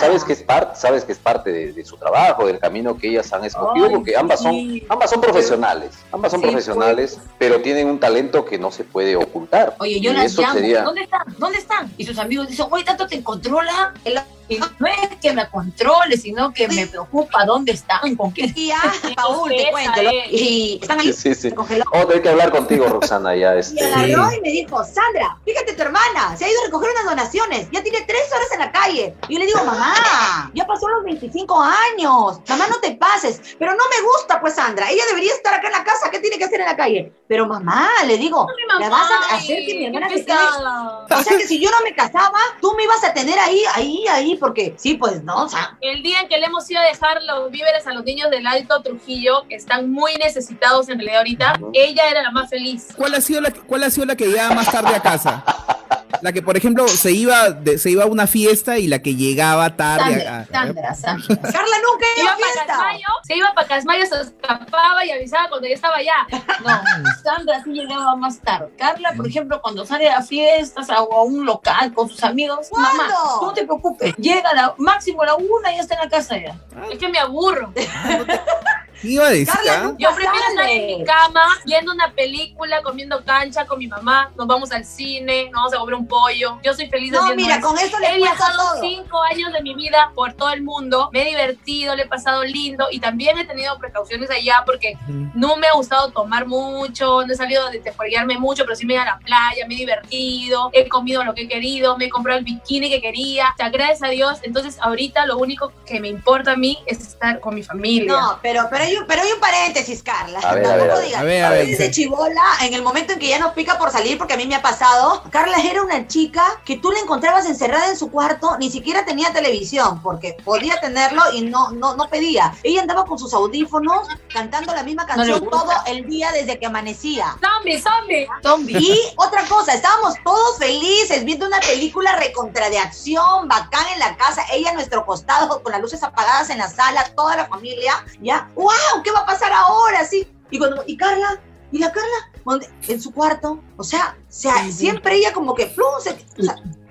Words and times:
sabes 0.00 0.24
que 0.24 0.32
es 0.32 0.42
parte, 0.42 0.80
sabes 0.80 1.04
que 1.04 1.12
es 1.12 1.18
parte 1.26 1.50
de, 1.50 1.72
de 1.72 1.84
su 1.84 1.96
trabajo, 1.96 2.46
del 2.46 2.60
camino 2.60 2.96
que 2.96 3.08
ellas 3.08 3.32
han 3.32 3.44
escogido, 3.44 3.86
Ay, 3.88 3.94
porque 3.96 4.16
ambas 4.16 4.40
son, 4.40 4.52
sí. 4.52 4.86
ambas 4.88 5.10
son 5.10 5.20
profesionales, 5.20 5.90
ambas 6.12 6.30
son 6.30 6.40
Sí, 6.40 6.46
profesionales, 6.46 7.18
pero 7.36 7.60
tienen 7.60 7.88
un 7.88 7.98
talento 7.98 8.44
que 8.44 8.60
no 8.60 8.70
se 8.70 8.84
puede 8.84 9.16
ocultar. 9.16 9.74
Oye, 9.80 9.98
yo 10.00 10.12
Y 10.12 10.14
las 10.14 10.38
llamo. 10.38 10.54
sería- 10.54 10.82
¿Dónde 10.82 11.02
están? 11.02 11.22
¿Dónde 11.36 11.58
están? 11.58 11.92
Y 11.98 12.06
sus 12.06 12.16
amigos 12.18 12.46
dicen, 12.46 12.66
oye, 12.70 12.84
tanto 12.84 13.08
te 13.08 13.20
controla. 13.24 13.92
Y 14.48 14.58
no 14.58 14.86
es 14.86 15.16
que 15.20 15.32
me 15.32 15.48
controle, 15.48 16.16
sino 16.16 16.52
que 16.52 16.68
me 16.68 16.86
preocupa 16.86 17.44
dónde 17.44 17.72
están, 17.72 18.14
con 18.16 18.30
quién. 18.30 18.52
Y 18.56 18.70
ah, 18.70 18.92
Paul, 19.16 19.50
te 19.50 19.70
cuento. 19.70 20.00
Y 20.30 20.78
están 20.80 21.00
ahí. 21.00 21.12
Sí, 21.12 21.34
sí. 21.34 21.52
a 21.92 22.06
tener 22.06 22.22
que 22.22 22.28
hablar 22.28 22.50
contigo, 22.50 22.86
Roxana, 22.86 23.34
ya. 23.34 23.56
Y 23.56 23.60
Este, 23.60 23.84
agarró 23.84 24.32
y 24.32 24.40
me 24.40 24.50
dijo, 24.50 24.84
Sandra, 24.84 25.36
fíjate 25.44 25.72
tu 25.72 25.82
hermana, 25.82 26.36
se 26.36 26.44
ha 26.44 26.48
ido 26.48 26.60
a 26.62 26.64
recoger 26.66 26.90
unas 26.90 27.04
donaciones, 27.04 27.68
ya 27.70 27.82
tiene 27.82 28.02
tres 28.02 28.32
horas 28.32 28.48
en 28.52 28.58
la 28.60 28.72
calle. 28.72 29.14
Y 29.28 29.34
yo 29.34 29.38
le 29.38 29.46
digo, 29.46 29.64
mamá, 29.64 30.50
ya 30.54 30.66
pasó 30.66 30.88
los 30.88 31.04
25 31.04 31.60
años, 31.60 32.40
mamá 32.48 32.66
no 32.68 32.78
te 32.80 32.92
pases, 32.92 33.40
pero 33.58 33.72
no 33.72 33.84
me 33.90 34.06
gusta 34.06 34.40
pues 34.40 34.54
Sandra, 34.54 34.90
ella 34.90 35.04
debería 35.08 35.32
estar 35.32 35.54
acá 35.54 35.66
en 35.66 35.72
la 35.72 35.84
casa, 35.84 36.10
¿qué 36.10 36.20
tiene 36.20 36.38
que 36.38 36.44
hacer 36.44 36.60
en 36.60 36.66
la 36.66 36.76
calle? 36.76 37.12
Pero 37.28 37.46
mamá, 37.46 37.88
le 38.06 38.16
digo, 38.16 38.46
¿la 38.78 38.88
vas 38.88 39.10
a 39.10 39.34
hacer 39.34 39.64
que 39.66 39.74
mi 39.74 39.86
hermana 39.86 40.08
qué 40.08 40.18
se 40.18 40.24
quede? 40.24 40.36
O 40.36 41.22
sea 41.22 41.36
que 41.36 41.46
si 41.46 41.60
yo 41.60 41.70
no 41.70 41.80
me 41.82 41.94
casaba, 41.94 42.38
tú 42.60 42.72
me 42.74 42.84
ibas 42.84 43.02
a 43.04 43.12
tener 43.12 43.38
ahí, 43.38 43.62
ahí, 43.74 44.06
ahí, 44.08 44.35
porque 44.36 44.74
sí, 44.76 44.94
pues 44.94 45.22
no, 45.22 45.44
o 45.44 45.48
sea, 45.48 45.76
El 45.80 46.02
día 46.02 46.20
en 46.20 46.28
que 46.28 46.38
le 46.38 46.46
hemos 46.46 46.70
ido 46.70 46.80
a 46.80 46.84
dejar 46.84 47.22
los 47.22 47.50
víveres 47.50 47.86
a 47.86 47.92
los 47.92 48.04
niños 48.04 48.30
del 48.30 48.46
Alto 48.46 48.82
Trujillo, 48.82 49.46
que 49.48 49.56
están 49.56 49.90
muy 49.90 50.14
necesitados 50.16 50.88
en 50.88 50.98
realidad 50.98 51.18
ahorita, 51.18 51.60
ella 51.72 52.08
era 52.10 52.22
la 52.22 52.30
más 52.30 52.50
feliz. 52.50 52.88
¿Cuál 52.96 53.14
ha 53.14 53.20
sido 53.20 53.40
la, 53.40 53.50
cuál 53.50 53.84
ha 53.84 53.90
sido 53.90 54.06
la 54.06 54.16
que 54.16 54.26
llegaba 54.26 54.54
más 54.54 54.70
tarde 54.70 54.94
a 54.94 55.00
casa? 55.00 55.44
La 56.22 56.32
que, 56.32 56.40
por 56.42 56.56
ejemplo, 56.56 56.86
se 56.88 57.12
iba, 57.12 57.50
de- 57.50 57.78
se 57.78 57.90
iba 57.90 58.04
a 58.04 58.06
una 58.06 58.26
fiesta 58.26 58.78
y 58.78 58.86
la 58.86 59.00
que 59.00 59.14
llegaba 59.16 59.76
tarde 59.76 60.24
Sandra, 60.24 60.38
a- 60.40 60.46
Sandra, 60.46 60.94
Sandra. 61.26 61.36
Carla 61.42 61.76
nunca 61.82 62.06
Se 62.14 62.20
iba 62.22 62.30
iba 62.30 62.32
a 62.32 62.36
para 62.36 62.52
fiesta. 62.52 62.66
Casmayo, 62.66 63.06
se 63.24 63.36
iba 63.36 63.54
para 63.54 63.66
Casmayo, 63.68 64.06
se 64.06 64.20
escapaba 64.22 65.04
y 65.04 65.10
avisaba 65.10 65.48
cuando 65.48 65.68
ya 65.68 65.74
estaba 65.74 65.96
allá. 65.96 66.14
No, 66.64 66.80
Sandra 67.22 67.62
sí 67.64 67.70
llegaba 67.72 68.16
más 68.16 68.38
tarde. 68.40 68.68
Carla, 68.78 69.12
por 69.16 69.26
ejemplo, 69.26 69.60
cuando 69.60 69.84
sale 69.84 70.08
a 70.10 70.22
fiestas 70.22 70.88
a, 70.90 70.94
a 70.96 71.22
un 71.22 71.44
local 71.44 71.92
con 71.92 72.08
sus 72.08 72.22
amigos, 72.24 72.68
¿Cuándo? 72.70 72.88
mamá, 72.96 73.14
no 73.42 73.52
te 73.52 73.64
preocupes, 73.64 74.14
llega 74.16 74.48
a 74.50 74.54
la, 74.54 74.74
máximo 74.78 75.22
a 75.22 75.26
la 75.26 75.34
una 75.34 75.72
y 75.72 75.76
ya 75.76 75.82
está 75.82 75.94
en 75.94 76.00
la 76.00 76.08
casa 76.08 76.36
ya. 76.38 76.56
Es 76.90 76.98
que 76.98 77.08
me 77.08 77.18
aburro. 77.18 77.72
¿Qué 79.02 79.08
iba 79.08 79.26
a 79.26 79.30
decir? 79.30 79.46
Carla, 79.48 79.72
ah? 79.88 79.94
Yo 79.98 80.08
prefiero 80.14 80.46
estar 80.48 80.68
en 80.68 80.86
mi 80.86 81.04
cama, 81.04 81.42
viendo 81.64 81.92
una 81.92 82.12
película, 82.12 82.82
comiendo 82.82 83.22
cancha 83.24 83.66
con 83.66 83.78
mi 83.78 83.86
mamá, 83.88 84.30
nos 84.36 84.46
vamos 84.46 84.72
al 84.72 84.84
cine, 84.84 85.44
nos 85.44 85.52
vamos 85.52 85.74
a 85.74 85.78
comer 85.78 85.94
un 85.96 86.06
pollo. 86.06 86.58
Yo 86.62 86.74
soy 86.74 86.88
feliz 86.88 87.12
No, 87.12 87.20
haciendo 87.20 87.42
mira, 87.42 87.56
eso. 87.56 87.68
con 87.68 87.78
eso 87.78 87.98
le 87.98 88.14
He 88.14 88.16
viajado 88.16 88.56
todo. 88.74 88.80
cinco 88.80 89.22
años 89.22 89.52
de 89.52 89.60
mi 89.62 89.74
vida 89.74 90.10
por 90.14 90.32
todo 90.32 90.50
el 90.50 90.62
mundo, 90.62 91.10
me 91.12 91.22
he 91.22 91.24
divertido, 91.26 91.94
le 91.94 92.02
he 92.04 92.06
pasado 92.08 92.42
lindo 92.44 92.86
y 92.90 93.00
también 93.00 93.36
he 93.38 93.44
tenido 93.44 93.76
precauciones 93.78 94.30
allá 94.30 94.62
porque 94.64 94.96
no 95.34 95.56
me 95.56 95.66
ha 95.66 95.72
gustado 95.74 96.10
tomar 96.10 96.46
mucho, 96.46 97.24
no 97.26 97.32
he 97.32 97.36
salido 97.36 97.68
de 97.70 97.80
desfoguearme 97.80 98.38
mucho, 98.38 98.64
pero 98.64 98.76
sí 98.76 98.86
me 98.86 98.94
he 98.94 98.96
ido 98.96 99.02
a 99.02 99.06
la 99.06 99.18
playa, 99.18 99.66
me 99.68 99.74
he 99.74 99.78
divertido, 99.78 100.70
he 100.72 100.88
comido 100.88 101.22
lo 101.24 101.34
que 101.34 101.42
he 101.42 101.48
querido, 101.48 101.96
me 101.98 102.06
he 102.06 102.08
comprado 102.10 102.38
el 102.38 102.44
bikini 102.44 102.88
que 102.90 103.00
quería. 103.00 103.50
O 103.52 103.56
sea, 103.56 103.68
gracias 103.68 104.02
a 104.02 104.08
Dios, 104.08 104.38
entonces 104.42 104.78
ahorita 104.80 105.26
lo 105.26 105.36
único 105.38 105.72
que 105.84 106.00
me 106.00 106.08
importa 106.08 106.52
a 106.52 106.56
mí 106.56 106.78
es 106.86 107.00
estar 107.00 107.40
con 107.40 107.54
mi 107.54 107.62
familia. 107.62 108.12
No, 108.12 108.38
pero, 108.42 108.66
pero, 108.70 108.85
hay 108.86 108.96
un, 108.96 109.06
pero 109.06 109.22
hay 109.22 109.32
un 109.32 109.40
paréntesis, 109.40 110.02
Carla. 110.02 110.38
A 110.40 110.54
ver, 110.54 110.62
Tampoco 110.64 110.92
a 110.92 110.94
ver. 110.96 111.04
digas. 111.04 111.20
A 111.20 111.24
ver, 111.24 111.44
a 111.44 111.50
ver. 111.50 111.66
Dice 111.66 111.90
Chibola, 111.90 112.44
en 112.62 112.74
el 112.74 112.82
momento 112.82 113.12
en 113.12 113.18
que 113.18 113.28
ya 113.28 113.38
nos 113.38 113.52
pica 113.52 113.78
por 113.78 113.90
salir, 113.90 114.18
porque 114.18 114.34
a 114.34 114.36
mí 114.36 114.46
me 114.46 114.54
ha 114.54 114.62
pasado, 114.62 115.22
Carla 115.30 115.58
era 115.58 115.82
una 115.82 116.06
chica 116.06 116.60
que 116.64 116.76
tú 116.78 116.90
la 116.90 117.00
encontrabas 117.00 117.46
encerrada 117.46 117.88
en 117.88 117.96
su 117.96 118.10
cuarto, 118.10 118.56
ni 118.58 118.70
siquiera 118.70 119.04
tenía 119.04 119.32
televisión, 119.32 120.02
porque 120.02 120.36
podía 120.44 120.80
tenerlo 120.80 121.22
y 121.32 121.42
no, 121.42 121.70
no, 121.72 121.96
no 121.96 122.08
pedía. 122.08 122.54
Ella 122.62 122.80
andaba 122.82 123.04
con 123.04 123.18
sus 123.18 123.34
audífonos 123.34 124.08
cantando 124.32 124.74
la 124.74 124.82
misma 124.82 125.06
canción 125.06 125.40
gusta. 125.40 125.58
todo 125.58 125.72
el 125.86 126.06
día 126.06 126.32
desde 126.32 126.58
que 126.58 126.66
amanecía. 126.66 127.36
Zombie, 127.40 127.80
zombie. 127.80 128.28
Zombie. 128.42 128.78
Y 128.78 129.00
otra 129.16 129.44
cosa, 129.46 129.74
estábamos 129.74 130.14
todos 130.24 130.58
felices 130.58 131.24
viendo 131.24 131.46
una 131.46 131.60
película 131.60 132.16
recontra 132.16 132.70
de 132.70 132.78
acción, 132.78 133.48
bacán 133.48 133.86
en 133.92 133.98
la 133.98 134.16
casa, 134.16 134.42
ella 134.52 134.70
a 134.70 134.74
nuestro 134.74 135.04
costado 135.04 135.62
con 135.62 135.72
las 135.72 135.80
luces 135.80 136.02
apagadas 136.02 136.50
en 136.50 136.58
la 136.58 136.68
sala, 136.68 137.10
toda 137.16 137.36
la 137.36 137.46
familia, 137.46 138.04
ya, 138.20 138.48
wow, 138.54 138.70
¿qué 139.04 139.10
va 139.10 139.20
a 139.20 139.26
pasar 139.26 139.52
ahora? 139.52 140.04
Sí. 140.04 140.26
Y 140.50 140.58
cuando, 140.58 140.82
y 140.86 140.96
Carla, 140.96 141.40
y 141.72 141.78
la 141.78 141.92
Carla, 141.92 142.32
¿dónde? 142.44 142.68
en 142.88 143.00
su 143.00 143.12
cuarto, 143.12 143.60
o 143.76 143.84
sea, 143.84 144.16
o 144.20 144.32
sea, 144.32 144.70
siempre 144.70 145.16
ella 145.16 145.32
como 145.32 145.54
que, 145.54 145.74
o 145.76 146.00
sea, 146.00 146.16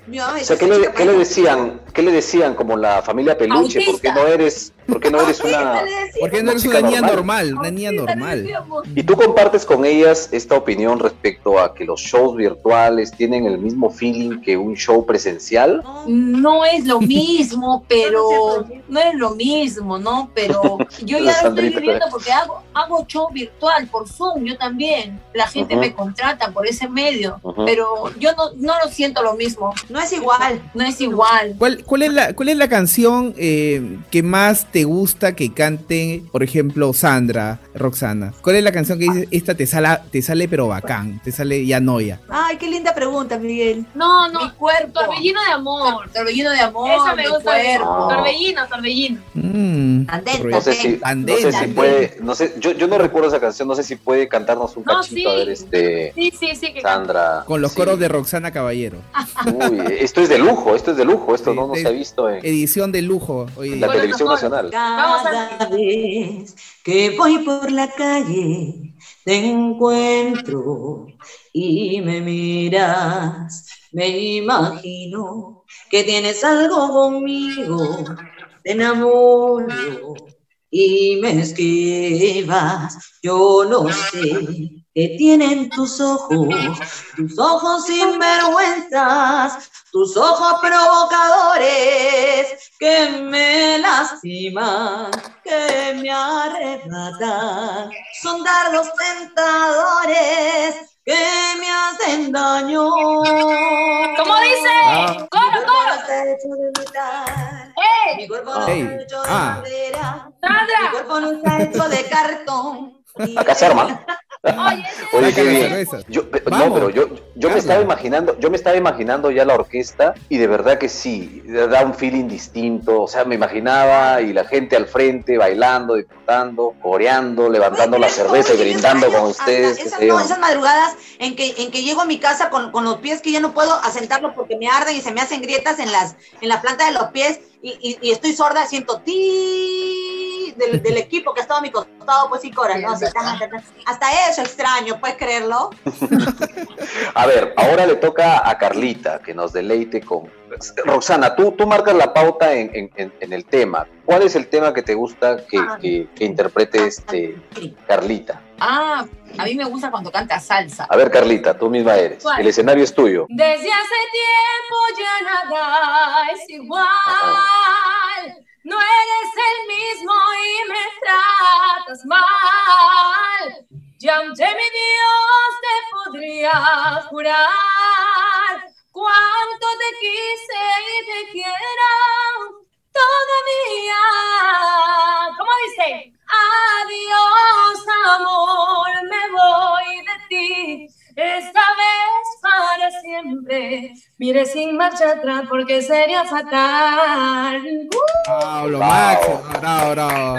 mi 0.08 0.18
mamá 0.18 0.34
me 0.34 0.42
O 0.42 0.46
sea, 0.46 0.58
¿qué 0.58 0.68
le, 0.68 0.76
"Chica, 0.78 0.92
qué 0.94 1.00
le 1.06 1.12
pero- 1.12 1.20
decían? 1.20 1.82
¿Qué 1.94 2.02
le 2.02 2.12
decían 2.12 2.56
como 2.56 2.76
la 2.76 3.02
familia 3.02 3.38
peluche? 3.38 3.80
¿Por 3.86 4.02
qué 4.02 4.12
no 4.12 4.28
eres, 4.28 4.74
por 4.86 5.00
qué 5.00 5.10
no 5.10 5.22
eres 5.22 5.40
una... 5.42 5.82
¿Por 6.20 6.30
qué 6.30 6.44
no 6.44 6.52
eres 6.52 6.66
una 6.66 6.82
niña 6.82 7.00
normal. 7.02 7.52
normal? 7.52 7.54
Una 7.58 7.72
niña 7.72 7.92
normal. 7.94 8.50
¿Y 8.96 9.04
tú 9.04 9.16
compartes 9.16 9.66
con 9.66 9.86
ellas 9.86 10.28
esta 10.34 10.56
opinión 10.56 11.00
respecto 11.00 11.58
a 11.58 11.74
que 11.74 11.86
los 11.86 12.02
shows 12.02 12.36
virtuales 12.36 13.12
tienen 13.12 13.46
el 13.46 13.58
mismo 13.60 13.90
feeling 13.90 14.42
que 14.42 14.58
un 14.58 14.76
show 14.76 15.06
presencial? 15.06 15.82
No, 15.84 16.04
No 16.08 16.66
es 16.66 16.86
lo 16.86 17.00
mismo, 17.16 17.86
pero 17.88 18.66
No, 18.90 19.00
es 19.00 19.16
lo 19.16 19.32
mismo, 19.36 19.98
¿no? 19.98 20.30
Pero 20.36 20.78
yo 21.06 21.18
ya 21.20 21.42
lo 21.44 21.50
estoy 21.50 21.70
viviendo 21.70 22.06
porque 22.12 22.32
hago, 22.34 22.62
hago 22.74 23.06
show 23.08 23.30
virtual 23.32 23.88
por 23.88 24.08
Zoom, 24.10 24.44
yo 24.44 24.58
también. 24.58 25.22
La 25.34 25.48
gente 25.48 25.78
me 25.78 25.94
contrata 25.94 26.52
por 26.52 26.68
ese 26.68 26.90
medio, 26.90 27.40
pero 27.66 28.12
yo 28.20 28.32
no, 28.34 28.52
no 28.58 28.74
lo 28.84 28.90
siento 28.92 29.24
lo 29.24 29.34
mismo, 29.36 29.74
no 29.96 30.02
es 30.02 30.12
igual. 30.12 30.62
no 30.74 30.84
es 30.84 31.00
igual. 31.00 31.56
¿Cuál, 31.58 31.84
cuál, 31.86 32.02
es 32.04 32.12
la, 32.14 32.34
¿Cuál 32.34 32.50
es 32.50 32.58
la 32.58 32.68
canción 32.68 33.34
eh, 33.38 33.98
que 34.12 34.22
más 34.24 34.70
te 34.72 34.84
gusta 34.84 35.36
que 35.36 35.54
cante, 35.54 36.22
por 36.34 36.44
ejemplo, 36.44 36.92
Sandra, 36.92 37.60
Roxana? 37.74 38.34
¿Cuál 38.42 38.58
es 38.58 38.64
la 38.66 38.74
canción 38.74 39.00
que 39.00 39.06
dices, 39.06 39.28
esta 39.32 39.56
te 39.56 39.66
sale, 39.66 39.88
te 40.12 40.22
sale 40.22 40.50
pero 40.50 40.68
bacán, 40.68 41.22
te 41.24 41.32
sale 41.32 41.66
ya 41.66 41.80
noia? 41.80 42.20
Ay, 42.28 42.58
qué 42.58 42.68
linda 42.70 42.94
pregunta, 42.94 43.38
Miguel. 43.40 43.86
No, 43.96 44.30
no. 44.30 44.42
Mi 44.44 44.52
cuerpo. 44.52 45.00
Torbellino 45.00 45.40
de 45.46 45.52
amor. 45.54 46.10
Torbellino 46.14 46.52
de 46.52 46.60
amor, 46.60 46.90
Esa 46.92 47.16
me 47.16 47.24
mi 47.24 47.30
gusta. 47.30 47.44
cuerpo. 47.44 48.08
Torbellino, 48.10 48.68
torbellino. 48.68 49.22
Mm, 49.34 50.10
Andén, 50.10 50.50
No 50.50 50.60
sé 50.62 50.74
si, 50.74 51.00
no 51.16 51.38
sé 51.38 51.52
si 51.54 51.68
puede, 51.68 52.18
no 52.22 52.36
sé, 52.36 52.54
yo, 52.60 52.72
yo 52.74 52.88
no 52.88 52.98
recuerdo 52.98 53.30
esa 53.30 53.40
canción, 53.40 53.68
no 53.68 53.76
sé 53.76 53.84
si 53.84 53.96
puede 53.96 54.28
cantarnos 54.28 54.76
un 54.76 54.84
No, 54.84 54.98
cachito, 54.98 55.16
sí. 55.16 55.26
a 55.26 55.34
ver, 55.38 55.50
este, 55.50 56.12
Sí, 56.16 56.34
sí, 56.38 56.50
sí. 56.60 56.74
Que 56.74 56.82
Sandra. 56.82 57.44
con 57.48 57.62
los 57.62 57.72
sí. 57.72 57.78
coros 57.78 57.98
de 57.98 58.08
Roxana 58.10 58.52
Caballero. 58.52 58.98
Uy, 59.46 59.80
esto 60.00 60.22
es 60.22 60.30
de 60.30 60.38
lujo, 60.38 60.76
esto 60.76 60.92
es 60.92 60.98
de 60.98 61.06
lujo, 61.06 61.36
esto 61.36 61.52
Sí, 61.52 61.56
no, 61.58 61.68
no 61.68 61.74
de- 61.74 61.82
se 61.82 61.88
ha 61.88 61.92
visto 61.92 62.30
en 62.30 62.46
Edición 62.46 62.92
de 62.92 63.02
lujo. 63.02 63.48
Hoy 63.56 63.70
la 63.70 63.76
día. 63.76 63.86
Bueno, 63.88 63.94
televisión 64.02 64.30
nacional. 64.30 64.70
Cada 64.72 65.70
vez 65.70 66.56
que 66.84 67.16
voy 67.18 67.40
por 67.40 67.72
la 67.72 67.90
calle 67.92 68.94
te 69.24 69.36
encuentro 69.46 71.08
y 71.54 72.02
me 72.02 72.22
miras, 72.22 73.68
me 73.92 74.08
imagino 74.10 75.64
que 75.90 76.04
tienes 76.04 76.44
algo 76.44 76.88
conmigo, 76.90 78.04
te 78.64 78.72
enamoro 78.72 79.68
y 80.70 81.18
me 81.22 81.42
esquivas, 81.42 82.98
yo 83.22 83.66
no 83.66 83.88
sé 83.92 84.85
qué 84.96 85.16
tienen 85.18 85.70
tus 85.70 86.00
ojos, 86.00 86.48
tus 87.18 87.38
ojos 87.38 87.86
sinvergüenzas, 87.86 89.70
tus 89.92 90.16
ojos 90.16 90.54
provocadores 90.62 92.72
que 92.80 93.10
me 93.10 93.78
lastiman, 93.80 95.12
que 95.44 96.00
me 96.02 96.10
arrebatan, 96.10 97.90
son 98.22 98.42
dardos 98.46 98.88
tentadores 98.96 100.76
que 101.04 101.18
me 101.60 101.70
hacen 101.70 102.32
daño. 102.32 102.90
¿Cómo 102.90 104.40
dice? 104.40 104.70
Ah. 104.86 105.28
¡Coro, 105.30 105.66
coro! 105.66 105.94
Está 106.00 106.24
hecho 106.24 106.48
de 106.48 106.72
metal. 106.80 107.74
Mi 108.18 108.28
cuerpo 108.30 108.54
no 108.56 108.68
Ey. 108.68 108.82
está 108.82 109.02
hecho 109.04 109.22
de 109.24 109.28
Ah. 109.30 109.58
madera. 109.62 110.30
Mi 110.42 110.48
Sandra, 110.48 110.92
cuerpo 110.92 111.20
no 111.20 111.32
está 111.34 111.62
hecho 111.64 111.90
de 111.90 112.04
cartón. 112.06 113.04
Arma. 113.62 114.06
Oye, 115.14 115.34
qué 115.36 115.44
bien. 115.44 115.88
Yo, 116.08 116.30
pe- 116.30 116.44
no, 116.52 116.74
pero 116.74 116.90
yo, 116.90 117.08
yo 117.36 117.50
me 117.50 117.60
estaba 117.60 117.82
imaginando, 117.82 118.38
yo 118.40 118.50
me 118.50 118.58
estaba 118.58 118.76
imaginando 118.76 119.32
ya 119.32 119.46
la 119.46 119.56
orquesta 119.56 120.14
y 120.30 120.38
de 120.38 120.48
verdad 120.48 120.78
que 120.78 120.90
sí, 120.90 121.44
da 121.48 121.84
un 121.84 121.94
feeling 121.96 122.28
distinto. 122.28 123.02
O 123.04 123.08
sea, 123.08 123.26
me 123.26 123.36
imaginaba 123.36 124.22
y 124.22 124.34
la 124.34 124.46
gente 124.46 124.76
al 124.76 124.88
frente 124.88 125.38
bailando, 125.38 125.96
disfrutando, 125.96 126.74
coreando, 126.82 127.50
levantando 127.50 127.98
la 127.98 128.10
cerveza 128.10 128.54
y 128.54 128.58
brindando 128.58 129.08
con 129.12 129.30
ustedes. 129.30 129.78
Esas, 129.88 130.00
no, 130.08 130.20
esas 130.26 130.40
madrugadas 130.40 130.96
en 131.20 131.36
que, 131.36 131.54
en 131.58 131.72
que 131.72 131.84
llego 131.84 132.02
a 132.02 132.06
mi 132.06 132.20
casa 132.20 132.50
con, 132.50 132.72
con 132.72 132.84
los 132.84 132.98
pies 132.98 133.22
que 133.22 133.32
ya 133.32 133.40
no 133.40 133.54
puedo 133.54 133.74
asentarlos 133.84 134.34
porque 134.36 134.58
me 134.58 134.68
arden 134.68 134.96
y 134.96 135.02
se 135.02 135.12
me 135.12 135.22
hacen 135.22 135.42
grietas 135.42 135.80
en 135.80 135.92
las 135.92 136.16
en 136.42 136.50
la 136.50 136.62
planta 136.62 136.86
de 136.86 136.92
los 136.94 137.06
pies 137.08 137.40
y, 137.62 137.70
y- 137.82 137.98
y 138.02 138.12
estoy 138.12 138.34
sorda, 138.34 138.66
siento 138.68 139.02
ti 139.02 139.95
del, 140.54 140.82
del 140.84 140.98
equipo 140.98 141.34
que 141.34 141.40
ha 141.42 141.44
estado 141.44 141.60
a 141.60 141.62
mi 141.62 141.72
costado, 141.72 142.30
pues 142.30 142.42
sí, 142.42 142.52
Cora, 142.52 142.78
¿no? 142.78 142.92
Así, 142.92 143.06
tan, 143.14 143.40
tan, 143.40 143.50
tan. 143.50 143.64
Hasta 143.86 144.30
eso 144.30 144.42
extraño, 144.42 145.00
¿puedes 145.00 145.18
creerlo? 145.18 145.70
A 147.16 147.26
ver, 147.26 147.54
ahora 147.58 147.86
le 147.86 147.96
toca 147.96 148.48
a 148.50 148.58
Carlita 148.58 149.20
que 149.20 149.34
nos 149.34 149.54
deleite 149.54 150.02
con. 150.02 150.30
Roxana, 150.86 151.36
tú, 151.36 151.52
tú 151.52 151.68
marcas 151.68 151.96
la 151.96 152.14
pauta 152.14 152.54
en, 152.54 152.72
en- 152.74 152.92
en- 152.96 153.14
en 153.20 153.34
el 153.34 153.46
tema. 153.46 153.86
¿Cuál 154.06 154.22
es 154.24 154.36
el 154.36 154.48
tema 154.48 154.74
que 154.74 154.82
te 154.84 154.94
gusta 154.94 155.38
que, 155.46 155.60
que- 155.82 156.08
que 156.16 156.24
interprete 156.26 156.86
este 156.88 157.36
Carlita? 157.88 158.42
Ah, 158.60 159.06
a 159.38 159.44
mí 159.44 159.56
me 159.56 159.66
gusta 159.66 159.92
cuando 159.92 160.12
canta 160.12 160.40
salsa. 160.40 160.86
A 160.90 160.96
ver, 160.96 161.12
Carlita, 161.12 161.58
tú 161.58 161.70
misma 161.70 161.96
eres. 161.96 162.24
¿Cuál? 162.24 162.40
El 162.40 162.48
escenario 162.48 162.84
es 162.86 162.94
tuyo. 162.94 163.26
Desde 163.28 163.70
hace 163.72 163.96
tiempo 164.14 164.76
ya 164.98 165.50
nada 165.50 166.30
es 166.34 166.50
igual. 166.50 166.86
No 168.66 168.76
eres 168.82 169.32
el 169.50 169.58
mismo 169.68 170.14
y 170.34 170.70
me 170.72 170.84
tratas 171.00 172.04
mal. 172.04 173.68
Ya 174.00 174.18
ante 174.18 174.44
mi 174.44 174.70
Dios 174.80 175.50
te 175.62 175.76
podría 175.92 176.58
jurar 177.08 178.66
cuánto 178.92 179.68
te 179.78 179.90
quise 180.00 180.64
y 180.82 181.06
te 181.06 181.32
quiero 181.32 181.92
todavía. 182.92 184.02
¿Cómo 185.38 185.52
dice? 185.68 186.12
Adiós, 186.82 187.86
amor, 188.16 188.90
me 189.12 189.24
voy 189.30 189.90
de 190.08 190.16
ti. 190.28 191.05
Esta 191.16 191.62
vez 191.62 192.42
para 192.42 192.92
siempre. 193.02 193.94
Mire 194.18 194.46
sin 194.46 194.76
marcha 194.76 195.12
atrás 195.12 195.44
porque 195.50 195.82
sería 195.82 196.26
fatal. 196.26 197.62
Uh, 197.66 198.28
Bravo, 198.28 198.68
lo 198.68 198.78
Bravo. 198.80 198.94
máximo. 198.94 199.44
Bravo, 199.62 199.92
bravo. 199.92 200.38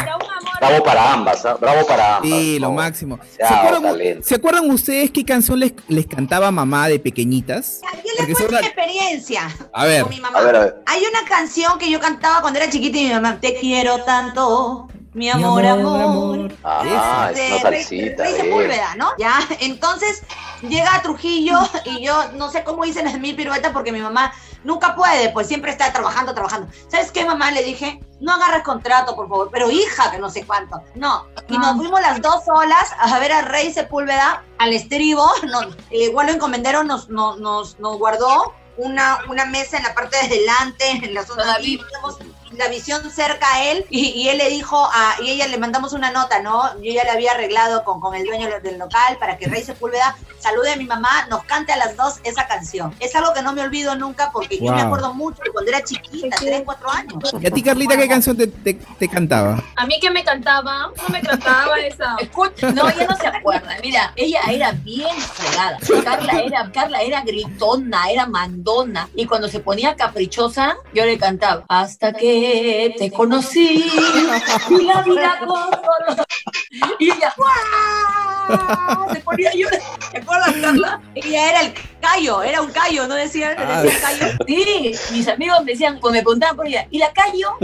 Bravo 0.59 0.85
para 0.85 1.13
ambas, 1.13 1.45
¿ah? 1.45 1.57
bravo 1.61 1.87
para 1.87 2.17
ambas. 2.17 2.31
Sí, 2.31 2.59
lo 2.59 2.69
No, 2.69 2.75
máximo. 2.75 3.19
¿Se 3.37 3.45
acuerdan, 3.45 4.23
se 4.23 4.35
acuerdan 4.35 4.71
ustedes 4.71 5.11
qué 5.11 5.25
canción 5.25 5.59
les, 5.61 5.73
les 5.89 6.07
cantaba 6.07 6.51
mamá 6.51 6.89
de 6.89 6.99
pequeñitas? 6.99 7.81
Yo 8.05 8.27
les 8.27 8.37
cuento 8.37 8.61
mi 8.61 8.67
experiencia 8.67 9.43
A 9.73 9.85
ver, 9.85 10.03
con 10.03 10.11
mi 10.11 10.21
mamá. 10.21 10.39
A 10.39 10.43
ver, 10.43 10.57
a 10.57 10.61
ver. 10.61 10.83
Hay 10.87 11.03
una 11.05 11.29
canción 11.29 11.79
que 11.79 11.91
yo 11.91 12.01
cantaba 12.01 12.41
cuando 12.41 12.59
era 12.59 12.71
chiquita 12.71 12.97
y 12.99 13.05
mi 13.05 13.13
mamá, 13.13 13.39
te 13.41 13.55
quiero 13.57 14.03
tanto, 14.05 14.89
mi 15.17 15.31
amor, 15.31 15.65
amor. 15.65 16.55
Ah, 16.63 17.31
es 17.35 17.61
una 17.61 17.71
Rey- 17.71 17.83
salsita. 17.85 18.23
Rey. 18.25 18.35
Sepúlveda, 18.35 18.95
¿no? 18.97 19.13
Ya, 19.19 19.39
entonces 19.61 20.23
llega 20.61 20.95
a 20.95 21.01
Trujillo 21.03 21.59
y 21.87 22.05
yo 22.05 22.33
no 22.33 22.51
sé 22.51 22.65
cómo 22.65 22.85
hice 22.85 23.03
las 23.03 23.19
mil 23.19 23.35
piruetas 23.35 23.73
porque 23.73 23.93
mi 23.93 24.01
mamá 24.01 24.33
nunca 24.63 24.95
puede, 24.95 25.31
pues 25.31 25.47
siempre 25.47 25.71
está 25.71 25.91
trabajando, 25.93 26.35
trabajando. 26.35 26.69
¿Sabes 26.89 27.11
qué, 27.13 27.25
mamá? 27.25 27.51
Le 27.51 27.63
dije, 27.63 27.99
no 28.21 28.35
agarres 28.35 28.63
contrato, 28.63 29.17
por 29.17 29.29
favor, 29.29 29.49
pero 29.51 29.71
hija, 29.71 30.11
que 30.11 30.19
no 30.19 30.29
sé 30.29 30.45
cuánto. 30.45 30.83
No, 30.95 31.27
y 31.49 31.57
nos 31.57 31.77
fuimos 31.77 32.01
las 32.03 32.21
dos 32.21 32.45
solas 32.45 32.91
a 32.99 33.19
ver 33.19 33.33
a 33.33 33.41
Rey 33.43 33.73
Sepúlveda 33.73 34.45
al 34.59 34.73
estribo. 34.75 35.27
Nos, 35.45 35.77
eh, 35.91 36.11
Vuelo 36.13 36.33
Encomendero 36.33 36.85
nos, 36.85 37.09
nos, 37.09 37.39
nos, 37.39 37.79
nos 37.79 37.99
guardó 37.99 38.53
una, 38.77 39.21
una 39.31 39.47
mesa 39.47 39.79
en 39.79 39.85
la 39.85 39.95
parte 39.95 40.17
de 40.23 40.29
delante, 40.41 40.91
en 40.91 41.15
la 41.15 41.25
zona 41.25 41.45
de 41.57 41.79
la 42.53 42.69
visión 42.69 43.11
cerca 43.11 43.47
a 43.55 43.65
él 43.65 43.85
y, 43.91 44.09
y 44.11 44.29
él 44.29 44.39
le 44.39 44.49
dijo 44.49 44.89
a, 44.93 45.17
y 45.21 45.31
ella 45.31 45.47
le 45.49 45.59
mandamos 45.59 45.93
una 45.93 46.11
nota, 46.11 46.41
¿no? 46.41 46.75
Yo 46.83 46.93
ya 46.93 47.05
le 47.05 47.11
había 47.11 47.33
arreglado 47.33 47.85
con, 47.85 48.01
con 48.01 48.15
el 48.15 48.25
dueño 48.25 48.49
del 48.63 48.79
local 48.79 49.17
para 49.19 49.37
que 49.37 49.47
Rey 49.47 49.63
Sepúlveda 49.63 50.17
salude 50.39 50.73
a 50.73 50.77
mi 50.77 50.85
mamá, 50.85 51.27
nos 51.29 51.45
cante 51.45 51.73
a 51.73 51.77
las 51.77 51.97
dos 51.97 52.15
esa 52.25 52.47
canción. 52.47 52.95
Es 53.01 53.15
algo 53.17 53.33
que 53.35 53.43
no 53.43 53.53
me 53.53 53.63
olvido 53.63 53.95
nunca 53.97 54.31
porque 54.33 54.59
yo 54.59 54.73
me 54.73 54.81
acuerdo 54.83 55.13
mucho 55.15 55.43
de 55.43 55.51
cuando 55.51 55.71
era 55.71 55.83
chiquita, 55.83 56.37
3, 56.39 56.63
4 56.65 56.91
años. 56.91 57.15
¿y 57.41 57.47
a 57.47 57.51
ti 57.51 57.63
Carlita 57.63 57.97
qué 57.97 58.09
canción 58.09 58.37
te, 58.37 58.47
te- 58.47 58.75
te 58.75 59.09
cantaba? 59.09 59.63
A 59.75 59.87
mí 59.87 59.99
que 60.01 60.11
me 60.11 60.23
cantaba, 60.25 60.91
no 61.03 61.09
me 61.11 61.21
cantaba 61.23 61.79
esa. 61.81 62.17
Escucha, 62.21 62.71
no, 62.73 62.89
ella 62.89 63.07
no 63.09 63.17
se 63.17 63.27
acuerda. 63.27 63.77
Mira, 63.83 64.13
ella 64.17 64.41
era 64.51 64.73
bien 64.73 65.17
fregada. 65.17 65.79
Carla 66.05 66.41
era, 66.41 66.71
Carla 66.73 67.03
era 67.03 67.23
gritona, 67.23 68.11
era 68.11 68.27
mandona. 68.27 69.09
Y 69.15 69.27
cuando 69.27 69.49
se 69.49 69.61
ponía 69.61 69.97
caprichosa, 69.97 70.77
yo 70.95 71.05
le 71.05 71.19
cantaba. 71.19 71.65
Hasta 71.69 72.13
que 72.13 72.36
te 72.99 73.11
conocí 73.13 73.85
y 74.71 74.83
la 74.85 75.03
vida 75.03 75.39
con 75.47 76.17
Y 76.99 77.11
ella, 77.11 77.35
¡guau! 77.37 79.13
Se 79.13 79.21
ponía 79.21 79.53
yo. 79.55 79.69
¿Te 80.13 80.19
acuerdas, 80.19 80.55
Carla? 80.61 81.01
Ella 81.15 81.51
era 81.51 81.61
el 81.63 81.75
callo, 82.01 82.43
era 82.43 82.63
un 82.63 82.71
callo, 82.71 83.09
¿no 83.09 83.15
decían? 83.15 83.57
Ah. 83.59 83.83
Decían 83.83 84.01
callo 84.21 84.27
Sí, 84.47 84.93
mis 85.13 85.27
amigos 85.29 85.59
me 85.65 85.73
decían, 85.73 85.99
pues 86.01 86.13
me 86.13 86.21
preguntaban 86.23 86.55
por 86.57 86.67
ella, 86.67 86.87
¿y 86.91 86.99
la 86.99 87.13
callo? 87.13 87.57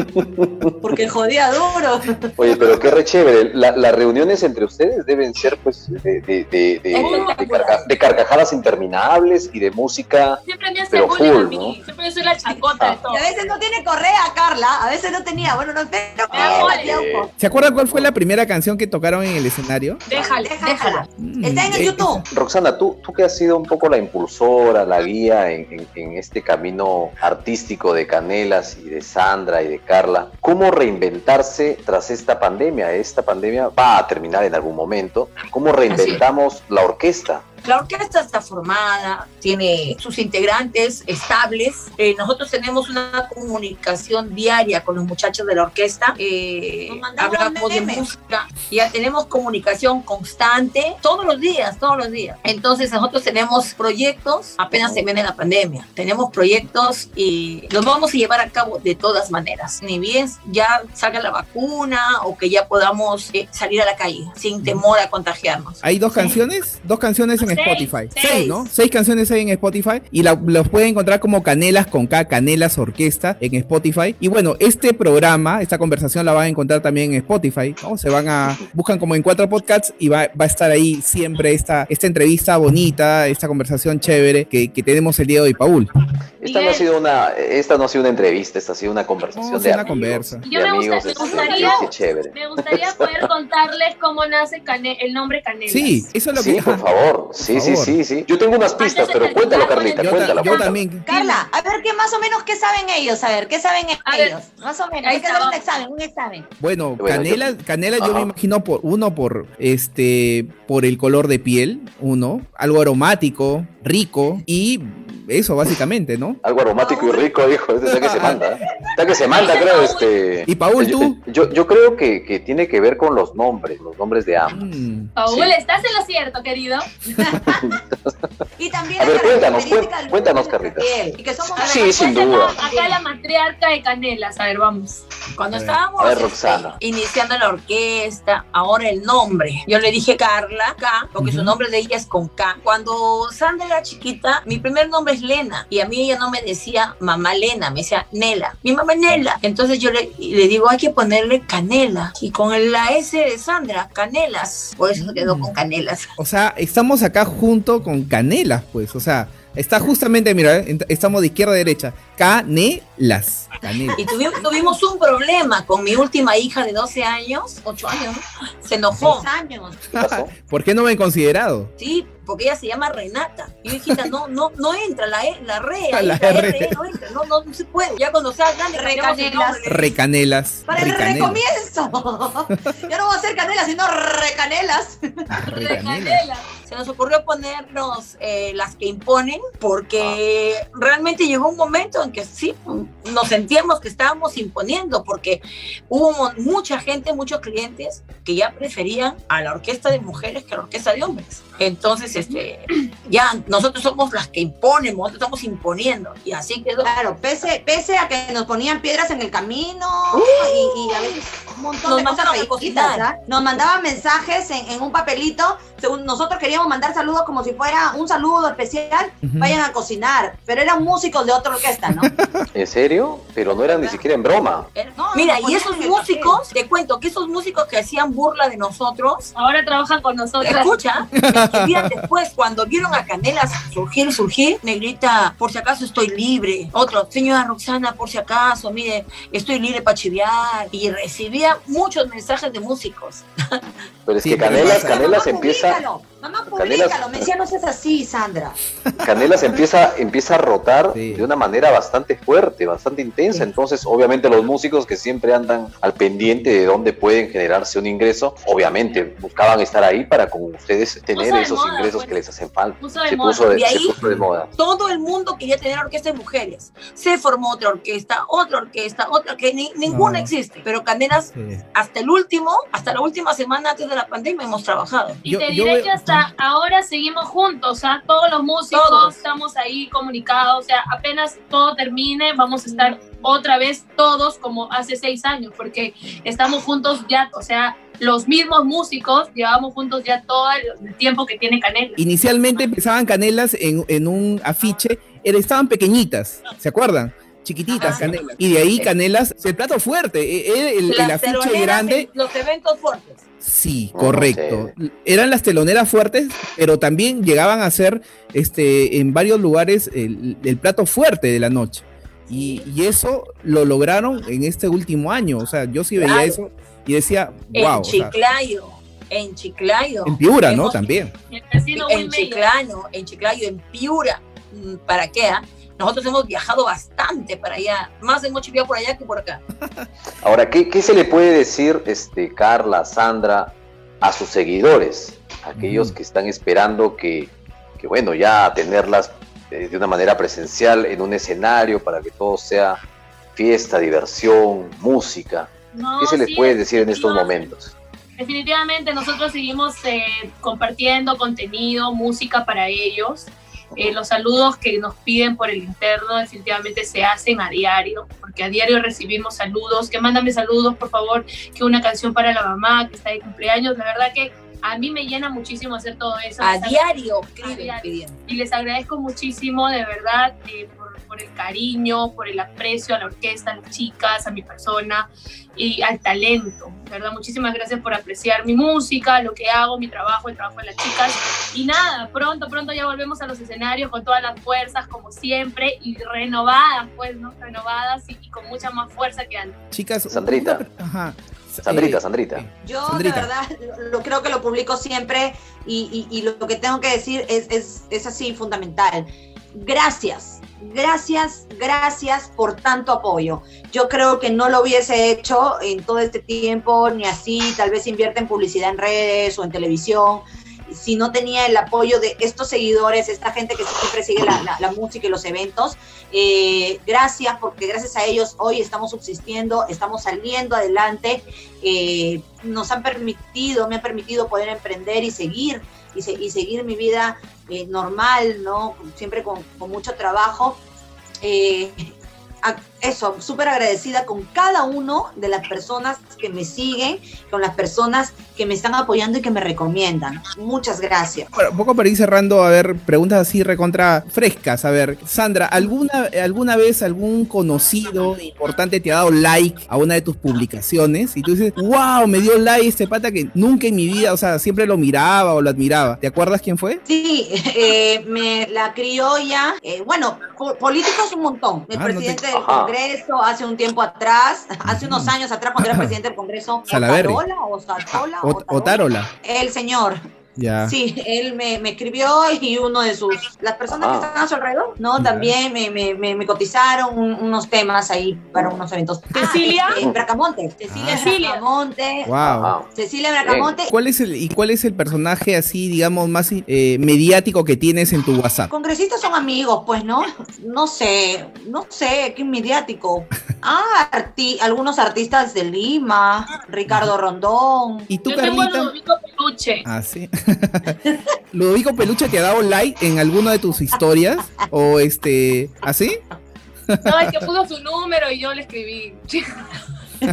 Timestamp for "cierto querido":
126.04-126.78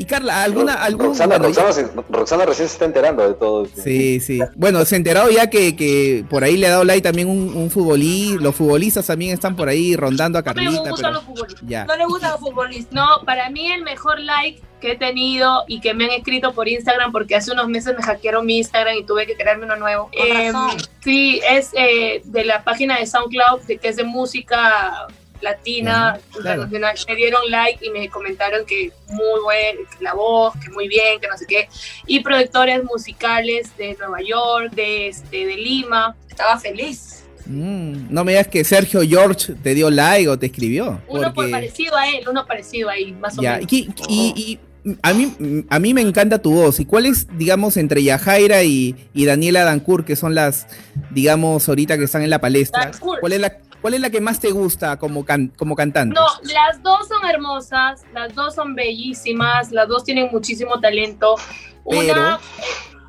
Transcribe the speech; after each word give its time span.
Y 0.00 0.06
Carla, 0.06 0.42
alguna 0.42 0.72
algún 0.82 1.08
Roxana, 1.08 1.36
Roxana, 1.36 1.72
se- 1.74 1.86
Roxana 2.08 2.46
recién 2.46 2.68
se 2.68 2.72
está 2.72 2.86
enterando 2.86 3.28
de 3.28 3.34
todo. 3.34 3.66
Sí, 3.66 4.18
sí. 4.20 4.40
Bueno, 4.56 4.82
se 4.86 4.94
ha 4.94 4.98
enterado 4.98 5.28
ya 5.30 5.50
que, 5.50 5.76
que 5.76 6.24
por 6.30 6.42
ahí 6.42 6.56
le 6.56 6.68
ha 6.68 6.70
dado 6.70 6.84
like 6.84 7.02
también 7.02 7.28
un, 7.28 7.54
un 7.54 7.70
futbolista. 7.70 8.42
Los 8.42 8.56
futbolistas 8.56 9.06
también 9.06 9.34
están 9.34 9.54
por 9.56 9.68
ahí 9.68 9.96
rondando 9.96 10.38
a 10.38 10.40
No 10.42 10.48
me 10.48 10.54
Carlita. 10.54 10.80
gustan 10.80 10.94
Pero, 10.96 11.10
los 11.12 11.24
futbolistas. 11.24 11.68
ya. 11.68 11.84
No 11.84 11.96
le 11.96 12.06
gustan 12.06 12.30
los 12.30 12.40
futbolistas. 12.40 12.92
No, 12.94 13.06
para 13.26 13.50
mí 13.50 13.70
el 13.70 13.82
mejor 13.82 14.18
like 14.20 14.62
que 14.80 14.92
he 14.92 14.96
tenido 14.96 15.64
y 15.68 15.80
que 15.82 15.92
me 15.92 16.04
han 16.06 16.12
escrito 16.12 16.54
por 16.54 16.66
Instagram, 16.66 17.12
porque 17.12 17.36
hace 17.36 17.52
unos 17.52 17.68
meses 17.68 17.94
me 17.94 18.02
hackearon 18.02 18.46
mi 18.46 18.56
Instagram 18.56 18.96
y 18.96 19.04
tuve 19.04 19.26
que 19.26 19.36
crearme 19.36 19.66
uno 19.66 19.76
nuevo. 19.76 20.10
Con 20.16 20.28
razón. 20.54 20.78
sí, 21.04 21.42
es 21.46 21.68
eh, 21.74 22.22
de 22.24 22.44
la 22.46 22.64
página 22.64 22.98
de 22.98 23.04
SoundCloud, 23.06 23.60
de 23.66 23.76
que 23.76 23.88
es 23.88 23.96
de 23.96 24.04
música 24.04 25.08
latina, 25.42 26.18
claro. 26.32 26.62
internacional. 26.64 27.06
Me 27.08 27.16
dieron 27.16 27.50
like 27.50 27.84
y 27.86 27.90
me 27.90 28.08
comentaron 28.08 28.64
que 28.66 28.90
muy 29.08 29.40
buena, 29.42 29.80
la 30.00 30.14
voz, 30.14 30.54
que 30.62 30.70
muy 30.70 30.88
bien, 30.88 31.20
que 31.20 31.28
no 31.28 31.36
sé 31.36 31.46
qué. 31.46 31.68
Y 32.06 32.20
productores 32.20 32.82
musicales 32.84 33.76
de 33.76 33.96
Nueva 33.98 34.18
York, 34.22 34.72
de, 34.74 35.08
este, 35.08 35.46
de 35.46 35.56
Lima. 35.56 36.16
Estaba 36.28 36.58
feliz. 36.58 37.24
Mm, 37.46 38.12
no 38.12 38.24
me 38.24 38.32
digas 38.32 38.46
que 38.48 38.62
Sergio 38.64 39.00
George 39.02 39.54
te 39.62 39.74
dio 39.74 39.90
like 39.90 40.28
o 40.28 40.38
te 40.38 40.46
escribió. 40.46 41.00
Uno 41.08 41.22
por 41.24 41.34
porque- 41.34 41.50
parecido 41.50 41.96
a 41.96 42.08
él, 42.08 42.24
uno 42.28 42.46
parecido 42.46 42.88
ahí, 42.88 43.12
más 43.12 43.36
o 43.38 43.42
menos. 43.42 43.60
y, 43.70 43.88
y- 44.08 44.32
y 44.36 44.58
a 45.02 45.12
mí, 45.12 45.64
a 45.68 45.78
mí 45.78 45.92
me 45.92 46.00
encanta 46.00 46.38
tu 46.40 46.52
voz. 46.52 46.80
¿Y 46.80 46.86
cuál 46.86 47.04
es, 47.06 47.26
digamos, 47.36 47.76
entre 47.76 48.02
Yajaira 48.02 48.62
y, 48.62 48.94
y 49.12 49.24
Daniela 49.26 49.64
Dancourt, 49.64 50.06
que 50.06 50.16
son 50.16 50.34
las, 50.34 50.66
digamos, 51.10 51.68
ahorita 51.68 51.98
que 51.98 52.04
están 52.04 52.22
en 52.22 52.30
la 52.30 52.40
palestra? 52.40 52.84
Dancourt. 52.86 53.20
¿Cuál 53.20 53.32
es 53.34 53.40
la, 53.40 53.58
cuál 53.80 53.94
es 53.94 54.00
la 54.00 54.10
que 54.10 54.20
más 54.20 54.38
te 54.40 54.50
gusta 54.50 54.98
como, 54.98 55.24
can- 55.24 55.48
como 55.56 55.74
cantante? 55.74 56.14
No, 56.14 56.26
las 56.42 56.82
dos 56.82 57.08
son 57.08 57.28
hermosas, 57.28 58.02
las 58.14 58.34
dos 58.34 58.54
son 58.54 58.74
bellísimas, 58.74 59.70
las 59.72 59.88
dos 59.88 60.04
tienen 60.04 60.28
muchísimo 60.32 60.80
talento. 60.80 61.36
Una, 61.84 62.00
Pero- 62.00 62.34
eh, 62.34 62.38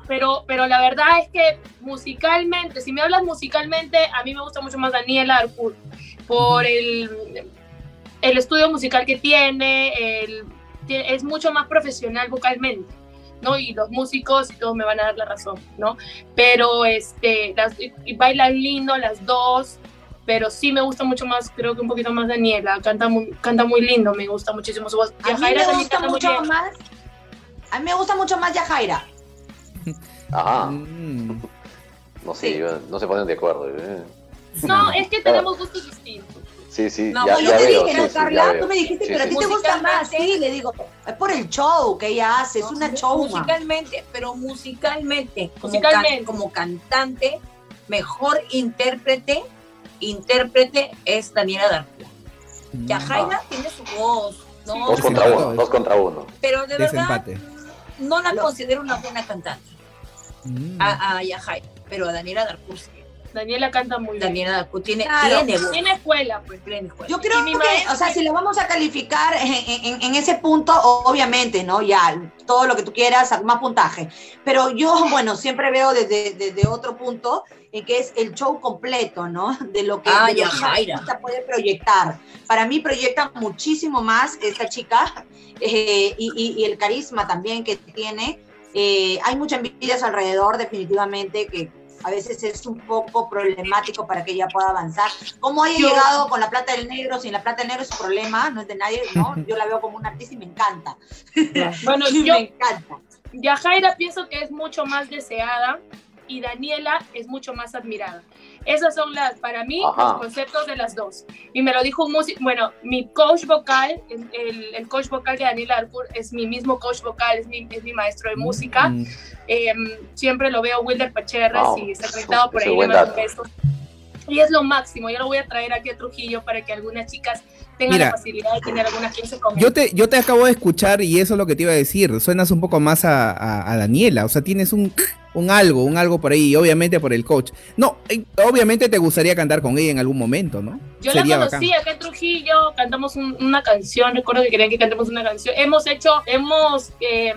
pero, 0.08 0.44
pero 0.46 0.66
la 0.66 0.80
verdad 0.80 1.06
es 1.22 1.28
que 1.30 1.58
musicalmente, 1.80 2.80
si 2.80 2.92
me 2.92 3.00
hablas 3.02 3.22
musicalmente, 3.22 3.98
a 4.14 4.22
mí 4.24 4.34
me 4.34 4.42
gusta 4.42 4.60
mucho 4.60 4.76
más 4.78 4.92
Daniela 4.92 5.36
Arcourt 5.38 5.76
por 6.26 6.66
el, 6.66 7.44
el 8.20 8.38
estudio 8.38 8.70
musical 8.70 9.06
que 9.06 9.16
tiene, 9.16 10.22
el, 10.22 10.44
es 10.88 11.22
mucho 11.22 11.52
más 11.52 11.66
profesional 11.68 12.28
vocalmente. 12.28 12.92
¿no? 13.40 13.58
Y 13.58 13.72
los 13.74 13.90
músicos 13.90 14.52
y 14.52 14.54
todos 14.54 14.76
me 14.76 14.84
van 14.84 15.00
a 15.00 15.04
dar 15.06 15.16
la 15.16 15.24
razón, 15.24 15.58
¿no? 15.76 15.96
Pero 16.36 16.84
este, 16.84 17.52
las, 17.56 17.74
bailan 18.16 18.54
lindo 18.54 18.96
las 18.96 19.26
dos, 19.26 19.78
pero 20.24 20.50
sí 20.50 20.72
me 20.72 20.80
gusta 20.80 21.04
mucho 21.04 21.26
más, 21.26 21.50
creo 21.50 21.74
que 21.74 21.80
un 21.80 21.88
poquito 21.88 22.12
más 22.12 22.28
Daniela, 22.28 22.80
canta 22.82 23.08
muy, 23.08 23.30
canta 23.40 23.64
muy 23.64 23.80
lindo, 23.80 24.14
me 24.14 24.26
gusta 24.26 24.52
muchísimo 24.52 24.88
su 24.88 24.96
voz. 24.96 25.10
A 25.22 25.28
mí 25.28 25.32
Yajaira 25.34 25.60
me 25.60 25.66
también 25.66 25.78
gusta 25.80 25.98
muy 26.00 26.08
mucho 26.10 26.30
bien. 26.30 26.46
más. 26.48 26.72
A 27.70 27.78
mí 27.78 27.84
me 27.86 27.94
gusta 27.94 28.14
mucho 28.16 28.36
más 28.36 28.52
Yajaira. 28.54 29.04
Ajá. 30.32 30.66
Mm. 30.66 31.42
No 32.24 32.34
sé, 32.34 32.52
Sí. 32.52 32.58
yo- 32.58 32.78
no 32.88 32.98
se 33.00 33.06
ponen 33.06 33.26
de 33.26 33.32
acuerdo. 33.32 33.68
eh. 33.68 34.02
No, 34.62 34.90
es 34.96 35.08
que 35.08 35.20
tenemos 35.20 35.58
gustos 35.58 35.84
distintos. 35.86 36.42
Sí, 36.68 36.88
sí, 36.88 37.10
No, 37.12 37.26
ya, 37.26 37.38
yo 37.40 37.50
te 37.50 37.66
veo. 37.66 37.84
dije, 37.84 37.92
sí, 37.96 38.00
¿no, 38.00 38.06
sí, 38.08 38.14
Carla? 38.14 38.52
veo. 38.52 38.62
Tú 38.62 38.66
me 38.68 38.74
dijiste, 38.76 39.04
Sí, 39.04 39.12
pero 39.12 39.24
a 39.24 39.26
sí. 39.28 39.34
ti 39.34 39.38
te 39.40 39.46
gusta 39.46 39.76
más. 39.82 40.08
Sí, 40.08 40.38
le 40.38 40.50
digo, 40.50 40.72
es 41.06 41.12
por 41.14 41.30
el 41.30 41.48
show 41.50 41.98
que 41.98 42.06
ella 42.06 42.40
hace, 42.40 42.60
es 42.60 42.64
una 42.70 42.88
showman. 42.94 43.30
Musicalmente, 43.30 44.04
pero 44.12 44.34
musicalmente, 44.34 45.50
como, 45.60 45.68
Musicalmente. 45.74 46.16
can- 46.16 46.24
como 46.24 46.50
cantante, 46.50 47.40
mejor 47.88 48.40
intérprete, 48.52 49.42
intérprete 50.02 50.90
es 51.04 51.32
Daniela 51.34 51.68
Darcía. 51.68 52.06
Mm. 52.72 52.86
Yajaira 52.86 53.42
tiene 53.48 53.68
su 53.70 53.82
voz, 53.98 54.36
¿no? 54.66 54.86
Dos 54.86 55.00
contra 55.00 55.26
uno, 55.26 55.54
dos 55.54 55.68
contra 55.70 55.94
uno. 55.96 56.26
pero 56.40 56.66
de 56.66 56.78
verdad 56.78 57.24
no 57.98 58.20
la 58.22 58.32
Lo- 58.32 58.42
considero 58.42 58.80
una 58.80 58.96
buena 58.96 59.24
cantante 59.26 59.70
Mm. 60.44 60.80
a, 60.80 61.16
a 61.18 61.22
Yajaira, 61.22 61.66
pero 61.88 62.08
a 62.08 62.12
Daniela 62.12 62.44
Darcur 62.44 62.76
sí. 62.78 62.90
Daniela 63.32 63.70
canta 63.70 63.98
muy 63.98 64.18
bien. 64.18 64.20
Daniela 64.20 64.68
tiene, 64.84 65.04
Claro. 65.04 65.44
tiene 65.70 65.92
escuela, 65.92 66.42
pues. 66.46 66.62
tiene 66.64 66.88
escuela. 66.88 67.08
Yo 67.08 67.18
creo 67.20 67.44
que, 67.44 67.54
maestra- 67.56 67.92
o 67.92 67.96
sea, 67.96 68.12
si 68.12 68.22
lo 68.22 68.32
vamos 68.32 68.58
a 68.58 68.66
calificar 68.66 69.34
en, 69.40 69.52
en- 69.84 70.02
en 70.02 70.14
ese 70.14 70.34
punto, 70.36 70.72
obviamente, 70.82 71.64
¿no? 71.64 71.82
Ya, 71.82 72.20
todo 72.46 72.66
lo 72.66 72.76
que 72.76 72.82
tú 72.82 72.92
quieras, 72.92 73.42
más 73.44 73.58
puntaje. 73.58 74.08
Pero 74.44 74.70
yo, 74.70 75.06
bueno, 75.10 75.36
siempre 75.36 75.70
veo 75.70 75.92
desde, 75.92 76.32
desde 76.34 76.66
otro 76.66 76.96
punto, 76.96 77.44
en 77.72 77.84
que 77.86 77.98
es 77.98 78.12
el 78.16 78.34
show 78.34 78.60
completo, 78.60 79.28
¿no? 79.28 79.56
De 79.72 79.82
lo 79.82 80.02
que, 80.02 80.10
Ah, 80.12 80.26
de 80.26 80.34
lo 80.34 80.38
ya, 80.40 80.66
artista 80.66 81.18
puede 81.20 81.40
proyectar. 81.42 82.18
Para 82.46 82.66
mí 82.66 82.80
proyecta 82.80 83.30
muchísimo 83.36 84.02
más 84.02 84.38
esta 84.42 84.68
chica 84.68 85.24
eh, 85.60 86.14
y, 86.18 86.32
y- 86.36 86.60
y 86.60 86.64
el 86.64 86.76
carisma 86.76 87.26
también 87.26 87.64
que 87.64 87.76
tiene. 87.76 88.40
Eh, 88.74 89.18
hay 89.24 89.36
mucha 89.36 89.56
envidia 89.56 89.94
a 89.94 89.98
su 89.98 90.04
alrededor, 90.06 90.56
definitivamente, 90.58 91.46
que 91.46 91.70
a 92.04 92.10
veces 92.10 92.42
es 92.42 92.66
un 92.66 92.78
poco 92.80 93.28
problemático 93.28 94.06
para 94.06 94.24
que 94.24 94.32
ella 94.32 94.48
pueda 94.52 94.70
avanzar. 94.70 95.10
¿Cómo 95.40 95.62
haya 95.62 95.78
llegado 95.78 96.28
con 96.28 96.40
la 96.40 96.50
plata 96.50 96.74
del 96.74 96.88
negro? 96.88 97.18
Sin 97.20 97.32
la 97.32 97.42
plata 97.42 97.62
del 97.62 97.68
negro 97.68 97.82
es 97.82 97.88
su 97.88 97.98
problema, 97.98 98.50
no 98.50 98.60
es 98.60 98.68
de 98.68 98.74
nadie, 98.76 99.02
¿no? 99.14 99.34
Yo 99.46 99.56
la 99.56 99.66
veo 99.66 99.80
como 99.80 99.98
una 99.98 100.10
artista 100.10 100.34
y 100.34 100.38
me 100.38 100.46
encanta. 100.46 100.96
Bueno, 101.84 102.06
yo, 102.12 102.34
me 102.34 102.40
encanta. 102.40 102.98
Yajaira 103.32 103.96
pienso 103.96 104.28
que 104.28 104.42
es 104.42 104.50
mucho 104.50 104.84
más 104.84 105.08
deseada 105.08 105.80
y 106.28 106.40
Daniela 106.40 107.04
es 107.14 107.26
mucho 107.26 107.54
más 107.54 107.74
admirada. 107.74 108.22
Esas 108.64 108.94
son 108.94 109.12
las, 109.12 109.38
para 109.38 109.64
mí, 109.64 109.82
Ajá. 109.84 110.02
los 110.04 110.12
conceptos 110.18 110.66
de 110.66 110.76
las 110.76 110.94
dos. 110.94 111.24
Y 111.52 111.62
me 111.62 111.72
lo 111.72 111.82
dijo 111.82 112.04
un 112.04 112.12
músico, 112.12 112.38
bueno, 112.42 112.72
mi 112.82 113.08
coach 113.08 113.44
vocal, 113.46 114.00
el, 114.08 114.88
coach 114.88 115.08
vocal 115.08 115.36
de 115.38 115.44
Daniela 115.44 115.76
Arcour 115.78 116.06
es 116.14 116.32
mi 116.32 116.46
mismo 116.46 116.78
coach 116.78 117.02
vocal, 117.02 117.38
es 117.38 117.46
mi, 117.46 117.66
es 117.70 117.82
mi 117.82 117.92
maestro 117.92 118.30
de 118.30 118.36
música. 118.36 118.88
Mm, 118.88 119.06
Eh, 119.48 119.72
siempre 120.14 120.50
lo 120.50 120.62
veo 120.62 120.80
Wilder 120.82 121.12
Pacherres 121.12 121.60
Wow, 121.62 121.78
y 121.78 121.90
está 121.90 122.08
conectado 122.10 122.50
por 122.50 122.62
ahí. 122.62 122.74
buen 122.74 122.90
le 122.90 122.96
mando 122.96 123.10
un 123.10 123.16
beso. 123.16 123.42
Y 124.28 124.38
es 124.38 124.50
lo 124.50 124.62
máximo. 124.62 125.10
Yo 125.10 125.18
lo 125.18 125.26
voy 125.26 125.38
a 125.38 125.46
traer 125.46 125.72
aquí 125.72 125.90
a 125.90 125.96
Trujillo 125.96 126.42
para 126.44 126.64
que 126.64 126.72
algunas 126.72 127.10
chicas 127.10 127.42
tengan 127.84 127.94
Mira, 127.98 128.06
la 128.06 128.16
facilidad 128.16 128.54
de 128.54 128.60
tener 128.60 128.86
algunas 128.86 129.14
clases 129.14 129.38
con. 129.40 129.56
Yo 129.58 129.72
te, 129.72 129.90
yo 129.94 130.08
te 130.08 130.16
acabo 130.16 130.44
de 130.46 130.52
escuchar 130.52 131.02
y 131.02 131.20
eso 131.20 131.34
es 131.34 131.38
lo 131.38 131.46
que 131.46 131.56
te 131.56 131.62
iba 131.64 131.72
a 131.72 131.76
decir. 131.76 132.20
Suenas 132.20 132.50
un 132.50 132.60
poco 132.60 132.80
más 132.80 133.04
a, 133.04 133.30
a- 133.30 133.72
a 133.72 133.76
Daniela. 133.76 134.24
O 134.24 134.28
sea, 134.28 134.42
tienes 134.42 134.72
un, 134.72 134.92
un 135.34 135.50
algo, 135.50 135.84
un 135.84 135.96
algo 135.96 136.20
por 136.20 136.32
ahí, 136.32 136.50
y 136.50 136.56
obviamente 136.56 137.00
por 137.00 137.12
el 137.12 137.24
coach. 137.24 137.52
No, 137.76 137.96
eh, 138.08 138.22
obviamente 138.46 138.88
te 138.88 138.98
gustaría 138.98 139.34
cantar 139.34 139.62
con 139.62 139.78
ella 139.78 139.90
en 139.92 139.98
algún 139.98 140.18
momento, 140.18 140.60
¿no? 140.62 140.78
Yo 141.00 141.10
Sería 141.10 141.36
la 141.36 141.46
bacán. 141.46 141.58
conocí 141.60 141.74
acá 141.74 141.90
en 141.92 141.98
Trujillo, 141.98 142.54
cantamos 142.76 143.16
un- 143.16 143.36
una 143.40 143.60
canción, 143.62 144.14
recuerdo 144.14 144.42
que 144.44 144.50
querían 144.50 144.70
que 144.70 144.78
cantemos 144.78 145.08
una 145.08 145.24
canción. 145.24 145.52
Hemos 145.58 145.84
hecho, 145.88 146.10
hemos, 146.26 146.90
eh, 147.00 147.34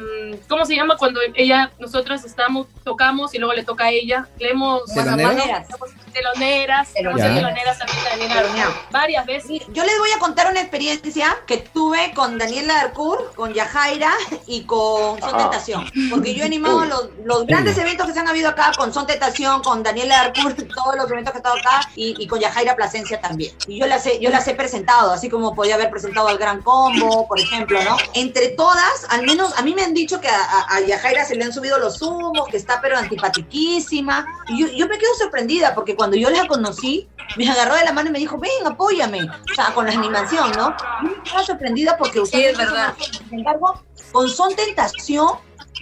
¿cómo 0.47 0.65
se 0.65 0.75
llama? 0.75 0.97
Cuando 0.97 1.19
ella, 1.33 1.71
nosotras 1.79 2.23
estamos, 2.25 2.67
tocamos 2.83 3.33
y 3.33 3.39
luego 3.39 3.53
le 3.55 3.63
toca 3.63 3.85
a 3.85 3.91
ella. 3.91 4.27
Le 4.39 4.51
hemos... 4.51 4.83
¿Teloneras? 4.93 5.67
Teloneras. 6.13 6.93
Teloneras, 6.93 6.93
Teloneras. 6.93 7.79
también 7.79 8.67
varias 8.91 9.25
veces. 9.25 9.61
Yo 9.73 9.83
les 9.83 9.97
voy 9.99 10.09
a 10.15 10.19
contar 10.19 10.34
una 10.43 10.59
experiencia 10.61 11.37
que 11.47 11.57
tuve 11.57 12.11
con 12.13 12.37
Daniela 12.37 12.79
Arcour, 12.81 13.33
con 13.35 13.53
Yajaira 13.53 14.11
y 14.45 14.63
con 14.65 15.19
Son 15.21 15.29
Ajá. 15.29 15.37
Tentación. 15.37 15.89
Porque 16.09 16.35
yo 16.35 16.43
he 16.43 16.45
animado 16.47 16.79
Uy. 16.81 16.87
los, 16.89 17.09
los 17.23 17.45
grandes 17.47 17.77
eventos 17.77 18.05
que 18.07 18.13
se 18.13 18.19
han 18.19 18.27
habido 18.27 18.49
acá 18.49 18.71
con 18.77 18.93
Son 18.93 19.07
Tentación, 19.07 19.61
con 19.63 19.81
Daniela 19.83 20.19
Arcour, 20.21 20.53
todos 20.75 20.95
los 20.97 21.09
eventos 21.09 21.31
que 21.31 21.37
he 21.37 21.39
estado 21.39 21.55
acá 21.57 21.81
y, 21.95 22.15
y 22.19 22.27
con 22.27 22.39
Yajaira 22.39 22.75
Plasencia 22.75 23.19
también. 23.21 23.53
Y 23.67 23.79
yo 23.79 23.87
las, 23.87 24.05
he, 24.05 24.19
yo 24.19 24.29
las 24.29 24.47
he 24.47 24.53
presentado, 24.55 25.11
así 25.11 25.29
como 25.29 25.55
podía 25.55 25.75
haber 25.75 25.89
presentado 25.89 26.27
al 26.27 26.37
Gran 26.37 26.61
Combo, 26.61 27.27
por 27.27 27.39
ejemplo, 27.39 27.81
¿no? 27.83 27.97
Entre 28.13 28.49
todas, 28.49 29.05
al 29.09 29.25
menos 29.25 29.57
a 29.57 29.61
mí 29.61 29.73
me 29.73 29.83
han 29.83 29.93
dicho 29.93 30.19
que 30.21 30.27
a, 30.27 30.41
a- 30.43 30.75
a 30.75 30.79
Yajaira 30.81 31.25
se 31.25 31.35
le 31.35 31.43
han 31.45 31.53
subido 31.53 31.79
los 31.79 32.01
humos, 32.01 32.47
que 32.49 32.57
está 32.57 32.81
pero 32.81 32.97
antipatiquísima. 32.97 34.25
Y 34.49 34.59
yo, 34.61 34.67
yo 34.67 34.87
me 34.87 34.97
quedo 34.97 35.13
sorprendida 35.17 35.73
porque 35.73 35.95
cuando 35.95 36.17
yo 36.17 36.29
la 36.29 36.47
conocí, 36.47 37.07
me 37.37 37.49
agarró 37.49 37.75
de 37.75 37.83
la 37.83 37.91
mano 37.91 38.09
y 38.09 38.11
me 38.13 38.19
dijo, 38.19 38.37
ven, 38.37 38.51
apóyame. 38.65 39.23
O 39.23 39.53
sea, 39.55 39.73
con 39.73 39.85
la 39.85 39.93
animación, 40.19 40.51
¿no? 40.51 40.75
Yo 41.03 41.15
me 41.15 41.23
quedaba 41.23 41.43
sorprendida 41.43 41.97
porque 41.97 42.19
ustedes 42.19 42.53
es 42.53 42.57
verdad. 42.57 42.93
Sin 43.29 43.39
embargo, 43.39 43.83
con 44.11 44.29
Son 44.29 44.55
Tentación, 44.55 45.29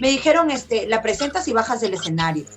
me 0.00 0.08
dijeron, 0.10 0.50
este, 0.50 0.86
la 0.86 1.02
presentas 1.02 1.46
y 1.48 1.52
bajas 1.52 1.80
del 1.80 1.94
escenario. 1.94 2.44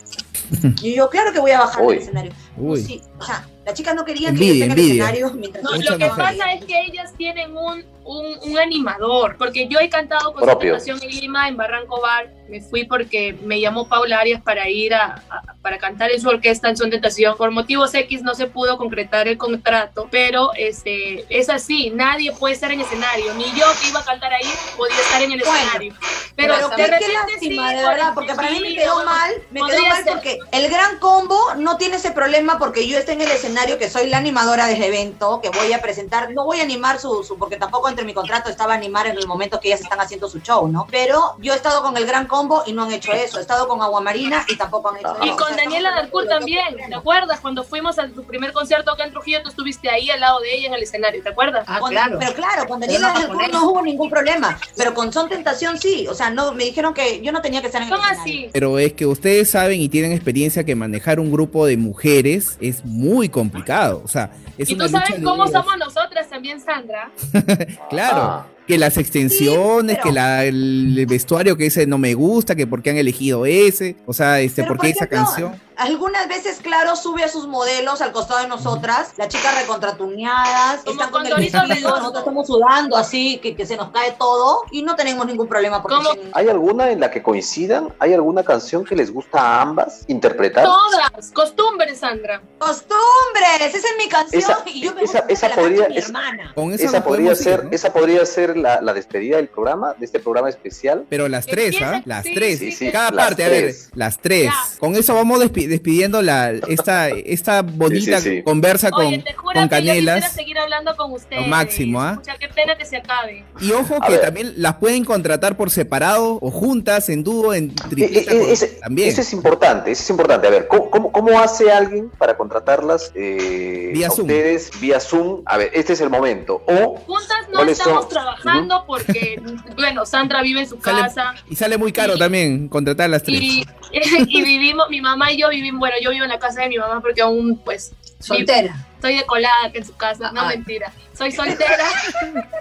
Y 0.81 0.95
yo, 0.95 1.09
claro 1.09 1.33
que 1.33 1.39
voy 1.39 1.51
a 1.51 1.59
bajar 1.59 1.83
Uy. 1.83 1.95
del 1.95 2.03
escenario. 2.03 2.33
Uy. 2.57 2.81
Sí, 2.83 3.01
o 3.19 3.23
sea, 3.23 3.45
las 3.65 3.73
chicas 3.75 3.93
no 3.95 4.03
querían 4.05 4.33
Envidia, 4.33 4.67
que 4.67 4.75
yo 4.75 4.81
escenario 4.87 5.31
mientras 5.33 5.63
No, 5.63 5.71
Muchas 5.73 5.91
lo 5.91 5.97
que 5.97 6.05
mujeres. 6.09 6.37
pasa 6.39 6.51
es 6.53 6.65
que 6.65 6.81
ellas 6.81 7.13
tienen 7.17 7.55
un, 7.55 7.85
un, 8.05 8.25
un 8.43 8.57
animador, 8.57 9.35
porque 9.37 9.67
yo 9.67 9.79
he 9.79 9.89
cantado 9.89 10.33
con 10.33 10.43
Propio. 10.43 10.71
Tentación 10.77 11.01
en 11.03 11.09
Lima, 11.09 11.47
en 11.49 11.57
Barranco 11.57 11.99
Bar, 12.01 12.29
me 12.49 12.61
fui 12.61 12.85
porque 12.85 13.33
me 13.43 13.59
llamó 13.59 13.87
Paula 13.89 14.19
Arias 14.19 14.41
para 14.41 14.69
ir 14.69 14.93
a, 14.93 15.21
a- 15.29 15.55
para 15.61 15.77
cantar 15.79 16.11
en 16.11 16.21
su 16.21 16.29
orquesta 16.29 16.69
en 16.69 16.77
Son 16.77 16.89
Tentación. 16.89 17.35
Por 17.35 17.51
motivos 17.51 17.93
X 17.93 18.21
no 18.23 18.33
se 18.35 18.47
pudo 18.47 18.77
concretar 18.77 19.27
el 19.27 19.37
contrato, 19.37 20.07
pero 20.09 20.51
este, 20.55 21.25
es 21.29 21.49
así, 21.49 21.89
nadie 21.89 22.31
puede 22.31 22.53
estar 22.53 22.71
en 22.71 22.79
escenario, 22.79 23.33
ni 23.33 23.43
yo 23.47 23.65
que 23.81 23.89
iba 23.89 23.99
a 23.99 24.05
cantar 24.05 24.31
ahí 24.33 24.47
podía 24.77 24.95
estar 24.95 25.21
en 25.21 25.33
el 25.33 25.39
Bueno, 25.39 25.53
escenario. 25.57 25.93
Pero, 26.37 26.53
Pero, 26.55 26.69
de 26.69 26.87
repente 26.87 27.13
lástima, 27.13 27.69
sí, 27.69 27.75
de 27.75 27.83
verdad, 27.83 28.11
porque 28.15 28.33
para 28.33 28.49
mí 28.51 28.59
me 28.61 28.75
quedó 28.75 29.03
mal, 29.03 29.31
me 29.51 29.59
quedó 29.59 29.81
mal 29.87 30.03
ser. 30.03 30.13
porque 30.13 30.39
el 30.53 30.69
gran 30.71 30.99
combo 30.99 31.37
no 31.57 31.75
tiene 31.75 31.97
ese 31.97 32.11
problema 32.11 32.46
porque 32.57 32.87
yo 32.87 32.97
estoy 32.97 33.15
en 33.15 33.21
el 33.21 33.31
escenario, 33.31 33.77
que 33.77 33.89
soy 33.89 34.07
la 34.09 34.17
animadora 34.17 34.67
del 34.67 34.81
evento, 34.81 35.41
que 35.41 35.49
voy 35.49 35.73
a 35.73 35.81
presentar, 35.81 36.31
no 36.33 36.45
voy 36.45 36.59
a 36.59 36.63
animar 36.63 36.99
su, 36.99 37.23
su 37.23 37.37
porque 37.37 37.57
tampoco 37.57 37.89
entre 37.89 38.05
mi 38.05 38.13
contrato 38.13 38.49
estaba 38.49 38.73
animar 38.73 39.07
en 39.07 39.17
el 39.17 39.27
momento 39.27 39.59
que 39.59 39.67
ellas 39.67 39.81
están 39.81 39.99
haciendo 39.99 40.29
su 40.29 40.39
show, 40.39 40.67
¿no? 40.67 40.87
Pero 40.89 41.35
yo 41.39 41.53
he 41.53 41.55
estado 41.55 41.81
con 41.81 41.97
el 41.97 42.05
gran 42.05 42.27
combo 42.27 42.63
y 42.65 42.73
no 42.73 42.83
han 42.83 42.91
hecho 42.93 43.11
eso, 43.11 43.37
he 43.39 43.41
estado 43.41 43.67
con 43.67 43.81
Aguamarina 43.81 44.45
y 44.47 44.55
tampoco 44.55 44.89
han 44.89 44.97
hecho 44.97 45.15
eso. 45.15 45.25
Y 45.25 45.29
O 45.31 45.35
con 45.35 45.47
sea, 45.47 45.57
Daniela 45.57 45.91
Darcourt 45.91 46.29
también, 46.29 46.63
¿te 46.87 46.95
acuerdas? 46.95 47.39
Cuando 47.41 47.63
fuimos 47.63 47.99
a 47.99 48.07
tu 48.07 48.23
primer 48.23 48.53
concierto 48.53 48.91
acá 48.91 49.03
en 49.05 49.11
Trujillo, 49.11 49.41
tú 49.43 49.49
estuviste 49.49 49.89
ahí 49.89 50.09
al 50.09 50.19
lado 50.21 50.39
de 50.39 50.55
ella 50.55 50.67
en 50.67 50.73
el 50.75 50.83
escenario, 50.83 51.21
¿te 51.21 51.29
acuerdas? 51.29 51.65
Ah, 51.67 51.79
Con- 51.79 51.91
claro. 51.91 52.17
Pero 52.19 52.33
claro, 52.33 52.67
con 52.67 52.79
Daniela 52.79 53.13
Darcourt 53.13 53.51
no 53.51 53.69
hubo 53.69 53.81
ningún 53.81 54.09
problema, 54.09 54.59
pero 54.75 54.93
con 54.93 55.11
Son 55.11 55.27
Tentación 55.29 55.79
sí, 55.79 56.07
o 56.07 56.13
sea, 56.13 56.29
no 56.29 56.53
me 56.53 56.63
dijeron 56.65 56.93
que 56.93 57.21
yo 57.21 57.31
no 57.31 57.41
tenía 57.41 57.61
que 57.61 57.67
estar 57.67 57.81
en 57.81 57.87
el 57.89 57.93
Son 57.95 58.03
escenario. 58.03 58.23
así. 58.45 58.49
Pero 58.53 58.77
es 58.79 58.93
que 58.93 59.05
ustedes 59.05 59.49
saben 59.49 59.81
y 59.81 59.89
tienen 59.89 60.11
experiencia 60.11 60.63
que 60.63 60.75
manejar 60.75 61.19
un 61.19 61.31
grupo 61.31 61.65
de 61.65 61.77
mujeres 61.77 62.36
es 62.61 62.83
muy 62.85 63.29
complicado. 63.29 64.01
O 64.03 64.07
sea, 64.07 64.31
es 64.57 64.69
Y 64.69 64.73
una 64.75 64.85
tú 64.85 64.91
lucha 64.93 65.05
sabes 65.05 65.19
de 65.21 65.25
cómo 65.25 65.47
somos 65.47 65.77
nosotras 65.77 66.29
también, 66.29 66.59
Sandra. 66.59 67.11
Claro. 67.89 68.17
Ah. 68.21 68.47
Que 68.67 68.77
las 68.77 68.97
extensiones, 68.97 69.95
Sí, 69.95 69.99
pero- 70.01 70.03
que 70.03 70.11
la- 70.11 70.43
el 70.45 71.05
vestuario 71.07 71.55
que 71.55 71.67
ese 71.67 71.87
no 71.87 71.97
me 71.97 72.13
gusta, 72.13 72.53
que 72.55 72.67
por 72.67 72.81
qué 72.81 72.89
han 72.89 72.97
elegido 72.97 73.45
ese, 73.45 73.95
o 74.05 74.11
sea, 74.13 74.41
este, 74.41 74.63
por 74.65 74.77
qué 74.77 74.87
por 74.89 74.95
esa 74.97 75.07
canción. 75.07 75.53
Algunas 75.77 76.27
veces, 76.27 76.59
claro, 76.61 76.95
sube 76.95 77.23
a 77.23 77.27
sus 77.27 77.47
modelos 77.47 78.01
al 78.01 78.11
costado 78.11 78.41
de 78.41 78.47
nosotras, 78.47 79.13
las 79.17 79.27
chicas 79.29 79.55
recontratuneadas, 79.61 80.81
Como 80.81 80.91
están 80.93 81.11
con 81.11 81.25
el 81.25 81.29
Condorito 81.31 81.57
vestido, 81.59 81.75
Veloso. 81.75 81.97
nosotros 81.99 82.19
estamos 82.21 82.47
sudando 82.47 82.97
así, 82.97 83.37
que, 83.39 83.55
que 83.55 83.65
se 83.65 83.77
nos 83.77 83.91
cae 83.91 84.13
todo, 84.17 84.61
y 84.71 84.81
no 84.83 84.95
tenemos 84.95 85.25
ningún 85.25 85.47
problema 85.47 85.81
porque 85.81 85.97
sí. 86.13 86.19
¿Hay 86.33 86.49
alguna 86.49 86.89
en 86.91 86.99
la 86.99 87.11
que 87.11 87.21
coincidan? 87.21 87.93
¿Hay 87.99 88.13
alguna 88.13 88.43
canción 88.43 88.85
que 88.85 88.95
les 88.95 89.11
gusta 89.13 89.39
a 89.39 89.61
ambas 89.61 90.03
interpretar? 90.07 90.65
Todas, 90.65 91.31
costumbres, 91.33 91.99
Sandra. 91.99 92.41
costumbres, 92.57 93.73
esa 93.75 93.77
es 93.87 93.95
mi 93.97 94.07
canción 94.09 94.41
Esa- 94.41 94.61
y 94.65 94.81
yo 94.81 94.93
me 94.93 95.03
esa- 95.03 95.19
gusta 95.21 95.33
esa 95.33 95.49
podría- 95.55 95.87
mi 95.89 95.97
esa- 95.97 96.07
hermana. 96.07 96.51
Con 96.55 96.73
esa, 96.73 96.85
Esa 96.85 96.97
nos 96.99 97.07
podría 97.07 97.31
ir, 97.31 97.37
ser, 97.37 97.65
¿no? 97.65 97.71
esa 97.71 97.93
podría 97.93 98.25
ser 98.25 98.57
la, 98.57 98.81
la 98.81 98.93
despedida 98.93 99.37
del 99.37 99.47
programa, 99.49 99.93
de 99.93 100.05
este 100.05 100.19
programa 100.19 100.49
especial. 100.49 101.05
Pero 101.09 101.27
las 101.27 101.45
tres, 101.45 101.75
¿ah? 101.81 102.01
Las 102.05 102.23
sí, 102.23 102.33
tres. 102.33 102.59
sí, 102.59 102.71
sí, 102.71 102.91
Cada 102.91 103.11
las 103.11 103.25
parte, 103.27 103.43
a 103.45 103.49
ver, 103.49 103.75
las 103.93 104.17
tres. 104.17 104.45
Ya. 104.45 104.79
Con 104.79 104.95
eso 104.95 105.13
vamos 105.13 105.39
despi- 105.39 105.66
despidiendo 105.67 106.21
la, 106.21 106.51
esta, 106.51 107.09
esta 107.09 107.61
bonita 107.61 108.19
Sí, 108.19 108.29
sí, 108.29 108.35
sí. 108.37 108.43
conversa 108.43 108.91
con, 108.91 109.05
Oye, 109.07 109.19
te 109.19 109.33
juro 109.33 109.53
con 109.53 109.69
que 109.69 109.75
yo 109.75 109.79
quisiera 109.93 110.13
Canelas. 110.13 110.33
seguir 110.33 110.57
hablando 110.59 110.95
con 110.95 111.11
ustedes. 111.11 111.41
Lo 111.43 111.47
máximo, 111.47 112.01
¿ah? 112.01 112.11
Escucha, 112.13 112.37
qué 112.37 112.47
pena 112.49 112.75
que 112.77 112.85
se 112.85 112.97
acabe. 112.97 113.43
Y 113.59 113.71
ojo 113.71 113.97
A 114.01 114.05
que 114.07 114.13
ver. 114.13 114.21
también 114.21 114.53
las 114.57 114.75
pueden 114.75 115.03
contratar 115.05 115.57
por 115.57 115.69
separado 115.69 116.39
o 116.41 116.51
juntas, 116.51 117.09
en 117.09 117.23
dúo, 117.23 117.53
en 117.53 117.71
Eh, 117.71 117.73
tripleta. 117.89 118.31
eh, 118.33 118.39
con- 118.39 118.49
ese, 118.49 118.67
también. 118.67 119.09
ese 119.09 119.21
es 119.21 119.33
importante, 119.33 119.91
ese 119.91 120.03
es 120.03 120.09
importante. 120.09 120.47
A 120.47 120.49
ver, 120.49 120.67
¿cómo, 120.67 120.89
cómo, 120.89 121.11
cómo 121.11 121.39
hace 121.39 121.71
alguien 121.71 122.09
para 122.17 122.37
contratarlas 122.37 123.11
eh, 123.15 123.91
Vía 123.93 124.07
a 124.07 124.11
Zoom. 124.11 124.27
ustedes 124.27 124.71
vía 124.79 124.99
Zoom? 124.99 125.41
A 125.45 125.57
ver, 125.57 125.71
este 125.73 125.93
es 125.93 126.01
el 126.01 126.09
momento. 126.09 126.63
O 126.67 126.97
Juntas 127.05 127.37
no 127.49 127.55
¿Cuáles 127.57 127.77
estamos 127.79 128.01
son? 128.01 128.09
trabajando 128.09 128.83
porque, 128.87 129.41
bueno, 129.75 130.05
Sandra 130.05 130.41
vive 130.41 130.61
en 130.61 130.67
su 130.69 130.77
Sale- 130.81 131.01
casa 131.01 131.33
Y 131.49 131.55
sale 131.55 131.77
muy 131.77 131.91
caro 131.91 132.15
Y- 132.15 132.19
también 132.19 132.67
contratar 132.69 133.05
a 133.05 133.09
las 133.09 133.23
tres. 133.23 133.39
y, 133.41 133.65
y 134.27 134.41
vivimos, 134.43 134.89
mi 134.89 135.01
mamá 135.01 135.31
y 135.31 135.37
yo 135.41 135.49
vivimos, 135.49 135.56
bueno, 135.73 135.95
yo 136.01 136.11
vivo 136.11 136.23
en 136.23 136.29
la 136.29 136.39
casa 136.39 136.61
de 136.61 136.69
mi 136.69 136.77
mamá 136.77 137.01
porque 137.01 137.21
aún, 137.21 137.57
pues, 137.63 137.93
Soltera. 138.19 138.75
estoy 138.95 139.17
de 139.17 139.25
colada 139.25 139.71
que 139.71 139.79
en 139.79 139.85
su 139.85 139.95
casa, 139.95 140.31
no 140.31 140.41
Ah. 140.41 140.47
mentira. 140.49 140.91
Soy 141.17 141.31
soltera. 141.31 141.85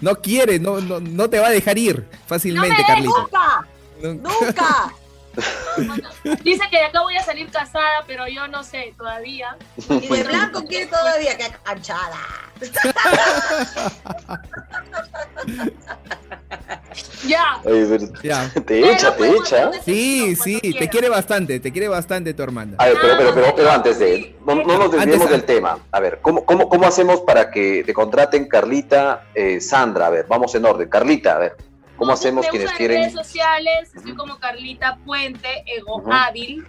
No 0.00 0.16
quiere, 0.16 0.58
no, 0.58 0.80
no, 0.80 0.98
no 1.00 1.30
te 1.30 1.38
va 1.38 1.46
a 1.46 1.50
dejar 1.50 1.78
ir 1.78 2.08
fácilmente, 2.26 2.70
No 2.70 2.76
me 2.78 2.84
Carlita. 2.84 3.66
Nunca, 4.02 4.28
nunca. 4.40 4.94
Dice 6.42 6.62
que 6.70 6.76
de 6.78 6.84
acá 6.84 7.02
voy 7.02 7.16
a 7.16 7.22
salir 7.22 7.50
casada, 7.50 8.04
pero 8.06 8.26
yo 8.28 8.46
no 8.48 8.62
sé 8.64 8.94
todavía. 8.96 9.56
Y 9.88 10.06
de 10.08 10.24
blanco 10.24 10.64
quiere 10.68 10.86
todavía 10.86 11.36
que 11.36 11.50
canchada. 11.62 12.18
Ya. 17.26 17.60
Oye, 17.64 17.86
pero 17.86 18.12
Ya. 18.22 18.50
te 18.52 18.60
Pero, 18.60 18.86
echa, 18.90 19.16
te 19.16 19.18
pues, 19.28 19.52
echa. 19.52 19.70
Sí, 19.84 20.36
sí, 20.36 20.60
te 20.60 20.88
quiere 20.88 21.08
bastante, 21.08 21.58
te 21.60 21.72
quiere 21.72 21.88
bastante 21.88 22.34
tu 22.34 22.42
hermana. 22.42 22.74
A 22.78 22.86
ver, 22.86 22.98
pero, 23.00 23.16
pero, 23.16 23.34
pero, 23.34 23.54
pero 23.56 23.70
Ah, 23.70 23.74
antes 23.76 23.98
de, 23.98 24.36
no, 24.46 24.56
no 24.56 24.78
nos 24.78 24.92
desviemos 24.92 25.30
del 25.30 25.44
tema. 25.44 25.78
A 25.90 26.00
ver, 26.00 26.18
¿cómo, 26.20 26.44
cómo, 26.44 26.68
cómo 26.68 26.86
hacemos 26.86 27.20
para 27.20 27.50
que 27.50 27.82
te 27.86 27.94
contraten 27.94 28.48
Carlita, 28.48 29.24
eh, 29.34 29.60
Sandra? 29.60 30.06
A 30.08 30.10
ver, 30.10 30.26
vamos 30.28 30.54
en 30.54 30.64
orden. 30.66 30.88
Carlita, 30.88 31.36
a 31.36 31.38
ver, 31.38 31.56
¿cómo 32.02 32.12
Me 32.12 32.14
hacemos 32.14 32.42
usan 32.42 32.50
quienes 32.50 32.70
en 32.70 32.76
quieren? 32.76 32.96
redes 32.98 33.12
sociales, 33.12 33.94
estoy 33.94 34.14
como 34.14 34.38
Carlita 34.38 34.98
Puente, 35.04 35.62
ego 35.66 35.98
Ujú. 35.98 36.12
hábil. 36.12 36.66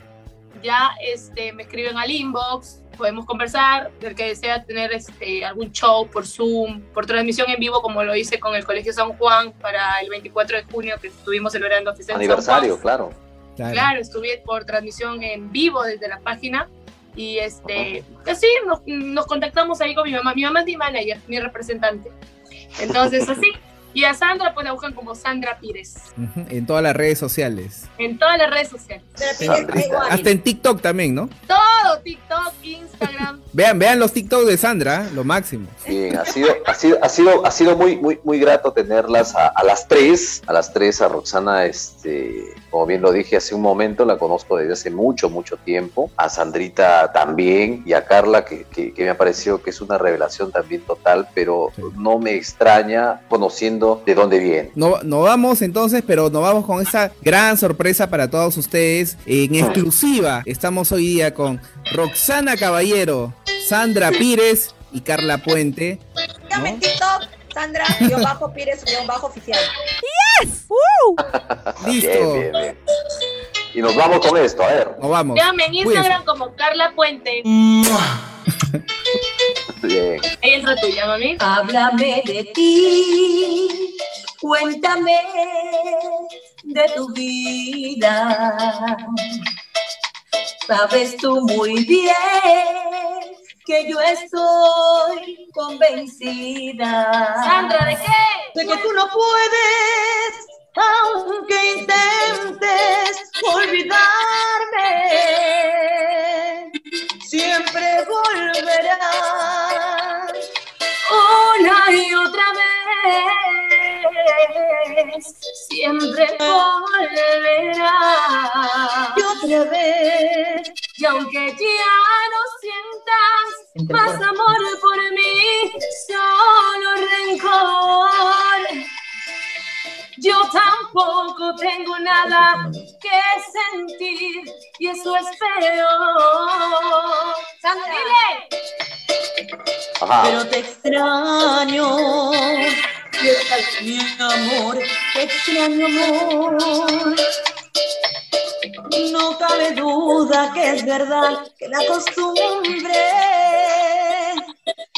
Ya 0.61 0.91
este, 1.01 1.51
me 1.53 1.63
escriben 1.63 1.97
al 1.97 2.09
inbox, 2.09 2.83
podemos 2.97 3.25
conversar. 3.25 3.91
El 4.01 4.15
que 4.15 4.27
desea 4.27 4.63
tener 4.63 4.93
este, 4.93 5.43
algún 5.43 5.71
show 5.71 6.07
por 6.07 6.25
Zoom, 6.25 6.81
por 6.93 7.05
transmisión 7.05 7.49
en 7.49 7.59
vivo, 7.59 7.81
como 7.81 8.03
lo 8.03 8.15
hice 8.15 8.39
con 8.39 8.55
el 8.55 8.63
Colegio 8.63 8.93
San 8.93 9.13
Juan 9.17 9.51
para 9.53 9.99
el 10.01 10.09
24 10.09 10.57
de 10.57 10.63
junio 10.65 10.95
que 11.01 11.07
estuvimos 11.07 11.51
celebrando 11.51 11.93
Aniversario, 12.13 12.79
claro. 12.79 13.09
Claro. 13.55 13.73
Claro, 13.73 13.99
estuve 13.99 14.41
por 14.45 14.65
transmisión 14.65 15.21
en 15.21 15.51
vivo 15.51 15.83
desde 15.83 16.07
la 16.07 16.19
página. 16.19 16.69
Y 17.15 17.37
este, 17.37 18.03
así 18.25 18.47
nos, 18.65 18.81
nos 18.85 19.27
contactamos 19.27 19.81
ahí 19.81 19.93
con 19.93 20.05
mi 20.05 20.15
mamá. 20.15 20.33
Mi 20.33 20.43
mamá 20.43 20.61
es 20.61 20.65
mi 20.65 20.77
manager, 20.77 21.19
mi 21.27 21.39
representante. 21.39 22.11
Entonces, 22.79 23.27
así. 23.27 23.51
Y 23.93 24.05
a 24.05 24.13
Sandra 24.13 24.53
pues 24.53 24.63
la 24.65 24.71
buscan 24.71 24.93
como 24.93 25.13
Sandra 25.15 25.57
Pires. 25.59 25.95
En 26.49 26.65
todas 26.65 26.81
las 26.83 26.95
redes 26.95 27.19
sociales. 27.19 27.85
En 27.97 28.17
todas 28.17 28.37
las 28.37 28.49
redes 28.49 28.69
sociales. 28.69 29.03
Hasta 30.09 30.29
en 30.29 30.41
TikTok 30.41 30.81
también, 30.81 31.13
¿no? 31.15 31.29
Todo, 31.47 31.99
TikTok, 32.03 32.53
Instagram. 32.63 33.41
Vean, 33.53 33.77
vean 33.77 33.99
los 33.99 34.11
TikTok 34.13 34.45
de 34.45 34.57
Sandra, 34.57 35.07
lo 35.13 35.23
máximo. 35.23 35.67
Bien, 35.87 36.17
ha 36.17 36.25
sido, 36.25 36.49
ha 36.65 36.73
sido, 36.73 36.97
ha 37.03 37.07
sido, 37.09 37.45
ha 37.45 37.51
sido 37.51 37.77
muy, 37.77 37.97
muy, 37.97 38.19
muy 38.23 38.39
grato 38.39 38.73
tenerlas 38.73 39.35
a, 39.35 39.47
a 39.49 39.63
las 39.63 39.87
tres, 39.87 40.41
a 40.47 40.53
las 40.53 40.73
tres, 40.73 41.03
a 41.03 41.07
Roxana, 41.07 41.65
este, 41.65 42.45
como 42.71 42.87
bien 42.87 43.03
lo 43.03 43.11
dije 43.11 43.37
hace 43.37 43.53
un 43.53 43.61
momento, 43.61 44.05
la 44.05 44.17
conozco 44.17 44.57
desde 44.57 44.73
hace 44.73 44.89
mucho, 44.89 45.29
mucho 45.29 45.57
tiempo, 45.57 46.09
a 46.17 46.29
Sandrita 46.29 47.11
también, 47.13 47.83
y 47.85 47.93
a 47.93 48.05
Carla, 48.05 48.43
que, 48.43 48.63
que, 48.73 48.91
que 48.91 49.03
me 49.03 49.11
ha 49.11 49.17
parecido 49.19 49.61
que 49.61 49.69
es 49.69 49.79
una 49.81 49.99
revelación 49.99 50.51
también 50.51 50.81
total, 50.81 51.27
pero 51.35 51.71
Sí. 51.75 51.83
no 51.95 52.17
me 52.17 52.33
extraña 52.33 53.21
conociendo 53.29 53.82
de 54.05 54.15
dónde 54.15 54.39
viene. 54.39 54.71
No, 54.75 55.01
no 55.03 55.21
vamos 55.21 55.61
entonces, 55.61 56.03
pero 56.05 56.29
nos 56.29 56.41
vamos 56.41 56.65
con 56.65 56.81
esa 56.81 57.11
gran 57.21 57.57
sorpresa 57.57 58.09
para 58.09 58.29
todos 58.29 58.57
ustedes. 58.57 59.17
En 59.25 59.55
exclusiva, 59.55 60.41
estamos 60.45 60.91
hoy 60.91 61.07
día 61.07 61.33
con 61.33 61.61
Roxana 61.93 62.57
Caballero, 62.57 63.33
Sandra 63.67 64.11
Pires 64.11 64.73
y 64.91 65.01
Carla 65.01 65.37
Puente. 65.39 65.99
TikTok, 66.49 67.23
Sandra, 67.53 67.85
guion 67.99 68.21
bajo 68.23 68.51
Pires, 68.53 68.83
guion 68.85 69.05
bajo 69.07 69.27
oficial. 69.27 69.59
Listo, 71.85 72.33
Bien, 72.33 72.33
bien, 72.33 72.51
bien. 72.51 72.77
Y 73.75 73.81
nos 73.81 73.95
vamos 73.95 74.19
con 74.25 74.37
esto, 74.37 74.63
a 74.63 74.67
ver. 74.67 74.91
nos 75.01 75.09
vamos. 75.09 75.33
Véanme 75.35 75.65
en 75.65 75.71
Cuídense. 75.71 75.95
Instagram 75.95 76.25
como 76.25 76.55
Carla 76.55 76.93
Puente. 76.95 77.41
Bien. 79.83 80.21
Ahí 80.41 80.51
entra 80.53 80.75
tuya, 80.77 81.05
mami. 81.05 81.35
Háblame 81.39 82.23
de 82.25 82.43
ti, 82.55 83.95
cuéntame 84.39 85.19
de 86.63 86.89
tu 86.95 87.11
vida. 87.13 88.97
Sabes 90.65 91.17
tú 91.17 91.41
muy 91.41 91.83
bien 91.83 92.15
que 93.65 93.89
yo 93.89 93.99
estoy 93.99 95.49
convencida. 95.53 97.35
Sandra, 97.43 97.85
¿de 97.85 97.95
qué? 97.95 98.59
De 98.61 98.67
que 98.67 98.77
tú 98.77 98.93
no 98.93 99.09
puedes, 99.09 100.47
aunque 100.75 101.73
intentes 101.73 103.31
olvidarme, 103.43 103.91
siempre 107.21 108.03
volverás. 108.05 109.13
Una 111.11 111.91
y 111.91 112.15
otra 112.15 112.45
vez, 115.03 115.25
siempre 115.69 116.25
volverás. 116.39 117.91
Y 119.15 119.21
otra 119.21 119.63
vez, 119.69 120.71
Y 120.97 121.05
aunque 121.05 121.51
ya 121.51 121.95
no 122.33 122.41
sientas 122.61 123.47
más 123.91 124.15
amor 124.21 124.61
por 124.81 124.97
mí, 125.11 125.71
solo 126.07 126.95
rencor. 126.95 128.61
Yo 130.17 130.35
tampoco 130.51 131.55
tengo 131.55 131.97
nada 131.99 132.69
que 133.01 133.09
sentir 133.51 134.43
y 134.79 134.87
eso 134.87 135.15
es 135.15 135.25
peor. 135.39 137.35
Sandra, 137.61 137.87
dile. 137.87 138.63
Ajá. 140.01 140.21
pero 140.23 140.47
te 140.47 140.59
extraño. 140.59 142.31
Mi 143.81 143.99
amor, 144.19 144.79
te 145.13 145.23
extraño 145.23 145.85
amor. 145.85 147.15
No 149.11 149.37
cabe 149.37 149.71
duda 149.71 150.51
que 150.53 150.73
es 150.73 150.85
verdad 150.85 151.47
que 151.57 151.67
la 151.69 151.85
costumbre 151.87 152.93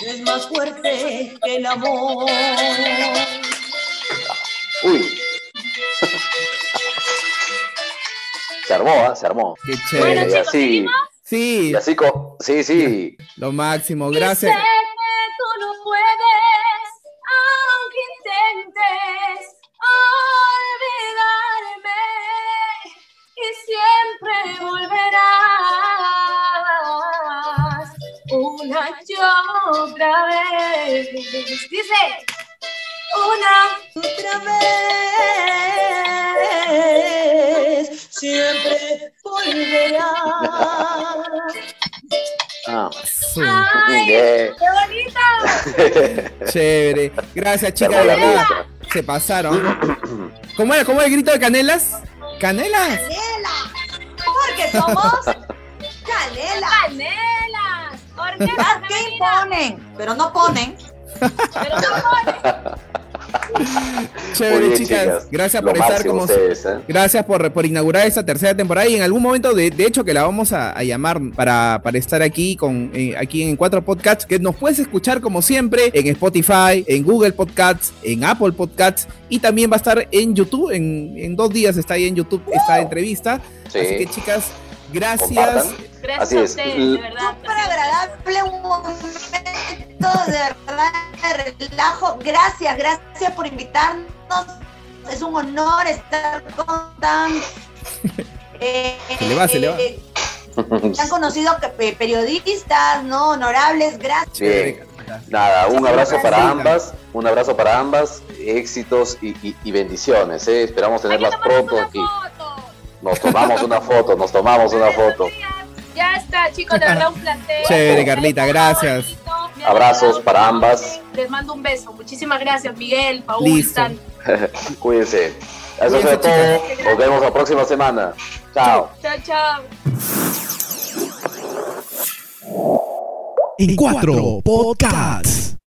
es 0.05 0.21
más 0.21 0.47
fuerte 0.47 1.37
que 1.43 1.55
el 1.55 1.65
amor. 1.65 2.29
Uy. 4.83 5.19
Se 8.67 8.73
armó, 8.73 8.91
¿ah? 9.09 9.15
Se 9.15 9.25
armó. 9.25 9.55
Qué 9.65 9.73
Bueno, 9.97 10.21
Y 10.21 10.25
chévere. 10.25 10.31
chicos, 10.31 10.47
así. 10.47 10.85
Sí, 11.23 11.71
y 11.71 11.75
así, 11.75 11.95
sí, 12.39 12.63
sí. 12.63 13.17
lo 13.37 13.51
máximo. 13.51 14.11
Y 14.11 14.15
Gracias. 14.15 14.53
sé 14.53 14.59
que 14.59 14.65
tú 15.37 15.47
no 15.61 15.71
puedes, 15.83 16.87
aunque 17.35 18.01
intentes 18.17 19.41
olvidarme, 21.81 22.01
y 23.35 23.47
siempre 23.65 24.37
volverás 27.15 27.89
una 28.31 28.81
y 29.07 29.15
otra 29.71 30.13
vez. 30.27 31.09
Dice, 31.69 32.01
una 33.15 33.55
Otra 34.25 34.39
vez, 37.77 38.07
siempre 38.09 39.13
volverás. 39.23 40.05
Ah. 42.67 42.89
¡Qué 43.35 44.51
bonita! 44.57 45.25
Chévere. 46.51 47.11
Gracias, 47.35 47.73
chicas, 47.73 47.97
de 47.97 48.05
la 48.05 48.15
verdad. 48.15 48.45
Se 48.91 49.03
pasaron. 49.03 49.61
¿Cómo 50.57 50.73
era? 50.73 50.85
¿Cómo 50.85 50.99
era 50.99 51.07
el 51.07 51.13
grito 51.13 51.31
de 51.31 51.39
Canelas? 51.39 51.99
¿Canelas? 52.39 52.99
Canela, 52.99 53.49
porque 54.23 54.71
somos 54.71 55.25
Canela. 56.05 56.69
¡Canelas! 56.81 58.01
Orquesta 58.17 58.63
¿Sabes 58.63 58.87
qué 58.87 58.97
imponen? 59.13 59.93
Pero 59.97 60.15
no 60.15 60.31
ponen. 60.33 60.77
pero 61.19 61.75
no 61.75 61.89
pones. 62.03 62.74
Chévere, 64.33 64.67
bien, 64.67 64.73
chicas. 64.73 65.03
chicas. 65.03 65.27
Gracias 65.31 65.63
por 65.63 65.71
estar 65.73 65.91
máximo 65.91 66.13
como 66.13 66.23
ustedes, 66.25 66.65
¿eh? 66.65 66.79
Gracias 66.87 67.25
por, 67.25 67.51
por 67.51 67.65
inaugurar 67.65 68.05
esta 68.05 68.25
tercera 68.25 68.55
temporada 68.55 68.87
y 68.87 68.95
en 68.95 69.01
algún 69.01 69.21
momento, 69.21 69.53
de, 69.53 69.69
de 69.69 69.85
hecho, 69.85 70.03
que 70.03 70.13
la 70.13 70.23
vamos 70.23 70.51
a, 70.51 70.71
a 70.71 70.83
llamar 70.83 71.19
para, 71.35 71.79
para 71.83 71.97
estar 71.97 72.21
aquí 72.21 72.55
con 72.55 72.91
eh, 72.93 73.15
aquí 73.17 73.43
en 73.43 73.55
Cuatro 73.55 73.83
Podcasts, 73.83 74.25
que 74.25 74.39
nos 74.39 74.55
puedes 74.55 74.79
escuchar 74.79 75.21
como 75.21 75.41
siempre 75.41 75.91
en 75.93 76.07
Spotify, 76.07 76.83
en 76.87 77.03
Google 77.03 77.31
Podcasts, 77.31 77.93
en 78.03 78.23
Apple 78.23 78.51
Podcasts 78.51 79.07
y 79.29 79.39
también 79.39 79.69
va 79.71 79.75
a 79.75 79.77
estar 79.77 80.07
en 80.11 80.35
YouTube. 80.35 80.71
En, 80.71 81.13
en 81.17 81.35
dos 81.35 81.49
días 81.49 81.77
está 81.77 81.95
ahí 81.95 82.07
en 82.07 82.15
YouTube 82.15 82.43
esta 82.51 82.79
entrevista. 82.79 83.41
Sí. 83.71 83.79
Así 83.79 83.97
que, 83.97 84.05
chicas, 84.07 84.51
gracias. 84.91 85.27
Compartan. 85.29 85.75
Gracias 86.01 86.21
Así 86.21 86.37
a 86.37 86.41
es. 86.43 86.49
ustedes, 86.51 86.75
de 86.91 86.97
verdad. 87.01 87.35
Súper 87.41 87.57
agradable, 87.57 88.43
un 88.43 88.61
momento 88.61 90.09
de 90.27 90.31
verdad 90.31 90.91
de 91.57 91.67
relajo. 91.69 92.17
Gracias, 92.23 92.77
gracias 92.77 93.31
por 93.33 93.47
invitarnos. 93.47 94.05
Es 95.11 95.21
un 95.21 95.35
honor 95.35 95.87
estar 95.87 96.43
con 96.55 96.95
tan. 96.99 97.31
eh, 98.59 98.97
Se 99.19 99.25
le 99.27 99.35
va, 99.35 99.47
se 99.47 99.59
le 99.59 99.67
va. 99.69 99.79
eh, 99.79 99.99
que- 100.55 101.69
pe- 101.77 101.93
periodistas, 101.93 103.03
¿no? 103.03 103.29
Honorables, 103.31 103.97
gracias. 103.99 104.39
Bien. 104.39 104.83
Nada, 105.27 105.67
un 105.67 105.85
abrazo 105.85 106.19
para 106.21 106.49
ambas, 106.49 106.93
un 107.13 107.27
abrazo 107.27 107.55
para 107.55 107.77
ambas, 107.79 108.23
éxitos 108.39 109.17
y, 109.21 109.29
y- 109.47 109.55
y 109.63 109.71
bendiciones, 109.71 110.47
¿eh? 110.47 110.63
esperamos 110.63 111.01
tenerlas 111.03 111.35
pronto 111.37 111.79
aquí. 111.79 111.99
foto. 111.99 112.64
Nos 113.05 113.19
tomamos 113.19 113.61
una 113.61 113.79
foto, 113.79 114.15
nos 114.15 114.31
tomamos 114.31 114.73
una 114.73 114.91
foto. 114.91 115.27
Ya 115.95 116.15
está, 116.15 116.51
chicos, 116.51 116.79
de 116.79 116.87
verdad 116.87 117.09
un 117.13 117.19
placer. 117.21 117.63
Chévere, 117.67 118.03
Carlita, 118.03 118.47
gracias. 118.47 119.15
Abrazos 119.63 120.19
para 120.21 120.47
ambas. 120.47 120.99
Les 121.13 121.29
mando 121.29 121.53
un 121.53 121.61
beso. 121.61 121.93
Muchísimas 121.93 122.39
gracias, 122.39 122.75
Miguel, 122.75 123.21
Paul, 123.21 123.43
Listo. 123.43 123.75
San. 123.75 123.99
Cuídense. 124.79 125.35
Eso 125.79 125.97
es 125.97 126.19
todo. 126.19 126.63
Nos 126.83 126.97
vemos 126.97 127.21
la 127.21 127.31
próxima 127.31 127.63
semana. 127.63 128.13
Chao. 128.55 128.89
Chao, 128.99 129.17
chao. 129.23 129.61
En 133.59 133.75
cuatro 133.75 134.41
podcasts. 134.43 135.55